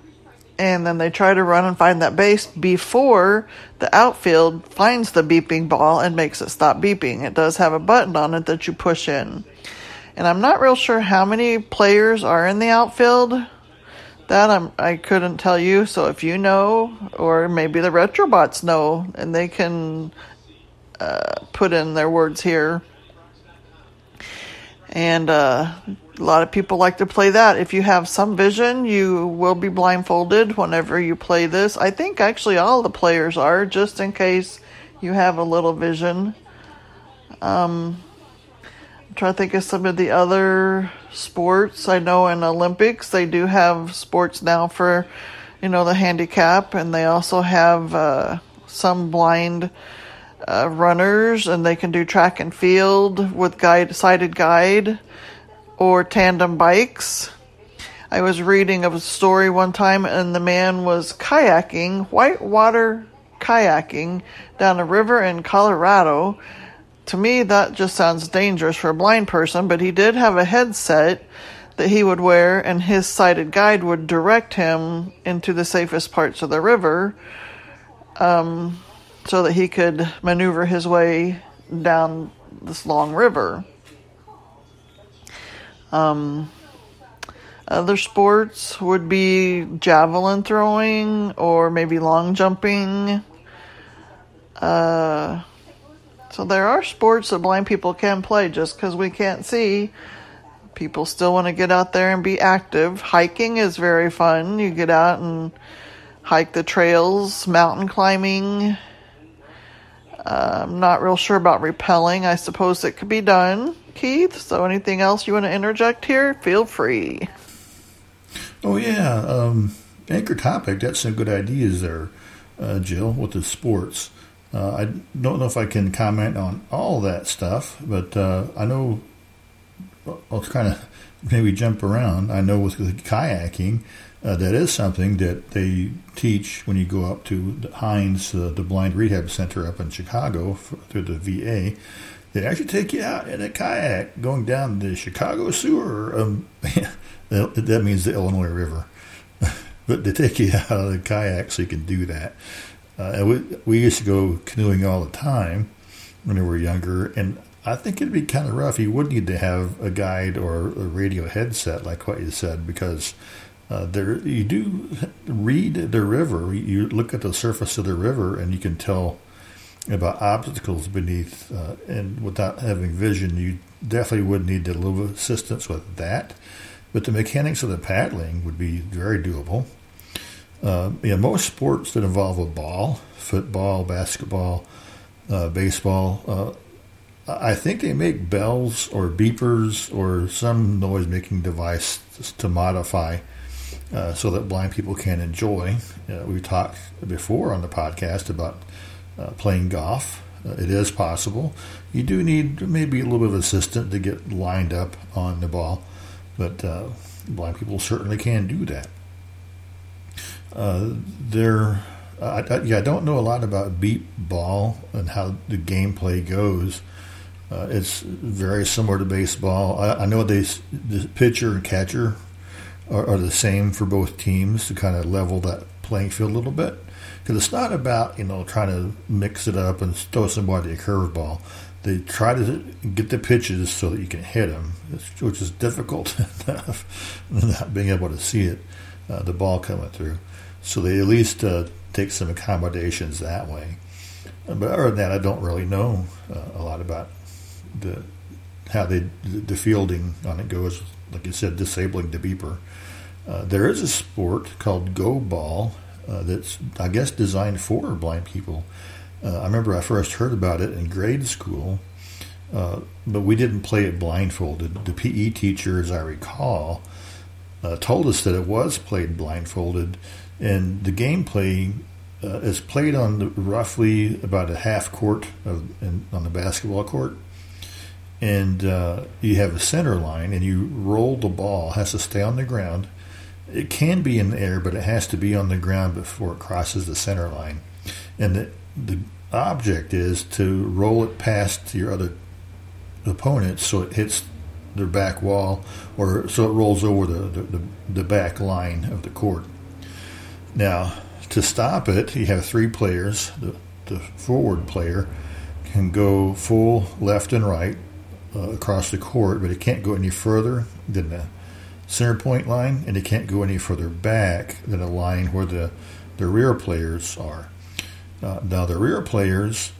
and 0.57 0.85
then 0.85 0.97
they 0.97 1.09
try 1.09 1.33
to 1.33 1.43
run 1.43 1.65
and 1.65 1.77
find 1.77 2.01
that 2.01 2.15
base 2.15 2.45
before 2.47 3.47
the 3.79 3.93
outfield 3.95 4.67
finds 4.67 5.11
the 5.11 5.23
beeping 5.23 5.67
ball 5.67 5.99
and 5.99 6.15
makes 6.15 6.41
it 6.41 6.49
stop 6.49 6.77
beeping. 6.77 7.23
It 7.23 7.33
does 7.33 7.57
have 7.57 7.73
a 7.73 7.79
button 7.79 8.15
on 8.15 8.33
it 8.33 8.45
that 8.45 8.67
you 8.67 8.73
push 8.73 9.09
in. 9.09 9.43
And 10.15 10.27
I'm 10.27 10.41
not 10.41 10.61
real 10.61 10.75
sure 10.75 10.99
how 10.99 11.25
many 11.25 11.57
players 11.57 12.23
are 12.23 12.47
in 12.47 12.59
the 12.59 12.69
outfield. 12.69 13.33
That 14.27 14.49
I'm, 14.49 14.71
I 14.77 14.95
couldn't 14.97 15.37
tell 15.37 15.57
you. 15.57 15.85
So 15.85 16.07
if 16.07 16.23
you 16.23 16.37
know, 16.37 17.09
or 17.13 17.49
maybe 17.49 17.81
the 17.81 17.89
Retrobots 17.89 18.63
know, 18.63 19.07
and 19.15 19.33
they 19.33 19.47
can 19.47 20.13
uh, 20.99 21.45
put 21.51 21.73
in 21.73 21.93
their 21.93 22.09
words 22.09 22.41
here. 22.41 22.81
And 24.89 25.29
uh, 25.29 25.73
a 26.19 26.23
lot 26.23 26.43
of 26.43 26.51
people 26.51 26.77
like 26.77 26.97
to 26.97 27.05
play 27.05 27.31
that. 27.31 27.57
If 27.57 27.73
you 27.73 27.81
have 27.81 28.07
some 28.07 28.35
vision, 28.35 28.85
you 28.85 29.27
will 29.27 29.55
be 29.55 29.69
blindfolded 29.69 30.57
whenever 30.57 30.99
you 30.99 31.15
play 31.15 31.47
this. 31.47 31.75
I 31.75 31.89
think 31.89 32.21
actually 32.21 32.57
all 32.57 32.83
the 32.83 32.89
players 32.89 33.35
are, 33.35 33.65
just 33.65 33.99
in 33.99 34.13
case 34.13 34.59
you 35.01 35.13
have 35.13 35.37
a 35.37 35.43
little 35.43 35.73
vision. 35.73 36.35
Um, 37.41 37.97
I'm 39.09 39.15
trying 39.15 39.33
to 39.33 39.37
think 39.37 39.53
of 39.55 39.63
some 39.63 39.85
of 39.85 39.97
the 39.97 40.11
other 40.11 40.91
sports. 41.11 41.89
I 41.89 41.99
know 41.99 42.27
in 42.27 42.43
Olympics 42.43 43.09
they 43.09 43.25
do 43.25 43.47
have 43.47 43.95
sports 43.95 44.43
now 44.43 44.67
for, 44.67 45.07
you 45.63 45.69
know, 45.69 45.83
the 45.83 45.95
handicap, 45.95 46.75
and 46.75 46.93
they 46.93 47.05
also 47.05 47.41
have 47.41 47.95
uh, 47.95 48.37
some 48.67 49.09
blind 49.09 49.71
uh, 50.47 50.69
runners, 50.69 51.47
and 51.47 51.65
they 51.65 51.75
can 51.75 51.91
do 51.91 52.05
track 52.05 52.39
and 52.39 52.53
field 52.53 53.33
with 53.33 53.57
guide 53.57 53.95
sighted 53.95 54.35
guide 54.35 54.99
or 55.77 56.03
tandem 56.03 56.57
bikes. 56.57 57.29
I 58.11 58.21
was 58.21 58.41
reading 58.41 58.85
of 58.85 58.93
a 58.93 58.99
story 58.99 59.49
one 59.49 59.73
time, 59.73 60.05
and 60.05 60.35
the 60.35 60.39
man 60.39 60.83
was 60.83 61.13
kayaking, 61.13 62.07
whitewater 62.07 63.07
kayaking, 63.39 64.21
down 64.59 64.79
a 64.79 64.85
river 64.85 65.21
in 65.21 65.43
Colorado. 65.43 66.39
To 67.07 67.17
me, 67.17 67.43
that 67.43 67.73
just 67.73 67.95
sounds 67.95 68.27
dangerous 68.27 68.77
for 68.77 68.89
a 68.89 68.93
blind 68.93 69.27
person, 69.27 69.67
but 69.67 69.81
he 69.81 69.91
did 69.91 70.15
have 70.15 70.37
a 70.37 70.45
headset 70.45 71.27
that 71.77 71.89
he 71.89 72.03
would 72.03 72.19
wear, 72.19 72.59
and 72.59 72.81
his 72.81 73.07
sighted 73.07 73.51
guide 73.51 73.83
would 73.83 74.05
direct 74.05 74.53
him 74.53 75.11
into 75.25 75.53
the 75.53 75.65
safest 75.65 76.11
parts 76.11 76.41
of 76.41 76.49
the 76.49 76.61
river 76.61 77.15
um, 78.17 78.79
so 79.25 79.43
that 79.43 79.53
he 79.53 79.67
could 79.67 80.07
maneuver 80.21 80.65
his 80.65 80.87
way 80.87 81.41
down 81.81 82.31
this 82.61 82.85
long 82.85 83.13
river. 83.13 83.65
Um, 85.93 86.49
other 87.67 87.97
sports 87.97 88.81
would 88.81 89.07
be 89.07 89.65
javelin 89.79 90.41
throwing 90.41 91.33
or 91.33 91.69
maybe 91.69 91.99
long 91.99 92.33
jumping. 92.33 93.23
Uh, 94.55 95.43
so 96.31 96.45
there 96.45 96.67
are 96.67 96.83
sports 96.83 97.29
that 97.29 97.39
blind 97.39 97.67
people 97.67 97.93
can 97.93 98.23
play 98.23 98.49
just 98.49 98.75
because 98.75 98.95
we 98.95 99.11
can't 99.11 99.45
see. 99.45 99.91
People 100.73 101.05
still 101.05 101.31
want 101.31 101.45
to 101.45 101.53
get 101.53 101.71
out 101.71 101.93
there 101.93 102.11
and 102.11 102.23
be 102.23 102.39
active. 102.39 102.99
Hiking 102.99 103.57
is 103.57 103.77
very 103.77 104.09
fun. 104.09 104.57
You 104.57 104.71
get 104.71 104.89
out 104.89 105.19
and 105.19 105.51
hike 106.23 106.53
the 106.53 106.63
trails, 106.63 107.47
mountain 107.47 107.87
climbing. 107.87 108.75
Uh, 110.25 110.61
I'm 110.63 110.79
not 110.79 111.03
real 111.03 111.17
sure 111.17 111.37
about 111.37 111.61
rappelling. 111.61 112.25
I 112.25 112.35
suppose 112.35 112.83
it 112.83 112.93
could 112.93 113.09
be 113.09 113.21
done. 113.21 113.75
Keith. 113.95 114.39
So, 114.39 114.65
anything 114.65 115.01
else 115.01 115.27
you 115.27 115.33
want 115.33 115.45
to 115.45 115.51
interject 115.53 116.05
here? 116.05 116.33
Feel 116.35 116.65
free. 116.65 117.27
Oh 118.63 118.77
yeah, 118.77 119.19
um, 119.19 119.73
anchor 120.09 120.35
topic. 120.35 120.79
That's 120.79 120.99
some 120.99 121.15
good 121.15 121.29
ideas 121.29 121.81
there, 121.81 122.09
uh, 122.59 122.79
Jill, 122.79 123.11
with 123.11 123.31
the 123.31 123.43
sports. 123.43 124.09
Uh, 124.53 124.71
I 124.71 124.85
don't 125.19 125.39
know 125.39 125.45
if 125.45 125.57
I 125.57 125.65
can 125.65 125.91
comment 125.91 126.37
on 126.37 126.65
all 126.71 127.01
that 127.01 127.27
stuff, 127.27 127.77
but 127.81 128.15
uh, 128.15 128.45
I 128.55 128.65
know 128.65 129.01
I'll 130.31 130.41
kind 130.41 130.67
of 130.67 130.87
maybe 131.31 131.51
jump 131.51 131.81
around. 131.83 132.31
I 132.31 132.41
know 132.41 132.59
with, 132.59 132.77
kayaking, 133.03 133.81
uh, 134.23 134.35
that 134.35 134.53
is 134.53 134.71
something 134.71 135.17
that 135.17 135.51
they 135.51 135.91
teach 136.15 136.67
when 136.67 136.77
you 136.77 136.85
go 136.85 137.05
up 137.05 137.23
to 137.25 137.53
the 137.53 137.71
Hines, 137.71 138.33
uh, 138.35 138.51
the 138.55 138.63
Blind 138.63 138.95
Rehab 138.95 139.29
Center 139.29 139.67
up 139.67 139.79
in 139.79 139.89
Chicago 139.89 140.53
for, 140.53 140.77
through 140.77 141.03
the 141.03 141.17
VA. 141.17 141.75
They 142.33 142.45
actually 142.45 142.65
take 142.65 142.93
you 142.93 143.03
out 143.03 143.27
in 143.27 143.41
a 143.41 143.49
kayak 143.49 144.19
going 144.21 144.45
down 144.45 144.79
the 144.79 144.95
Chicago 144.95 145.51
sewer. 145.51 146.19
Um, 146.19 146.47
that 147.29 147.81
means 147.83 148.05
the 148.05 148.13
Illinois 148.13 148.47
River. 148.47 148.85
but 149.87 150.03
they 150.03 150.11
take 150.11 150.39
you 150.39 150.51
out 150.69 150.71
of 150.71 150.91
the 150.91 150.99
kayak 150.99 151.51
so 151.51 151.61
you 151.61 151.67
can 151.67 151.85
do 151.85 152.05
that. 152.07 152.33
Uh, 152.97 153.23
we, 153.25 153.43
we 153.65 153.79
used 153.79 153.99
to 153.99 154.03
go 154.03 154.39
canoeing 154.45 154.85
all 154.85 155.03
the 155.03 155.11
time 155.11 155.69
when 156.23 156.37
we 156.37 156.43
were 156.43 156.57
younger. 156.57 157.07
And 157.15 157.39
I 157.65 157.75
think 157.75 158.01
it'd 158.01 158.13
be 158.13 158.23
kind 158.23 158.47
of 158.47 158.55
rough. 158.55 158.79
You 158.79 158.91
would 158.91 159.07
need 159.07 159.27
to 159.27 159.37
have 159.37 159.79
a 159.81 159.89
guide 159.89 160.37
or 160.37 160.67
a 160.67 160.87
radio 160.87 161.27
headset, 161.27 161.85
like 161.85 162.07
what 162.07 162.19
you 162.19 162.31
said, 162.31 162.67
because 162.67 163.13
uh, 163.69 163.85
there 163.85 164.17
you 164.19 164.43
do 164.43 164.89
read 165.25 165.75
the 165.91 166.01
river. 166.01 166.53
You 166.53 166.89
look 166.89 167.13
at 167.13 167.21
the 167.21 167.33
surface 167.33 167.77
of 167.77 167.85
the 167.85 167.93
river, 167.93 168.39
and 168.39 168.53
you 168.53 168.59
can 168.59 168.75
tell 168.75 169.17
about 169.89 170.21
obstacles 170.21 170.87
beneath, 170.87 171.51
uh, 171.51 171.75
and 171.87 172.23
without 172.23 172.59
having 172.59 172.91
vision, 172.91 173.37
you 173.37 173.59
definitely 173.85 174.25
would 174.27 174.45
need 174.45 174.67
a 174.67 174.73
little 174.73 175.05
assistance 175.05 175.67
with 175.67 175.95
that. 175.97 176.33
But 176.93 177.03
the 177.03 177.11
mechanics 177.11 177.63
of 177.63 177.69
the 177.69 177.77
paddling 177.77 178.45
would 178.45 178.57
be 178.57 178.77
very 178.77 179.19
doable. 179.19 179.65
Uh, 180.61 180.91
yeah, 181.01 181.17
most 181.17 181.45
sports 181.45 181.93
that 181.93 182.03
involve 182.03 182.39
a 182.39 182.45
ball, 182.45 183.01
football, 183.15 183.83
basketball, 183.83 184.65
uh, 185.29 185.49
baseball, 185.49 186.23
uh, 186.27 186.53
I 187.25 187.55
think 187.55 187.81
they 187.81 187.93
make 187.93 188.29
bells 188.29 188.89
or 188.89 189.07
beepers 189.07 189.93
or 189.95 190.27
some 190.27 190.79
noise 190.79 191.07
making 191.07 191.41
device 191.41 191.99
to 192.37 192.49
modify 192.49 193.19
uh, 193.93 194.13
so 194.13 194.29
that 194.31 194.49
blind 194.49 194.73
people 194.73 194.93
can 194.93 195.21
enjoy. 195.21 195.77
Uh, 196.09 196.23
we 196.25 196.41
talked 196.41 196.77
before 197.07 197.53
on 197.53 197.61
the 197.61 197.69
podcast 197.69 198.29
about 198.29 198.61
uh, 199.17 199.31
playing 199.31 199.69
golf. 199.69 200.21
Uh, 200.45 200.51
it 200.53 200.69
is 200.69 200.91
possible. 200.91 201.53
You 201.93 202.03
do 202.03 202.21
need 202.23 202.67
maybe 202.67 202.99
a 202.99 203.03
little 203.03 203.19
bit 203.19 203.29
of 203.29 203.35
assistance 203.35 203.91
to 203.91 203.99
get 203.99 204.31
lined 204.31 204.73
up 204.73 204.97
on 205.15 205.39
the 205.39 205.47
ball, 205.47 205.83
but 206.37 206.63
uh, 206.63 206.89
blind 207.27 207.57
people 207.57 207.79
certainly 207.79 208.17
can 208.17 208.47
do 208.47 208.65
that. 208.65 208.87
Uh, 210.53 210.89
there, 211.19 211.83
I, 212.21 212.41
I, 212.41 212.61
yeah, 212.61 212.77
I 212.77 212.81
don't 212.81 213.05
know 213.05 213.17
a 213.17 213.21
lot 213.21 213.43
about 213.43 213.79
beep 213.79 214.05
ball 214.17 214.77
and 214.91 215.09
how 215.09 215.35
the 215.47 215.57
gameplay 215.57 216.27
goes. 216.27 216.81
Uh, 217.51 217.67
it's 217.69 218.01
very 218.01 218.65
similar 218.65 218.97
to 218.97 219.05
baseball. 219.05 219.79
I, 219.79 219.93
I 219.93 220.05
know 220.05 220.23
they 220.23 220.41
the 220.71 221.07
pitcher 221.15 221.51
and 221.51 221.63
catcher 221.63 222.15
are, 222.89 223.07
are 223.07 223.17
the 223.17 223.31
same 223.31 223.71
for 223.71 223.85
both 223.85 224.17
teams 224.17 224.67
to 224.67 224.73
kind 224.73 224.95
of 224.95 225.05
level 225.05 225.39
that 225.41 225.63
playing 225.81 226.09
field 226.09 226.31
a 226.31 226.33
little 226.33 226.51
bit. 226.51 226.82
Because 227.23 227.37
it's 227.37 227.53
not 227.53 227.71
about 227.71 228.17
you 228.17 228.25
know 228.25 228.43
trying 228.43 228.67
to 228.69 228.95
mix 229.07 229.47
it 229.47 229.55
up 229.55 229.81
and 229.81 229.95
throw 229.95 230.27
somebody 230.27 230.71
a 230.71 230.77
curveball. 230.77 231.41
They 231.83 231.99
try 231.99 232.33
to 232.33 232.63
get 232.95 233.09
the 233.09 233.19
pitches 233.19 233.69
so 233.69 233.89
that 233.89 233.99
you 233.99 234.07
can 234.07 234.23
hit 234.23 234.47
them, 234.47 234.73
which 235.19 235.41
is 235.41 235.51
difficult 235.51 236.17
enough, 236.47 237.21
not 237.29 237.73
being 237.73 237.89
able 237.89 238.09
to 238.09 238.17
see 238.17 238.43
it, 238.43 238.59
uh, 239.09 239.21
the 239.23 239.33
ball 239.33 239.59
coming 239.59 239.89
through. 239.89 240.17
So 240.61 240.79
they 240.79 240.99
at 240.99 241.07
least 241.07 241.43
uh, 241.43 241.67
take 241.91 242.11
some 242.11 242.29
accommodations 242.29 243.19
that 243.19 243.49
way. 243.49 243.77
But 244.45 244.71
other 244.71 244.87
than 244.87 244.95
that, 244.95 245.11
I 245.11 245.17
don't 245.17 245.41
really 245.41 245.65
know 245.65 246.05
uh, 246.33 246.41
a 246.55 246.63
lot 246.63 246.79
about 246.81 247.09
the 247.79 248.03
how 248.71 248.85
they 248.85 248.99
the 249.23 249.55
fielding 249.55 250.15
on 250.25 250.39
it 250.39 250.47
goes. 250.47 250.81
Like 251.11 251.25
you 251.25 251.31
said, 251.31 251.57
disabling 251.57 252.11
the 252.11 252.17
beeper. 252.17 252.57
Uh, 253.27 253.45
there 253.45 253.69
is 253.69 253.81
a 253.81 253.87
sport 253.87 254.49
called 254.59 254.93
Goalball 254.93 255.73
uh, 256.07 256.23
that's 256.23 256.57
I 256.79 256.87
guess 256.87 257.11
designed 257.11 257.61
for 257.61 257.91
blind 257.91 258.25
people. 258.25 258.63
Uh, 259.23 259.39
I 259.39 259.45
remember 259.45 259.75
I 259.75 259.81
first 259.81 260.13
heard 260.13 260.33
about 260.33 260.59
it 260.59 260.71
in 260.73 260.89
grade 260.89 261.27
school, 261.27 261.79
uh, 262.53 262.81
but 263.07 263.21
we 263.21 263.35
didn't 263.35 263.61
play 263.61 263.85
it 263.85 263.99
blindfolded. 263.99 264.85
The 264.85 264.93
PE 264.93 265.29
teacher, 265.29 265.79
as 265.79 265.91
I 265.91 266.01
recall, 266.01 266.81
uh, 267.63 267.77
told 267.77 268.07
us 268.07 268.23
that 268.23 268.35
it 268.35 268.45
was 268.45 268.77
played 268.77 269.15
blindfolded, 269.15 269.97
and 270.39 270.83
the 270.83 270.91
gameplay 270.91 271.73
uh, 272.23 272.39
is 272.39 272.59
played 272.59 272.95
on 272.95 273.19
the, 273.19 273.27
roughly 273.27 274.21
about 274.21 274.49
a 274.49 274.55
half 274.55 274.91
court 274.91 275.27
of, 275.45 275.69
in, 275.81 276.05
on 276.11 276.23
the 276.23 276.29
basketball 276.29 276.83
court. 276.83 277.15
And 278.21 278.63
uh, 278.63 279.03
you 279.19 279.35
have 279.35 279.55
a 279.55 279.59
center 279.59 279.95
line, 279.95 280.31
and 280.31 280.43
you 280.43 280.65
roll 280.65 281.17
the 281.17 281.27
ball. 281.27 281.71
It 281.71 281.73
has 281.73 281.91
to 281.91 281.99
stay 281.99 282.21
on 282.21 282.37
the 282.37 282.45
ground. 282.45 282.87
It 283.53 283.69
can 283.69 284.01
be 284.01 284.17
in 284.17 284.31
the 284.31 284.39
air, 284.39 284.59
but 284.59 284.73
it 284.73 284.83
has 284.83 285.07
to 285.07 285.17
be 285.17 285.35
on 285.35 285.49
the 285.49 285.57
ground 285.57 285.93
before 285.93 286.33
it 286.33 286.39
crosses 286.39 286.87
the 286.87 286.95
center 286.95 287.29
line. 287.29 287.61
And 288.17 288.35
the, 288.35 288.49
the 288.75 288.99
object 289.31 289.93
is 289.93 290.23
to 290.23 290.65
roll 290.65 291.03
it 291.03 291.17
past 291.19 291.75
your 291.75 291.91
other 291.91 292.13
opponent 293.05 293.59
so 293.59 293.83
it 293.83 293.93
hits 293.93 294.23
their 294.75 294.87
back 294.87 295.21
wall, 295.21 295.63
or 295.97 296.27
so 296.27 296.49
it 296.49 296.53
rolls 296.53 296.83
over 296.83 297.05
the, 297.05 297.41
the, 297.41 297.61
the 297.87 298.03
back 298.03 298.39
line 298.39 298.85
of 298.85 299.03
the 299.03 299.09
court. 299.11 299.43
Now, 300.55 300.93
to 301.29 301.41
stop 301.43 301.87
it, 301.87 302.15
you 302.15 302.25
have 302.25 302.45
three 302.45 302.67
players. 302.67 303.31
The, 303.39 303.55
the 303.85 303.99
forward 303.99 304.67
player 304.67 305.07
can 305.65 305.91
go 305.91 306.33
full 306.33 306.85
left 306.99 307.33
and 307.33 307.47
right 307.47 307.77
uh, 308.35 308.51
across 308.51 308.89
the 308.89 308.97
court, 308.97 309.41
but 309.41 309.51
it 309.51 309.59
can't 309.59 309.83
go 309.83 309.93
any 309.93 310.09
further 310.09 310.65
than 310.89 311.09
the 311.09 311.25
center 311.93 312.15
point 312.15 312.47
line, 312.47 312.83
and 312.87 312.97
it 312.97 313.05
can't 313.05 313.27
go 313.27 313.43
any 313.43 313.57
further 313.57 313.87
back 313.87 314.57
than 314.65 314.81
a 314.81 314.89
line 314.89 315.27
where 315.27 315.45
the, 315.45 315.71
the 316.17 316.25
rear 316.25 316.53
players 316.55 317.15
are. 317.17 317.49
Uh, 318.21 318.39
now, 318.43 318.65
the 318.65 318.77
rear 318.77 319.01
players, 319.01 319.71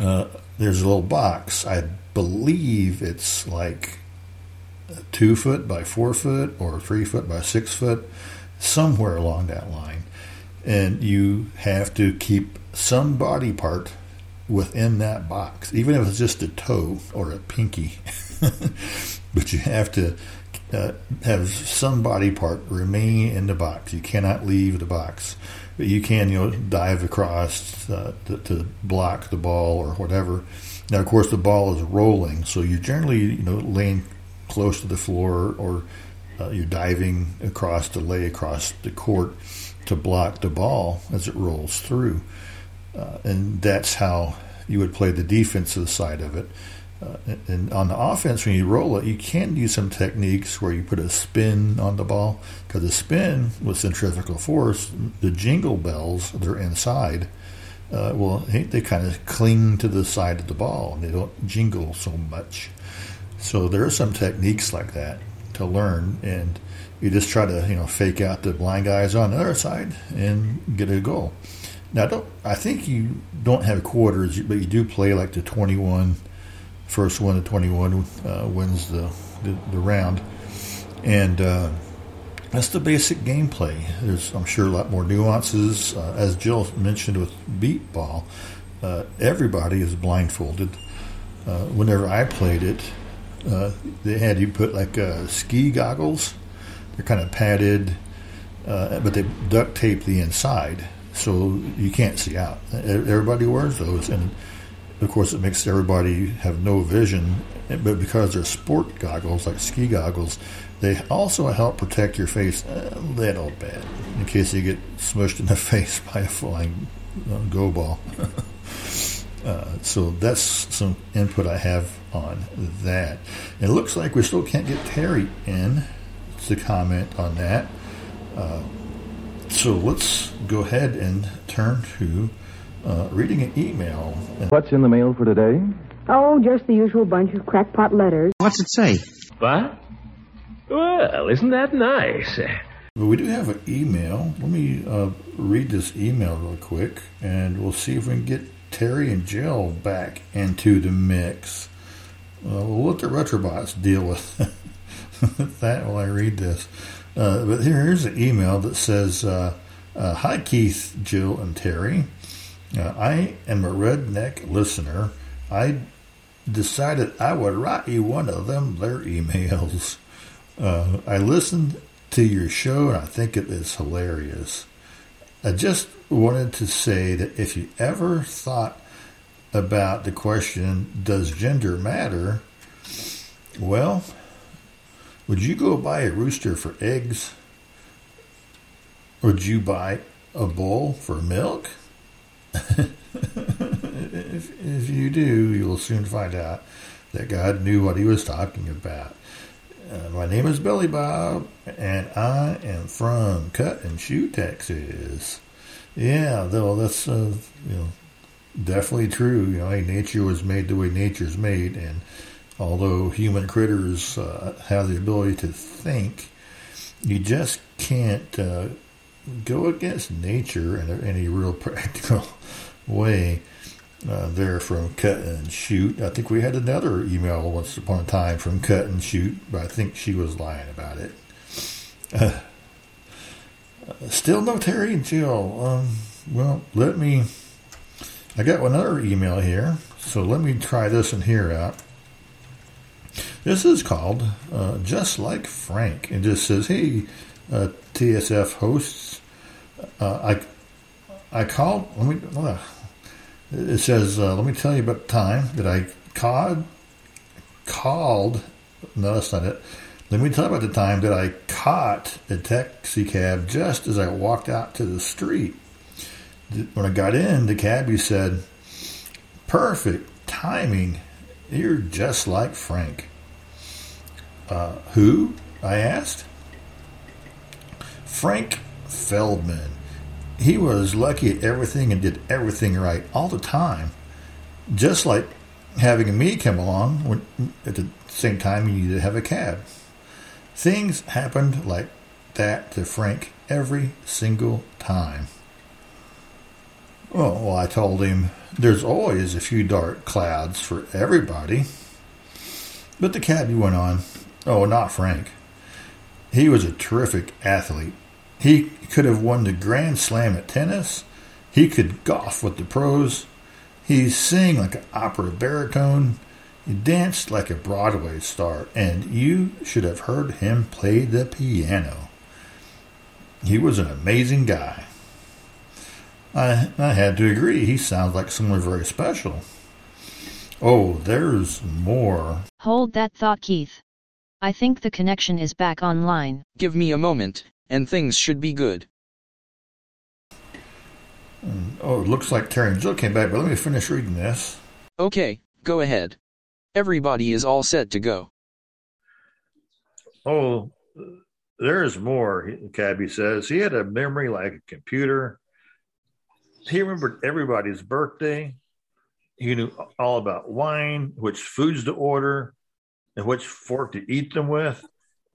uh, 0.00 0.26
there's 0.58 0.82
a 0.82 0.86
little 0.86 1.02
box. 1.02 1.66
I 1.66 1.88
believe 2.12 3.00
it's 3.00 3.48
like 3.48 3.98
two 5.10 5.36
foot 5.36 5.66
by 5.66 5.84
four 5.84 6.12
foot 6.12 6.54
or 6.58 6.80
three 6.80 7.04
foot 7.04 7.28
by 7.28 7.40
six 7.40 7.72
foot 7.74 8.08
somewhere 8.58 9.16
along 9.16 9.46
that 9.46 9.70
line. 9.70 10.02
And 10.66 11.02
you 11.02 11.46
have 11.56 11.94
to 11.94 12.12
keep 12.14 12.58
some 12.74 13.16
body 13.16 13.52
part 13.52 13.92
within 14.48 14.98
that 14.98 15.28
box, 15.28 15.72
even 15.72 15.94
if 15.94 16.06
it's 16.06 16.18
just 16.18 16.42
a 16.42 16.48
toe 16.48 16.98
or 17.14 17.30
a 17.32 17.38
pinky. 17.38 18.00
but 19.34 19.52
you 19.52 19.60
have 19.60 19.90
to 19.92 20.16
uh, 20.72 20.92
have 21.24 21.48
some 21.48 22.02
body 22.02 22.30
part 22.30 22.60
remain 22.68 23.34
in 23.36 23.46
the 23.46 23.54
box. 23.54 23.92
You 23.92 24.00
cannot 24.00 24.46
leave 24.46 24.78
the 24.78 24.86
box. 24.86 25.36
But 25.76 25.86
you 25.86 26.02
can, 26.02 26.28
you 26.28 26.38
know, 26.38 26.50
dive 26.50 27.04
across 27.04 27.88
uh, 27.88 28.12
to, 28.26 28.38
to 28.38 28.66
block 28.82 29.30
the 29.30 29.36
ball 29.36 29.78
or 29.78 29.94
whatever. 29.94 30.44
Now, 30.90 31.00
of 31.00 31.06
course, 31.06 31.30
the 31.30 31.36
ball 31.36 31.74
is 31.76 31.82
rolling, 31.82 32.44
so 32.44 32.62
you're 32.62 32.80
generally, 32.80 33.20
you 33.20 33.42
know, 33.42 33.56
laying 33.56 34.04
close 34.48 34.80
to 34.80 34.88
the 34.88 34.96
floor 34.96 35.54
or 35.58 35.84
uh, 36.40 36.50
you're 36.50 36.64
diving 36.64 37.34
across 37.42 37.88
to 37.90 38.00
lay 38.00 38.26
across 38.26 38.72
the 38.82 38.90
court 38.90 39.34
to 39.86 39.96
block 39.96 40.40
the 40.40 40.50
ball 40.50 41.00
as 41.12 41.28
it 41.28 41.34
rolls 41.34 41.80
through. 41.80 42.20
Uh, 42.96 43.18
and 43.24 43.62
that's 43.62 43.94
how 43.94 44.34
you 44.66 44.78
would 44.78 44.92
play 44.92 45.10
the 45.10 45.22
defensive 45.22 45.88
side 45.88 46.20
of 46.20 46.36
it. 46.36 46.48
Uh, 47.00 47.16
and 47.46 47.72
on 47.72 47.88
the 47.88 47.96
offense, 47.96 48.44
when 48.44 48.56
you 48.56 48.66
roll 48.66 48.96
it, 48.96 49.04
you 49.04 49.16
can 49.16 49.54
use 49.54 49.74
some 49.74 49.88
techniques 49.88 50.60
where 50.60 50.72
you 50.72 50.82
put 50.82 50.98
a 50.98 51.08
spin 51.08 51.78
on 51.78 51.96
the 51.96 52.04
ball 52.04 52.40
because 52.66 52.82
the 52.82 52.90
spin 52.90 53.50
with 53.62 53.78
centrifugal 53.78 54.36
force, 54.36 54.90
the 55.20 55.30
jingle 55.30 55.76
bells 55.76 56.32
that 56.32 56.48
are 56.48 56.58
inside, 56.58 57.28
uh, 57.92 58.12
well, 58.14 58.38
they 58.48 58.80
kind 58.80 59.06
of 59.06 59.24
cling 59.26 59.78
to 59.78 59.88
the 59.88 60.04
side 60.04 60.40
of 60.40 60.48
the 60.48 60.54
ball 60.54 60.94
and 60.94 61.02
they 61.04 61.10
don't 61.10 61.46
jingle 61.46 61.94
so 61.94 62.10
much. 62.10 62.68
So 63.38 63.68
there 63.68 63.84
are 63.84 63.90
some 63.90 64.12
techniques 64.12 64.72
like 64.72 64.92
that 64.94 65.20
to 65.54 65.64
learn, 65.64 66.18
and 66.22 66.58
you 67.00 67.10
just 67.10 67.28
try 67.28 67.46
to 67.46 67.66
you 67.68 67.76
know 67.76 67.86
fake 67.86 68.20
out 68.20 68.42
the 68.42 68.52
blind 68.52 68.86
guys 68.86 69.14
on 69.14 69.30
the 69.30 69.38
other 69.38 69.54
side 69.54 69.94
and 70.14 70.76
get 70.76 70.90
a 70.90 71.00
goal. 71.00 71.32
Now, 71.92 72.06
don't 72.06 72.26
I 72.44 72.54
think 72.54 72.88
you 72.88 73.20
don't 73.42 73.64
have 73.64 73.84
quarters, 73.84 74.40
but 74.40 74.58
you 74.58 74.66
do 74.66 74.84
play 74.84 75.14
like 75.14 75.32
the 75.32 75.42
21, 75.42 76.16
first 76.88 77.20
one 77.20 77.40
to 77.40 77.48
21 77.48 78.04
uh, 78.26 78.48
wins 78.48 78.90
the, 78.90 79.10
the, 79.44 79.56
the 79.70 79.78
round, 79.78 80.20
and 81.04 81.40
uh, 81.40 81.70
that's 82.50 82.68
the 82.68 82.80
basic 82.80 83.18
gameplay. 83.18 83.78
There's 84.00 84.34
I'm 84.34 84.44
sure 84.44 84.66
a 84.66 84.70
lot 84.70 84.90
more 84.90 85.04
nuances, 85.04 85.94
uh, 85.96 86.14
as 86.16 86.34
Jill 86.34 86.66
mentioned 86.76 87.18
with 87.18 87.32
beep 87.60 87.92
ball. 87.92 88.24
Uh, 88.82 89.04
everybody 89.20 89.82
is 89.82 89.94
blindfolded. 89.94 90.70
Uh, 91.46 91.60
whenever 91.66 92.08
I 92.08 92.24
played 92.24 92.62
it, 92.62 92.80
uh, 93.48 93.72
they 94.04 94.18
had 94.18 94.38
you 94.38 94.48
put 94.48 94.74
like 94.74 94.98
ski 95.28 95.70
goggles. 95.70 96.34
They're 96.96 97.06
kind 97.06 97.20
of 97.20 97.30
padded, 97.30 97.96
but 98.64 99.14
they 99.14 99.24
duct 99.48 99.76
tape 99.76 100.04
the 100.04 100.20
inside 100.20 100.84
so 101.12 101.60
you 101.76 101.90
can't 101.90 102.18
see 102.18 102.36
out. 102.36 102.58
Everybody 102.72 103.46
wears 103.46 103.78
those, 103.78 104.08
and 104.08 104.30
of 105.00 105.10
course, 105.10 105.32
it 105.32 105.40
makes 105.40 105.66
everybody 105.66 106.26
have 106.26 106.62
no 106.62 106.80
vision. 106.80 107.36
But 107.68 107.98
because 107.98 108.34
they're 108.34 108.44
sport 108.44 108.98
goggles, 108.98 109.46
like 109.46 109.58
ski 109.58 109.86
goggles, 109.86 110.38
they 110.80 111.00
also 111.10 111.48
help 111.48 111.78
protect 111.78 112.16
your 112.18 112.26
face 112.26 112.64
a 112.66 112.98
little 112.98 113.50
bit 113.58 113.84
in 114.18 114.24
case 114.24 114.54
you 114.54 114.62
get 114.62 114.96
smushed 114.96 115.40
in 115.40 115.46
the 115.46 115.56
face 115.70 116.00
by 116.00 116.20
a 116.20 116.28
flying 116.28 116.86
uh, 117.30 117.38
goalball. 117.50 117.98
Uh, 119.44 119.64
so 119.82 120.10
that's 120.10 120.42
some 120.74 120.96
input 121.14 121.46
I 121.46 121.56
have 121.56 121.90
on 122.12 122.44
that. 122.82 123.18
It 123.60 123.68
looks 123.68 123.96
like 123.96 124.14
we 124.14 124.22
still 124.22 124.42
can't 124.42 124.66
get 124.66 124.84
Terry 124.86 125.28
in 125.46 125.84
to 126.46 126.56
comment 126.56 127.18
on 127.18 127.36
that. 127.36 127.66
Uh, 128.36 128.62
so 129.48 129.74
let's 129.74 130.30
go 130.48 130.60
ahead 130.60 130.94
and 130.94 131.28
turn 131.46 131.82
to 131.98 132.28
uh, 132.84 133.08
reading 133.12 133.42
an 133.42 133.52
email. 133.56 134.12
What's 134.50 134.72
in 134.72 134.82
the 134.82 134.88
mail 134.88 135.14
for 135.14 135.24
today? 135.24 135.60
Oh, 136.08 136.38
just 136.38 136.66
the 136.66 136.74
usual 136.74 137.04
bunch 137.04 137.34
of 137.34 137.44
crackpot 137.46 137.94
letters. 137.94 138.32
What's 138.38 138.60
it 138.60 138.70
say? 138.70 138.98
What? 139.38 139.78
Well, 140.68 141.28
isn't 141.28 141.50
that 141.50 141.74
nice? 141.74 142.38
But 142.94 143.06
we 143.06 143.16
do 143.16 143.26
have 143.26 143.48
an 143.48 143.60
email. 143.68 144.34
Let 144.40 144.48
me 144.48 144.84
uh, 144.86 145.10
read 145.36 145.70
this 145.70 145.94
email 145.96 146.36
real 146.36 146.56
quick, 146.56 147.02
and 147.22 147.62
we'll 147.62 147.72
see 147.72 147.96
if 147.96 148.06
we 148.06 148.14
can 148.14 148.24
get 148.24 148.42
Terry 148.70 149.12
and 149.12 149.26
Jill 149.26 149.70
back 149.70 150.22
into 150.34 150.80
the 150.80 150.90
mix. 150.90 151.68
Uh, 152.44 152.64
we'll 152.64 152.84
let 152.84 152.98
the 152.98 153.06
Retrobots 153.06 153.80
deal 153.80 154.04
with 154.04 154.36
that 155.60 155.86
while 155.86 155.96
I 155.98 156.06
read 156.06 156.38
this. 156.38 156.68
Uh, 157.16 157.44
but 157.44 157.62
here, 157.62 157.82
here's 157.82 158.04
an 158.04 158.20
email 158.20 158.60
that 158.60 158.76
says, 158.76 159.24
uh, 159.24 159.54
uh, 159.96 160.14
"Hi 160.14 160.38
Keith, 160.38 160.96
Jill, 161.02 161.38
and 161.40 161.56
Terry. 161.56 162.04
Uh, 162.76 162.94
I 162.98 163.34
am 163.46 163.64
a 163.64 163.70
redneck 163.70 164.50
listener. 164.50 165.10
I 165.50 165.78
decided 166.50 167.12
I 167.20 167.32
would 167.32 167.54
write 167.54 167.88
you 167.88 168.02
one 168.02 168.28
of 168.28 168.46
them 168.46 168.78
their 168.78 168.98
emails. 168.98 169.96
Uh, 170.60 170.98
I 171.06 171.18
listened 171.18 171.80
to 172.10 172.22
your 172.22 172.48
show 172.48 172.88
and 172.88 172.96
I 172.96 173.06
think 173.06 173.36
it 173.36 173.48
is 173.48 173.76
hilarious. 173.76 174.66
I 175.44 175.52
just 175.52 175.88
wanted 176.10 176.52
to 176.54 176.66
say 176.66 177.14
that 177.14 177.38
if 177.38 177.56
you 177.56 177.68
ever 177.78 178.22
thought 178.22 178.80
about 179.52 180.04
the 180.04 180.12
question, 180.12 181.00
does 181.04 181.30
gender 181.30 181.76
matter? 181.76 182.40
Well, 183.58 184.02
would 185.26 185.42
you 185.42 185.54
go 185.54 185.76
buy 185.76 186.02
a 186.02 186.10
rooster 186.10 186.56
for 186.56 186.74
eggs? 186.80 187.34
Would 189.22 189.44
you 189.44 189.60
buy 189.60 190.00
a 190.34 190.46
bull 190.46 190.94
for 190.94 191.16
milk? 191.16 191.70
if, 194.12 194.50
if 194.64 194.90
you 194.90 195.10
do, 195.10 195.54
you 195.54 195.66
will 195.66 195.78
soon 195.78 196.04
find 196.04 196.34
out 196.34 196.62
that 197.12 197.28
God 197.28 197.62
knew 197.62 197.84
what 197.84 197.96
he 197.96 198.04
was 198.04 198.24
talking 198.24 198.68
about. 198.68 199.14
Uh, 199.90 200.10
my 200.10 200.26
name 200.26 200.46
is 200.46 200.58
Billy 200.58 200.86
Bob, 200.86 201.48
and 201.66 202.08
I 202.14 202.58
am 202.62 202.86
from 202.86 203.50
Cut 203.50 203.82
and 203.84 203.98
Shoot, 203.98 204.34
Texas. 204.34 205.40
Yeah, 205.96 206.46
though 206.50 206.76
that's 206.76 207.08
uh, 207.08 207.32
you 207.66 207.74
know 207.74 207.88
definitely 208.62 209.08
true. 209.08 209.46
You 209.46 209.58
know, 209.58 209.70
nature 209.80 210.24
was 210.24 210.44
made 210.44 210.68
the 210.68 210.76
way 210.76 210.90
nature's 210.90 211.38
made, 211.38 211.76
and 211.76 212.02
although 212.58 213.08
human 213.08 213.46
critters 213.46 214.18
uh, 214.18 214.60
have 214.66 214.88
the 214.88 214.98
ability 214.98 215.36
to 215.36 215.48
think, 215.48 216.28
you 217.02 217.18
just 217.18 217.60
can't 217.78 218.38
uh, 218.38 218.68
go 219.44 219.66
against 219.66 220.10
nature 220.10 220.76
in 220.78 221.02
any 221.02 221.28
real 221.28 221.52
practical 221.66 222.24
way. 222.86 223.42
Uh, 224.08 224.28
there 224.28 224.60
from 224.60 224.94
Cut 224.94 225.16
and 225.18 225.50
Shoot. 225.50 226.00
I 226.00 226.10
think 226.10 226.30
we 226.30 226.40
had 226.40 226.54
another 226.54 227.02
email 227.02 227.50
once 227.50 227.76
upon 227.76 227.98
a 227.98 228.04
time 228.04 228.38
from 228.38 228.60
Cut 228.60 228.86
and 228.86 229.02
Shoot, 229.02 229.36
but 229.50 229.62
I 229.62 229.66
think 229.66 229.96
she 229.96 230.14
was 230.14 230.38
lying 230.38 230.70
about 230.70 230.98
it. 230.98 231.10
Uh, 232.14 232.38
still 234.08 234.40
no 234.40 234.56
Terry 234.56 234.94
and 234.94 235.04
Jill. 235.04 235.66
Um, 235.66 235.88
well, 236.32 236.62
let 236.76 236.96
me. 236.96 237.24
I 238.36 238.44
got 238.44 238.60
another 238.60 239.00
email 239.00 239.40
here, 239.40 239.78
so 239.98 240.22
let 240.22 240.40
me 240.40 240.54
try 240.54 240.88
this 240.88 241.12
one 241.12 241.22
here 241.22 241.50
out. 241.50 241.74
This 243.42 243.64
is 243.64 243.82
called 243.82 244.22
uh, 244.52 244.78
Just 244.78 245.18
Like 245.18 245.46
Frank. 245.46 246.10
and 246.10 246.22
just 246.22 246.46
says, 246.46 246.68
Hey, 246.68 247.04
uh, 247.52 247.68
TSF 247.94 248.54
hosts, 248.54 249.20
uh, 250.00 250.34
I 251.32 251.40
I 251.40 251.44
called. 251.44 251.88
Let 251.96 252.06
me. 252.06 252.58
It 253.50 253.78
says, 253.78 254.18
uh, 254.18 254.34
let 254.34 254.44
me 254.44 254.52
tell 254.52 254.74
you 254.74 254.82
about 254.82 255.06
the 255.06 255.12
time 255.12 255.48
that 255.54 255.66
I 255.66 255.86
called. 256.14 256.64
Called. 257.66 258.42
No, 258.94 259.14
that's 259.14 259.32
not 259.32 259.44
it. 259.44 259.62
Let 260.10 260.20
me 260.20 260.30
tell 260.30 260.48
you 260.48 260.54
about 260.54 260.66
the 260.66 260.72
time 260.72 261.00
that 261.02 261.12
I 261.12 261.30
caught 261.48 262.18
a 262.30 262.38
taxi 262.38 263.04
cab 263.04 263.48
just 263.48 263.86
as 263.86 263.98
I 263.98 264.08
walked 264.08 264.48
out 264.48 264.74
to 264.76 264.84
the 264.84 265.00
street. 265.00 265.54
When 266.72 266.86
I 266.86 266.90
got 266.90 267.14
in, 267.14 267.46
the 267.46 267.54
cabbie 267.54 267.98
said, 267.98 268.42
"Perfect 269.46 270.08
timing. 270.26 271.00
You're 271.50 271.76
just 271.76 272.26
like 272.26 272.54
Frank." 272.54 273.08
Uh, 274.48 274.72
who? 274.94 275.34
I 275.62 275.76
asked. 275.76 276.24
Frank 278.18 278.58
Feldman. 278.86 279.70
He 280.40 280.58
was 280.58 280.96
lucky 280.96 281.30
at 281.30 281.44
everything 281.44 281.92
and 281.92 282.02
did 282.02 282.20
everything 282.28 282.76
right 282.76 283.04
all 283.14 283.28
the 283.28 283.38
time. 283.38 283.92
Just 284.74 285.06
like 285.06 285.24
having 285.76 286.18
me 286.18 286.34
come 286.34 286.58
along 286.58 287.04
when, 287.04 287.22
at 287.64 287.76
the 287.76 287.86
same 288.08 288.36
time 288.36 288.68
you 288.68 288.74
needed 288.74 288.94
to 288.94 289.00
have 289.02 289.14
a 289.14 289.22
cab. 289.22 289.60
Things 290.56 291.02
happened 291.02 291.64
like 291.64 291.90
that 292.34 292.72
to 292.72 292.84
Frank 292.84 293.32
every 293.48 293.90
single 294.04 294.64
time. 294.80 295.28
Well, 297.12 297.34
well, 297.34 297.56
I 297.56 297.68
told 297.68 298.02
him 298.02 298.30
there's 298.52 298.82
always 298.82 299.36
a 299.36 299.40
few 299.40 299.62
dark 299.62 300.04
clouds 300.04 300.60
for 300.60 300.88
everybody. 300.92 301.66
But 302.98 303.12
the 303.12 303.20
cabbie 303.20 303.54
went 303.54 303.76
on, 303.76 304.00
Oh, 304.44 304.64
not 304.64 304.90
Frank. 304.90 305.30
He 306.32 306.48
was 306.48 306.64
a 306.64 306.72
terrific 306.72 307.32
athlete. 307.44 307.94
He 308.40 308.70
could 308.90 309.04
have 309.04 309.22
won 309.22 309.44
the 309.44 309.52
Grand 309.52 309.98
Slam 309.98 310.36
at 310.36 310.48
tennis. 310.48 311.04
He 311.50 311.68
could 311.68 312.04
golf 312.04 312.42
with 312.42 312.56
the 312.56 312.64
pros. 312.64 313.26
He 313.84 314.10
sang 314.10 314.58
like 314.58 314.76
an 314.76 314.84
opera 314.92 315.30
baritone. 315.30 316.18
He 316.66 316.74
danced 316.74 317.30
like 317.30 317.50
a 317.50 317.54
Broadway 317.54 318.20
star, 318.20 318.68
and 318.74 319.06
you 319.06 319.52
should 319.64 319.84
have 319.84 320.00
heard 320.00 320.32
him 320.32 320.66
play 320.70 321.00
the 321.00 321.24
piano. 321.24 322.08
He 323.42 323.56
was 323.56 323.78
an 323.78 323.86
amazing 323.86 324.44
guy. 324.44 324.84
I, 326.34 326.70
I 326.78 326.92
had 326.92 327.16
to 327.16 327.30
agree. 327.30 327.64
He 327.64 327.78
sounds 327.78 328.14
like 328.14 328.30
someone 328.30 328.60
very 328.60 328.84
special. 328.84 329.40
Oh, 330.60 330.94
there's 331.04 331.62
more. 331.62 332.42
Hold 332.60 332.92
that 332.92 333.12
thought, 333.14 333.40
Keith. 333.40 333.80
I 334.42 334.52
think 334.52 334.80
the 334.80 334.90
connection 334.90 335.38
is 335.38 335.54
back 335.54 335.82
online. 335.82 336.42
Give 336.58 336.74
me 336.74 336.92
a 336.92 336.98
moment, 336.98 337.44
and 337.70 337.88
things 337.88 338.16
should 338.16 338.40
be 338.40 338.52
good. 338.52 338.86
Oh, 341.80 342.02
it 342.02 342.08
looks 342.08 342.32
like 342.32 342.50
Terry 342.50 342.72
and 342.72 342.80
Jill 342.80 342.94
came 342.94 343.14
back, 343.14 343.30
but 343.30 343.38
let 343.38 343.48
me 343.48 343.56
finish 343.56 343.88
reading 343.90 344.14
this. 344.14 344.58
Okay, 344.98 345.40
go 345.62 345.80
ahead. 345.80 346.16
Everybody 346.74 347.32
is 347.32 347.44
all 347.44 347.62
set 347.62 347.90
to 347.92 348.00
go. 348.00 348.30
Oh, 350.26 350.72
there's 351.58 351.98
more, 351.98 352.50
Cabby 352.72 353.08
says. 353.08 353.48
He 353.48 353.58
had 353.58 353.74
a 353.74 353.84
memory 353.84 354.28
like 354.28 354.52
a 354.54 354.60
computer. 354.66 355.38
He 356.68 356.82
remembered 356.82 357.20
everybody's 357.24 357.82
birthday. 357.82 358.56
He 359.36 359.54
knew 359.54 359.70
all 359.98 360.18
about 360.18 360.50
wine, 360.50 361.12
which 361.14 361.40
foods 361.40 361.84
to 361.84 361.94
order, 361.94 362.54
and 363.16 363.24
which 363.24 363.46
fork 363.46 363.92
to 363.92 364.12
eat 364.12 364.34
them 364.34 364.48
with. 364.48 364.84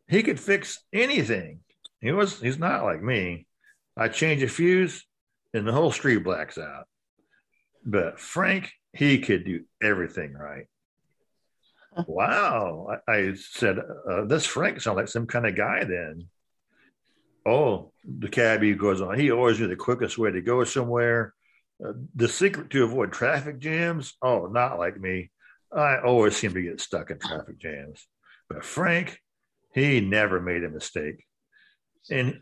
He 0.07 0.21
could 0.21 0.39
fix 0.39 0.79
anything. 0.91 1.62
He 2.03 2.11
was 2.11 2.39
he's 2.39 2.59
not 2.59 2.83
like 2.83 3.01
me. 3.01 3.47
I 3.95 4.09
change 4.09 4.43
a 4.43 4.49
fuse 4.49 5.05
and 5.53 5.65
the 5.65 5.71
whole 5.71 5.91
street 5.91 6.17
blacks 6.17 6.57
out. 6.57 6.85
But 7.85 8.19
Frank, 8.19 8.71
he 8.91 9.19
could 9.19 9.45
do 9.45 9.63
everything 9.81 10.33
right. 10.33 10.65
wow. 12.07 12.97
I, 13.07 13.11
I 13.11 13.33
said, 13.35 13.79
uh, 13.79 14.25
this 14.25 14.45
Frank 14.45 14.81
sounds 14.81 14.97
like 14.97 15.07
some 15.07 15.27
kind 15.27 15.45
of 15.45 15.55
guy 15.55 15.85
then. 15.85 16.27
Oh, 17.45 17.91
the 18.03 18.29
cabbie 18.29 18.73
goes 18.73 19.01
on. 19.01 19.17
He 19.17 19.31
always 19.31 19.59
knew 19.59 19.67
the 19.67 19.75
quickest 19.75 20.17
way 20.17 20.31
to 20.31 20.41
go 20.41 20.63
somewhere. 20.65 21.33
Uh, 21.83 21.93
the 22.15 22.27
secret 22.27 22.69
to 22.71 22.83
avoid 22.83 23.13
traffic 23.13 23.59
jams. 23.59 24.15
Oh, 24.21 24.47
not 24.47 24.77
like 24.77 24.99
me. 24.99 25.31
I 25.71 25.99
always 25.99 26.35
seem 26.35 26.53
to 26.53 26.61
get 26.61 26.81
stuck 26.81 27.11
in 27.11 27.19
traffic 27.19 27.59
jams. 27.59 28.05
But 28.49 28.65
Frank, 28.65 29.19
he 29.73 30.01
never 30.01 30.41
made 30.41 30.63
a 30.63 30.69
mistake. 30.69 31.25
And 32.09 32.41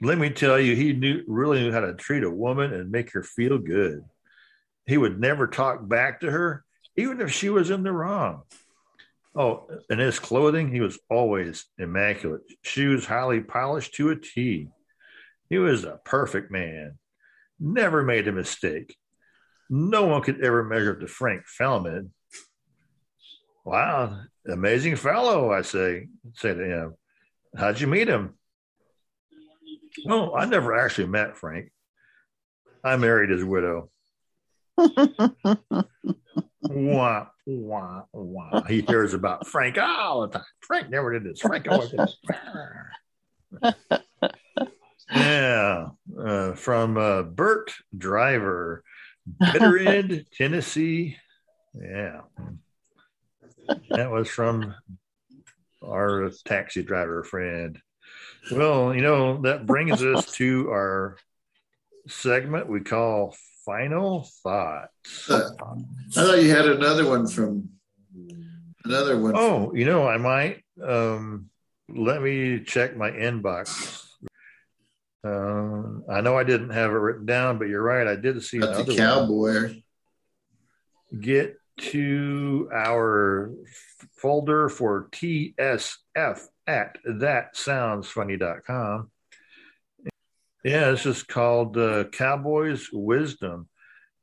let 0.00 0.18
me 0.18 0.30
tell 0.30 0.58
you, 0.58 0.74
he 0.74 0.92
knew 0.92 1.22
really 1.26 1.60
knew 1.60 1.72
how 1.72 1.80
to 1.80 1.94
treat 1.94 2.24
a 2.24 2.30
woman 2.30 2.72
and 2.72 2.90
make 2.90 3.12
her 3.12 3.22
feel 3.22 3.58
good. 3.58 4.02
He 4.86 4.96
would 4.96 5.20
never 5.20 5.46
talk 5.46 5.86
back 5.88 6.20
to 6.20 6.30
her, 6.30 6.64
even 6.96 7.20
if 7.20 7.32
she 7.32 7.50
was 7.50 7.70
in 7.70 7.82
the 7.82 7.92
wrong. 7.92 8.42
Oh, 9.34 9.68
and 9.88 10.00
his 10.00 10.18
clothing, 10.18 10.70
he 10.70 10.80
was 10.80 10.98
always 11.08 11.64
immaculate. 11.78 12.42
Shoes 12.62 13.06
highly 13.06 13.40
polished 13.40 13.94
to 13.94 14.10
a 14.10 14.16
T. 14.16 14.68
He 15.48 15.58
was 15.58 15.84
a 15.84 16.00
perfect 16.04 16.50
man. 16.50 16.98
Never 17.58 18.02
made 18.02 18.28
a 18.28 18.32
mistake. 18.32 18.96
No 19.70 20.06
one 20.06 20.22
could 20.22 20.44
ever 20.44 20.64
measure 20.64 20.92
up 20.92 21.00
to 21.00 21.06
Frank 21.06 21.46
Feldman. 21.46 22.12
Wow, 23.64 24.20
amazing 24.46 24.96
fellow, 24.96 25.52
I 25.52 25.62
say, 25.62 26.08
say 26.34 26.52
to 26.52 26.64
him. 26.64 26.94
How'd 27.56 27.80
you 27.80 27.86
meet 27.86 28.08
him? 28.08 28.34
Well, 30.04 30.34
I 30.36 30.44
never 30.46 30.76
actually 30.76 31.08
met 31.08 31.36
Frank. 31.36 31.70
I 32.84 32.96
married 32.96 33.30
his 33.30 33.44
widow. 33.44 33.90
wah, 36.62 37.26
wah, 37.46 38.02
wah. 38.12 38.62
He 38.62 38.80
hears 38.82 39.14
about 39.14 39.46
Frank 39.46 39.78
all 39.78 40.22
the 40.22 40.28
time. 40.38 40.44
Frank 40.60 40.90
never 40.90 41.12
did 41.12 41.24
this. 41.24 41.40
Frank 41.40 41.68
always 41.68 41.90
did 41.90 42.00
this. 42.00 42.16
yeah, 45.14 45.88
uh, 46.18 46.52
from 46.54 46.96
uh, 46.96 47.22
Bert 47.22 47.72
Driver, 47.96 48.82
Bitter 49.52 49.78
End, 49.78 50.26
Tennessee. 50.36 51.16
Yeah 51.74 52.22
that 53.90 54.10
was 54.10 54.28
from 54.28 54.74
our 55.84 56.30
taxi 56.44 56.82
driver 56.82 57.24
friend. 57.24 57.78
Well, 58.50 58.94
you 58.94 59.02
know, 59.02 59.40
that 59.42 59.66
brings 59.66 60.02
us 60.02 60.32
to 60.32 60.68
our 60.70 61.16
segment 62.08 62.68
we 62.68 62.80
call 62.80 63.36
Final 63.64 64.28
Thoughts. 64.42 65.30
Uh, 65.30 65.50
I 65.60 66.12
thought 66.12 66.42
you 66.42 66.50
had 66.50 66.66
another 66.66 67.08
one 67.08 67.26
from 67.26 67.68
another 68.84 69.18
one. 69.18 69.34
Oh, 69.36 69.72
you 69.74 69.84
know, 69.84 70.06
I 70.06 70.18
might. 70.18 70.64
Um, 70.82 71.50
let 71.88 72.22
me 72.22 72.60
check 72.60 72.96
my 72.96 73.10
inbox. 73.10 74.06
Uh, 75.24 76.10
I 76.12 76.20
know 76.20 76.36
I 76.36 76.42
didn't 76.42 76.70
have 76.70 76.90
it 76.90 76.94
written 76.94 77.26
down, 77.26 77.58
but 77.58 77.68
you're 77.68 77.82
right. 77.82 78.08
I 78.08 78.16
did 78.16 78.42
see 78.42 78.58
Got 78.58 78.86
the 78.86 78.96
cowboy. 78.96 79.62
One. 79.62 79.82
Get 81.20 81.56
to 81.78 82.68
our 82.74 83.52
folder 84.16 84.68
for 84.68 85.08
TSF 85.12 86.46
at 86.66 86.96
thatsoundsfunny.com. 87.06 89.10
Yeah, 90.64 90.90
this 90.92 91.06
is 91.06 91.22
called 91.22 91.76
uh, 91.76 92.04
Cowboys 92.04 92.88
Wisdom. 92.92 93.68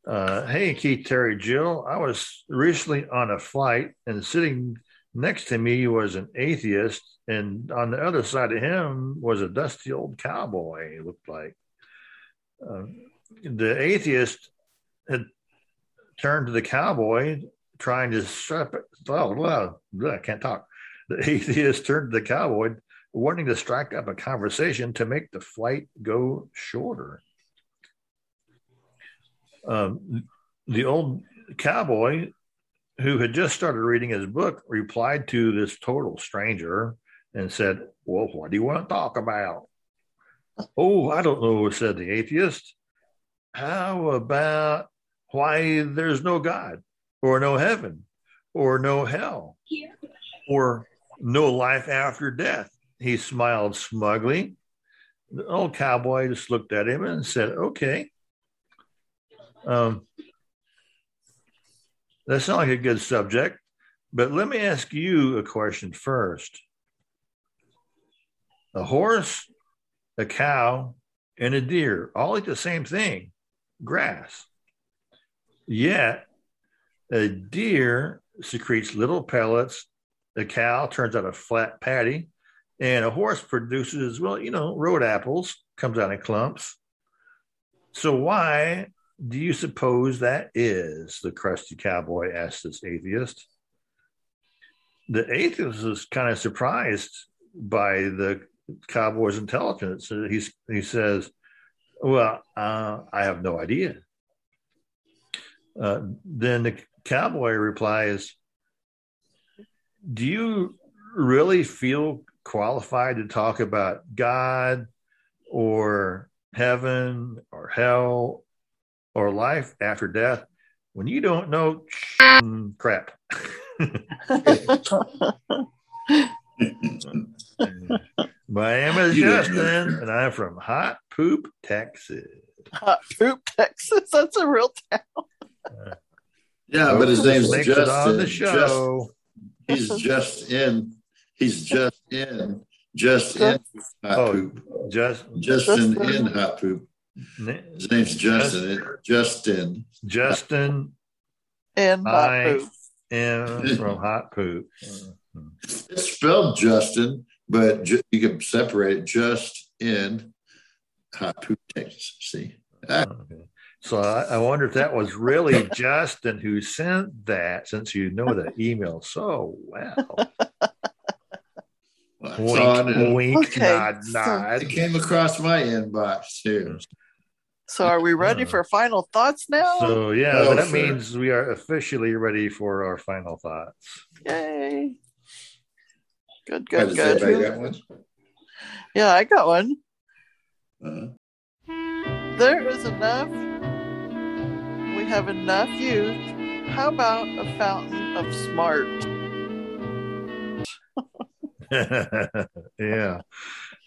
Uh, 0.07 0.45
hey, 0.45 0.73
Keith, 0.73 1.05
Terry, 1.05 1.37
Jill. 1.37 1.85
I 1.87 1.97
was 1.97 2.45
recently 2.47 3.07
on 3.09 3.29
a 3.29 3.39
flight 3.39 3.91
and 4.07 4.25
sitting 4.25 4.77
Next 5.13 5.45
to 5.45 5.57
me 5.57 5.87
was 5.87 6.15
an 6.15 6.29
atheist, 6.35 7.01
and 7.27 7.71
on 7.71 7.91
the 7.91 7.97
other 7.97 8.23
side 8.23 8.51
of 8.51 8.61
him 8.61 9.19
was 9.19 9.41
a 9.41 9.49
dusty 9.49 9.91
old 9.91 10.19
cowboy. 10.19 10.93
He 10.93 10.99
looked 10.99 11.27
like 11.27 11.55
uh, 12.61 12.83
the 13.43 13.81
atheist 13.81 14.51
had 15.09 15.25
turned 16.21 16.47
to 16.47 16.53
the 16.53 16.61
cowboy, 16.61 17.41
trying 17.79 18.11
to 18.11 18.23
strap 18.23 18.75
it. 18.75 18.83
Oh, 19.09 19.33
well, 19.33 19.81
I 20.07 20.17
can't 20.17 20.41
talk. 20.41 20.67
The 21.17 21.27
atheist 21.27 21.87
turned 21.87 22.11
to 22.11 22.19
the 22.19 22.25
cowboy, 22.25 22.75
wanting 23.13 23.47
to 23.47 23.55
strike 23.55 23.93
up 23.93 24.07
a 24.07 24.13
conversation 24.13 24.93
to 24.93 25.05
make 25.05 25.31
the 25.31 25.41
flight 25.41 25.89
go 26.01 26.49
shorter. 26.53 27.23
Um, 29.67 30.27
the 30.67 30.85
old 30.85 31.23
cowboy 31.57 32.31
who 33.01 33.17
had 33.17 33.33
just 33.33 33.55
started 33.55 33.81
reading 33.81 34.11
his 34.11 34.27
book 34.27 34.61
replied 34.67 35.27
to 35.29 35.51
this 35.51 35.79
total 35.79 36.17
stranger 36.19 36.95
and 37.33 37.51
said, 37.51 37.87
Well, 38.05 38.27
what 38.27 38.51
do 38.51 38.57
you 38.57 38.63
want 38.63 38.87
to 38.87 38.93
talk 38.93 39.17
about? 39.17 39.63
oh, 40.77 41.09
I 41.09 41.21
don't 41.21 41.41
know, 41.41 41.69
said 41.69 41.97
the 41.97 42.09
atheist. 42.09 42.75
How 43.53 44.11
about 44.11 44.87
why 45.31 45.83
there's 45.83 46.23
no 46.23 46.39
God 46.39 46.83
or 47.21 47.39
no 47.39 47.57
heaven 47.57 48.05
or 48.53 48.79
no 48.79 49.05
hell 49.05 49.57
or 50.49 50.85
no 51.19 51.51
life 51.51 51.87
after 51.87 52.31
death? 52.31 52.69
He 52.99 53.17
smiled 53.17 53.75
smugly. 53.75 54.55
The 55.31 55.45
old 55.45 55.75
cowboy 55.75 56.27
just 56.27 56.49
looked 56.49 56.73
at 56.73 56.87
him 56.87 57.03
and 57.05 57.25
said, 57.25 57.49
Okay. 57.49 58.09
Um, 59.65 60.07
that 62.27 62.41
sounds 62.41 62.57
like 62.57 62.69
a 62.69 62.77
good 62.77 63.01
subject, 63.01 63.59
but 64.13 64.31
let 64.31 64.47
me 64.47 64.59
ask 64.59 64.93
you 64.93 65.37
a 65.37 65.43
question 65.43 65.91
first. 65.91 66.59
A 68.73 68.83
horse, 68.83 69.45
a 70.17 70.25
cow, 70.25 70.95
and 71.39 71.53
a 71.53 71.61
deer 71.61 72.11
all 72.15 72.37
eat 72.37 72.45
the 72.45 72.55
same 72.55 72.85
thing 72.85 73.31
grass. 73.83 74.45
Yet, 75.67 76.25
a 77.11 77.27
deer 77.27 78.21
secretes 78.41 78.95
little 78.95 79.23
pellets, 79.23 79.87
a 80.35 80.45
cow 80.45 80.87
turns 80.87 81.15
out 81.15 81.25
a 81.25 81.33
flat 81.33 81.81
patty, 81.81 82.29
and 82.79 83.03
a 83.03 83.11
horse 83.11 83.41
produces, 83.41 84.19
well, 84.19 84.39
you 84.39 84.51
know, 84.51 84.75
road 84.75 85.03
apples, 85.03 85.55
comes 85.75 85.97
out 85.97 86.11
in 86.11 86.19
clumps. 86.19 86.77
So, 87.91 88.15
why 88.15 88.87
do 89.25 89.37
you 89.37 89.53
suppose 89.53 90.19
that 90.19 90.51
is? 90.53 91.19
The 91.21 91.31
crusty 91.31 91.75
cowboy 91.75 92.33
asked 92.33 92.63
this 92.63 92.83
atheist. 92.83 93.45
The 95.09 95.31
atheist 95.33 95.83
is 95.83 96.05
kind 96.05 96.29
of 96.29 96.37
surprised 96.37 97.11
by 97.53 98.01
the 98.01 98.41
cowboy's 98.87 99.37
intelligence. 99.37 100.07
He's, 100.07 100.53
he 100.69 100.81
says, 100.81 101.29
Well, 102.01 102.41
uh, 102.55 102.99
I 103.11 103.23
have 103.23 103.41
no 103.41 103.59
idea. 103.59 103.95
Uh, 105.79 106.01
then 106.23 106.63
the 106.63 106.77
cowboy 107.03 107.51
replies, 107.51 108.35
Do 110.13 110.25
you 110.25 110.75
really 111.15 111.63
feel 111.63 112.23
qualified 112.43 113.17
to 113.17 113.27
talk 113.27 113.59
about 113.59 114.03
God 114.15 114.87
or 115.49 116.29
heaven 116.53 117.37
or 117.51 117.67
hell 117.67 118.43
or 119.13 119.31
life 119.31 119.75
after 119.81 120.07
death 120.07 120.45
when 120.93 121.07
you 121.07 121.21
don't 121.21 121.49
know 121.49 121.83
crap. 122.77 123.11
My 128.51 128.73
name 128.73 128.97
is 128.97 129.15
Justin, 129.15 129.99
and 129.99 130.11
I'm 130.11 130.31
from 130.31 130.57
Hot 130.57 130.97
Poop, 131.15 131.51
Texas. 131.63 132.25
Hot 132.73 132.99
Poop, 133.17 133.41
Texas. 133.45 134.09
That's 134.11 134.37
a 134.37 134.47
real 134.47 134.73
town. 134.91 135.01
Yeah, 136.67 136.95
but 136.97 137.07
his 137.07 137.23
name's 137.23 137.49
Makes 137.51 137.67
it 137.67 137.75
Justin. 137.75 138.11
on 138.11 138.17
the 138.17 138.27
show. 138.27 139.05
Just, 139.05 139.18
he's 139.69 139.89
just 139.97 140.51
in. 140.51 140.95
He's 141.35 141.63
just 141.65 142.01
in. 142.11 142.61
Just 142.95 143.35
in 143.37 143.59
hot 144.03 144.17
Oh, 144.17 144.31
poop. 144.33 144.89
Just 144.91 145.25
Justin 145.39 145.93
Justin. 145.93 146.15
in 146.15 146.25
hot 146.33 146.59
poop. 146.59 146.87
His 147.75 147.89
name's 147.91 148.15
Justin. 148.15 148.71
It- 148.71 148.83
Justin. 149.03 149.85
Justin 150.05 150.93
In 151.75 152.03
hot 152.05 152.29
I 152.29 152.43
poop. 152.57 152.69
am 153.11 153.67
from 153.77 153.97
Hot 153.97 154.31
Poop. 154.31 154.67
It's 155.63 156.11
spelled 156.13 156.57
Justin, 156.57 157.25
but 157.47 157.83
ju- 157.83 158.01
you 158.11 158.19
can 158.27 158.41
separate 158.41 158.97
it 158.99 159.05
just 159.05 159.71
in 159.79 160.33
hot 161.13 161.41
poop, 161.43 161.59
Texas. 161.73 162.15
See? 162.19 162.55
Ah, 162.89 163.05
So 163.81 164.01
I, 164.01 164.23
I 164.23 164.37
wonder 164.37 164.65
if 164.65 164.73
that 164.73 164.93
was 164.93 165.15
really 165.15 165.69
Justin 165.73 166.37
who 166.39 166.59
sent 166.61 167.25
that, 167.25 167.67
since 167.67 167.95
you 167.95 168.09
know 168.11 168.33
the 168.33 168.51
email 168.59 169.01
so 169.01 169.55
well. 169.67 170.29
that's 172.21 172.37
wink, 172.39 172.59
all 172.59 172.77
I 172.77 172.83
knew. 172.91 173.13
wink, 173.13 173.37
Okay, 173.47 173.61
nod, 173.61 174.03
so- 174.03 174.19
nod. 174.19 174.61
It 174.63 174.69
came 174.69 174.95
across 174.95 175.39
my 175.39 175.61
inbox 175.63 176.41
too. 176.43 176.77
So, 177.69 177.85
are 177.85 178.01
we 178.01 178.15
ready 178.15 178.45
for 178.45 178.63
final 178.63 179.07
thoughts 179.13 179.47
now? 179.47 179.77
So 179.79 180.09
yeah, 180.11 180.31
Oh, 180.35 180.55
that 180.55 180.69
sure. 180.69 180.73
means 180.89 181.15
we 181.15 181.29
are 181.29 181.51
officially 181.51 182.15
ready 182.15 182.49
for 182.49 182.83
our 182.83 182.97
final 182.97 183.37
thoughts. 183.37 184.07
Yay. 184.25 184.95
Good, 186.47 186.67
How 186.71 186.85
good, 186.85 186.95
good. 186.95 187.21
everybody 187.21 187.47
got 187.49 187.59
one? 187.59 187.75
Yeah, 188.95 189.13
I 189.13 189.23
got 189.23 189.45
one. 189.45 189.75
Uh, 190.83 191.07
There 192.39 192.67
is 192.67 192.85
enough. 192.85 193.29
We 195.09 195.15
have 195.15 195.27
enough 195.27 195.69
youth. 195.69 196.67
How 196.67 196.89
about 196.89 197.27
a 197.27 197.57
fountain 197.57 198.15
of 198.15 198.31
smart? 198.31 198.85
yeah, 202.77 203.21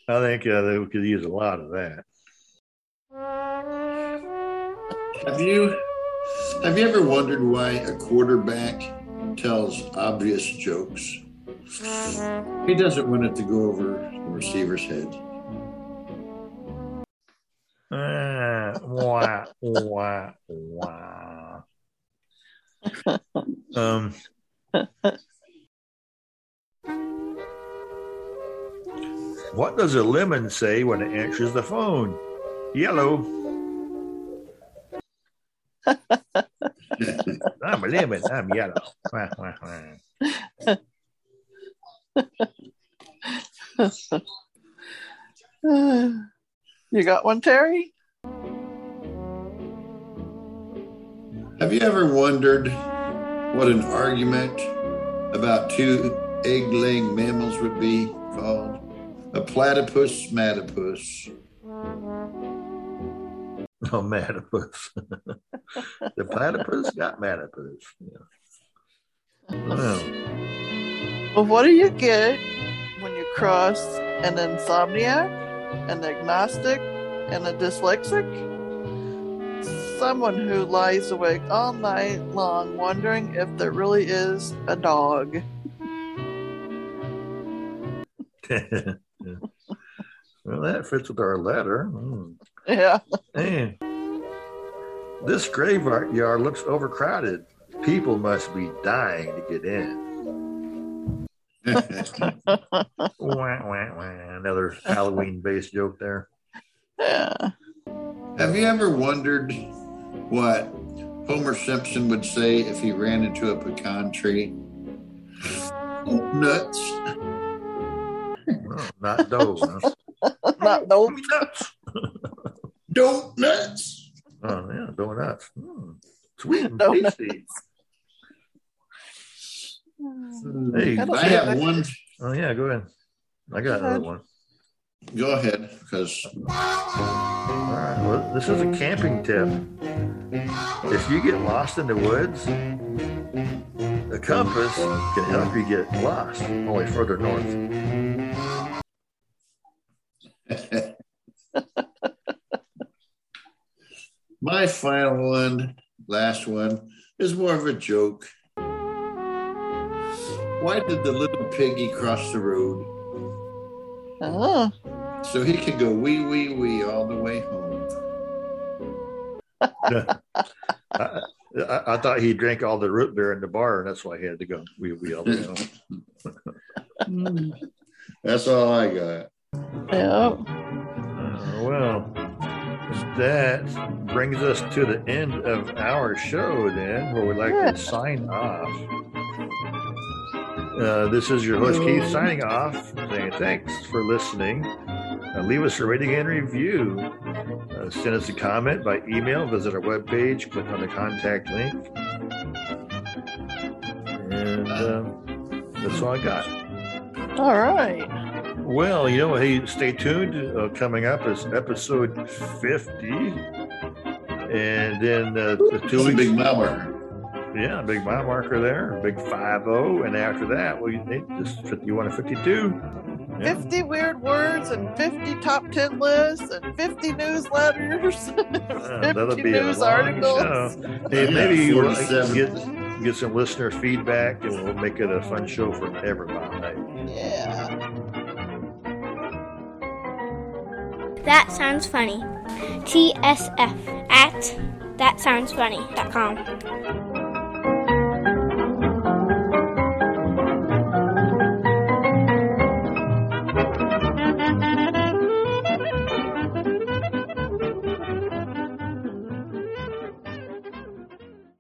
I 0.09 0.21
think 0.21 0.45
uh, 0.49 0.63
they 0.63 0.85
could 0.87 1.05
use 1.05 1.25
a 1.25 1.29
lot 1.29 1.61
of 1.61 1.71
that. 1.71 2.05
Have 5.25 5.41
you 5.41 5.79
have 6.65 6.77
you 6.77 6.89
ever 6.89 7.03
wondered 7.03 7.45
why 7.45 7.71
a 7.71 7.97
quarterback 7.99 8.81
tells 9.37 9.85
obvious 9.95 10.45
jokes? 10.45 11.21
He 12.67 12.75
doesn't 12.75 13.07
want 13.09 13.27
it 13.27 13.37
to 13.37 13.45
go 13.45 13.67
over 13.67 14.11
the 14.13 14.21
receiver's 14.23 14.85
head. 14.85 15.17
Ah, 17.93 18.73
wah, 18.83 19.45
wah, 19.61 20.33
wah. 20.83 21.63
um, 23.77 24.15
what 29.55 29.77
does 29.77 29.95
a 29.95 30.03
lemon 30.03 30.51
say 30.51 30.83
when 30.85 31.03
it 31.03 31.17
answers 31.17 31.53
the 31.53 31.63
phone? 31.63 32.19
Yellow. 32.75 33.25
I'm 37.63 37.85
a 37.85 37.89
lemon. 37.89 38.23
I'm 38.31 38.51
yellow. 38.51 38.75
You 46.95 47.05
got 47.05 47.25
one, 47.25 47.41
Terry? 47.41 47.95
Have 51.63 51.73
you 51.73 51.79
ever 51.79 52.13
wondered 52.13 52.67
what 53.55 53.69
an 53.69 53.83
argument 53.83 54.61
about 55.33 55.71
two 55.71 56.13
egg-laying 56.45 57.15
mammals 57.15 57.57
would 57.61 57.79
be 57.79 58.07
called? 58.35 58.81
A 59.33 59.41
platypus 59.41 60.33
matipus. 60.33 61.31
Oh, 63.93 64.03
matipus. 64.03 64.91
the 66.17 66.25
platypus 66.25 66.91
got 66.97 67.21
matipus. 67.21 67.85
Yeah. 68.01 68.19
Well, 69.69 70.03
Well, 71.37 71.47
what 71.47 71.63
do 71.63 71.71
you 71.71 71.91
get 71.91 72.41
when 73.01 73.15
you 73.15 73.25
cross 73.37 73.81
an 74.25 74.35
insomniac, 74.35 75.31
an 75.89 76.05
agnostic, 76.05 76.81
and 76.81 77.47
a 77.47 77.53
dyslexic? 77.53 78.52
Someone 80.03 80.49
who 80.49 80.65
lies 80.65 81.13
awake 81.13 81.43
all 81.49 81.73
night 81.73 82.21
long 82.31 82.77
wondering 82.77 83.37
if 83.37 83.49
there 83.57 83.71
really 83.71 84.05
is 84.07 84.53
a 84.67 84.75
dog. 84.75 85.41
well, 88.51 88.99
that 90.45 90.89
fits 90.91 91.09
with 91.09 91.21
our 91.21 91.39
letter. 91.39 91.89
Mm. 91.93 92.35
Yeah. 92.67 92.99
Hey, 93.33 93.79
this 95.25 95.49
graveyard 95.49 96.13
yard 96.13 96.41
looks 96.41 96.65
overcrowded. 96.67 97.45
People 97.85 98.19
must 98.19 98.53
be 98.57 98.73
dying 98.83 99.33
to 99.37 99.43
get 99.49 99.65
in. 99.65 101.29
wah, 102.75 102.85
wah, 103.21 103.95
wah. 103.95 104.37
Another 104.37 104.77
Halloween 104.85 105.41
based 105.41 105.73
joke 105.73 106.01
there. 106.01 106.27
Yeah. 106.99 107.51
Have 108.39 108.57
you 108.57 108.65
ever 108.65 108.91
wondered 108.91 109.47
what 110.33 110.65
Homer 111.29 111.55
Simpson 111.55 112.09
would 112.09 112.25
say 112.25 112.61
if 112.61 112.81
he 112.81 112.91
ran 112.91 113.23
into 113.23 113.51
a 113.51 113.57
pecan 113.57 114.11
tree? 114.11 114.55
Nuts. 116.07 116.79
Oh, 118.49 118.89
not 119.03 119.29
dough. 119.29 119.57
Huh? 119.61 120.31
Not 120.59 120.89
those. 120.89 121.11
Nuts. 121.31 121.73
Dope 122.91 123.39
nuts. 123.39 124.13
Oh, 124.43 124.69
yeah, 124.71 124.87
donuts. 124.97 125.51
Mm, 125.59 125.97
sweet 126.39 126.65
and 126.65 126.79
Donuts. 126.79 127.17
tasty. 127.17 127.45
Hey, 130.75 130.99
I 130.99 131.29
have 131.29 131.59
one. 131.59 131.85
Oh, 132.21 132.33
yeah, 132.33 132.55
go 132.55 132.65
ahead. 132.65 132.87
I 133.53 133.61
got 133.61 133.81
another 133.81 134.01
one. 134.01 134.21
Go 135.15 135.33
ahead, 135.33 135.71
because 135.81 136.25
All 136.25 136.43
right. 136.47 137.99
Well, 138.03 138.33
this 138.35 138.49
is 138.49 138.61
a 138.61 138.73
camping 138.79 139.23
tip. 139.23 139.49
If 140.35 141.11
you 141.11 141.23
get 141.23 141.39
lost 141.43 141.77
in 141.77 141.87
the 141.87 141.95
woods, 141.95 142.47
the 142.47 144.19
compass 144.19 144.75
can 144.77 145.25
help 145.25 145.55
you 145.55 145.69
get 145.69 145.93
lost, 146.03 146.43
only 146.45 146.87
further 146.87 147.19
north. 147.19 147.45
my 154.41 154.67
final 154.67 155.29
one, 155.29 155.77
last 156.09 156.47
one, 156.47 156.89
is 157.19 157.35
more 157.35 157.55
of 157.55 157.67
a 157.67 157.75
joke. 157.75 158.27
Why 160.63 160.81
did 160.89 161.05
the 161.05 161.13
little 161.13 161.45
piggy 161.51 161.89
cross 161.89 162.33
the 162.33 162.39
road? 162.39 162.87
Oh. 164.23 164.73
So 165.31 165.43
he 165.43 165.59
could 165.59 165.79
go 165.79 165.91
wee 165.93 166.25
wee 166.25 166.55
wee 166.55 166.85
all 166.85 167.07
the 167.07 167.17
way 167.17 167.41
home. 167.41 167.72
I, 169.63 170.17
I, 170.95 171.21
I 171.87 171.97
thought 171.99 172.21
he 172.21 172.33
drank 172.35 172.63
all 172.63 172.79
the 172.79 172.91
root 172.91 173.15
beer 173.15 173.33
in 173.33 173.41
the 173.41 173.47
bar, 173.49 173.81
and 173.81 173.89
that's 173.89 174.05
why 174.05 174.19
he 174.19 174.25
had 174.27 174.39
to 174.39 174.47
go 174.47 174.65
We, 174.79 174.93
wee 174.93 175.15
all 175.15 175.25
know. 175.25 175.55
That's 178.25 178.47
all 178.49 178.73
I 178.73 178.95
got. 178.95 179.29
Yeah. 179.93 180.29
Uh, 180.29 181.63
well, 181.65 182.13
that 183.17 183.65
brings 184.07 184.37
us 184.39 184.61
to 184.75 184.85
the 184.87 185.03
end 185.09 185.35
of 185.45 185.71
our 185.77 186.17
show, 186.17 186.71
then, 186.71 187.13
where 187.15 187.25
we'd 187.27 187.37
like 187.37 187.53
Yeah. 187.53 187.73
to 187.73 187.77
sign 187.79 188.29
off. 188.31 188.69
Uh, 190.81 191.09
this 191.09 191.31
is 191.31 191.45
your 191.47 191.59
host, 191.59 191.81
Keith, 191.83 192.07
signing 192.11 192.43
off, 192.43 192.95
saying 193.11 193.33
thanks 193.33 193.73
for 193.87 194.03
listening. 194.05 194.63
Uh, 195.35 195.41
leave 195.43 195.63
us 195.63 195.81
a 195.81 195.87
rating 195.87 196.15
and 196.15 196.29
review. 196.29 196.99
Uh, 197.75 197.89
send 197.91 198.15
us 198.15 198.29
a 198.29 198.33
comment 198.33 198.85
by 198.85 199.01
email, 199.09 199.47
visit 199.47 199.75
our 199.75 199.81
webpage, 199.81 200.51
click 200.51 200.67
on 200.67 200.81
the 200.81 200.89
contact 200.89 201.49
link. 201.49 201.89
And 204.31 204.69
um, 204.71 205.73
that's 205.75 206.03
all 206.03 206.15
I 206.15 206.23
got. 206.23 206.47
All 207.39 207.55
right. 207.55 208.07
Well, 208.59 209.09
you 209.09 209.19
know, 209.19 209.35
hey, 209.37 209.65
stay 209.67 209.93
tuned. 209.93 210.57
Uh, 210.57 210.69
coming 210.71 211.05
up 211.07 211.27
is 211.27 211.47
episode 211.47 212.31
50. 212.31 213.09
And 214.53 215.03
then 215.03 215.29
uh, 215.39 215.57
the 215.57 215.81
two 215.89 215.99
That's 215.99 216.05
a 216.05 216.05
weeks. 216.05 216.17
big 216.17 216.31
mile 216.35 216.57
marker. 216.57 216.89
Yeah, 217.57 217.83
big 217.83 218.05
mile 218.05 218.25
marker 218.25 218.61
there, 218.61 218.99
big 219.03 219.17
5 219.19 219.65
0. 219.65 220.03
And 220.05 220.17
after 220.17 220.47
that, 220.55 220.81
well, 220.81 220.91
you 220.91 221.05
need 221.05 221.25
just 221.39 221.63
51 221.67 222.07
and 222.07 222.15
52. 222.15 223.12
Yeah. 223.43 223.55
50 223.55 223.83
weird 223.85 224.23
words 224.23 224.71
and 224.71 224.95
50 224.97 225.37
top 225.41 225.71
10 225.71 225.99
lists 225.99 226.51
and 226.51 226.75
50 226.77 227.13
newsletters. 227.13 228.59
Uh, 228.73 229.01
50 229.03 229.13
that'll 229.13 229.37
be 229.37 229.55
a 229.57 229.63
news 229.63 229.79
long 229.79 229.91
articles. 229.91 230.75
Hey, 231.11 231.29
maybe 231.33 231.73
we'll 231.75 231.95
47. 231.95 232.35
get, 232.35 233.05
get 233.05 233.15
some 233.17 233.35
listener 233.35 233.71
feedback 233.71 234.43
and 234.43 234.65
we'll 234.65 234.75
make 234.75 234.99
it 234.99 235.11
a 235.11 235.23
fun 235.23 235.47
show 235.47 235.73
for 235.73 235.95
everybody. 236.05 237.13
Yeah. 237.13 237.69
That 241.25 241.53
sounds 241.53 241.87
funny. 241.87 242.19
TSF 242.85 244.09
at 244.11 244.35
thatsoundsfunny.com. 244.99 247.22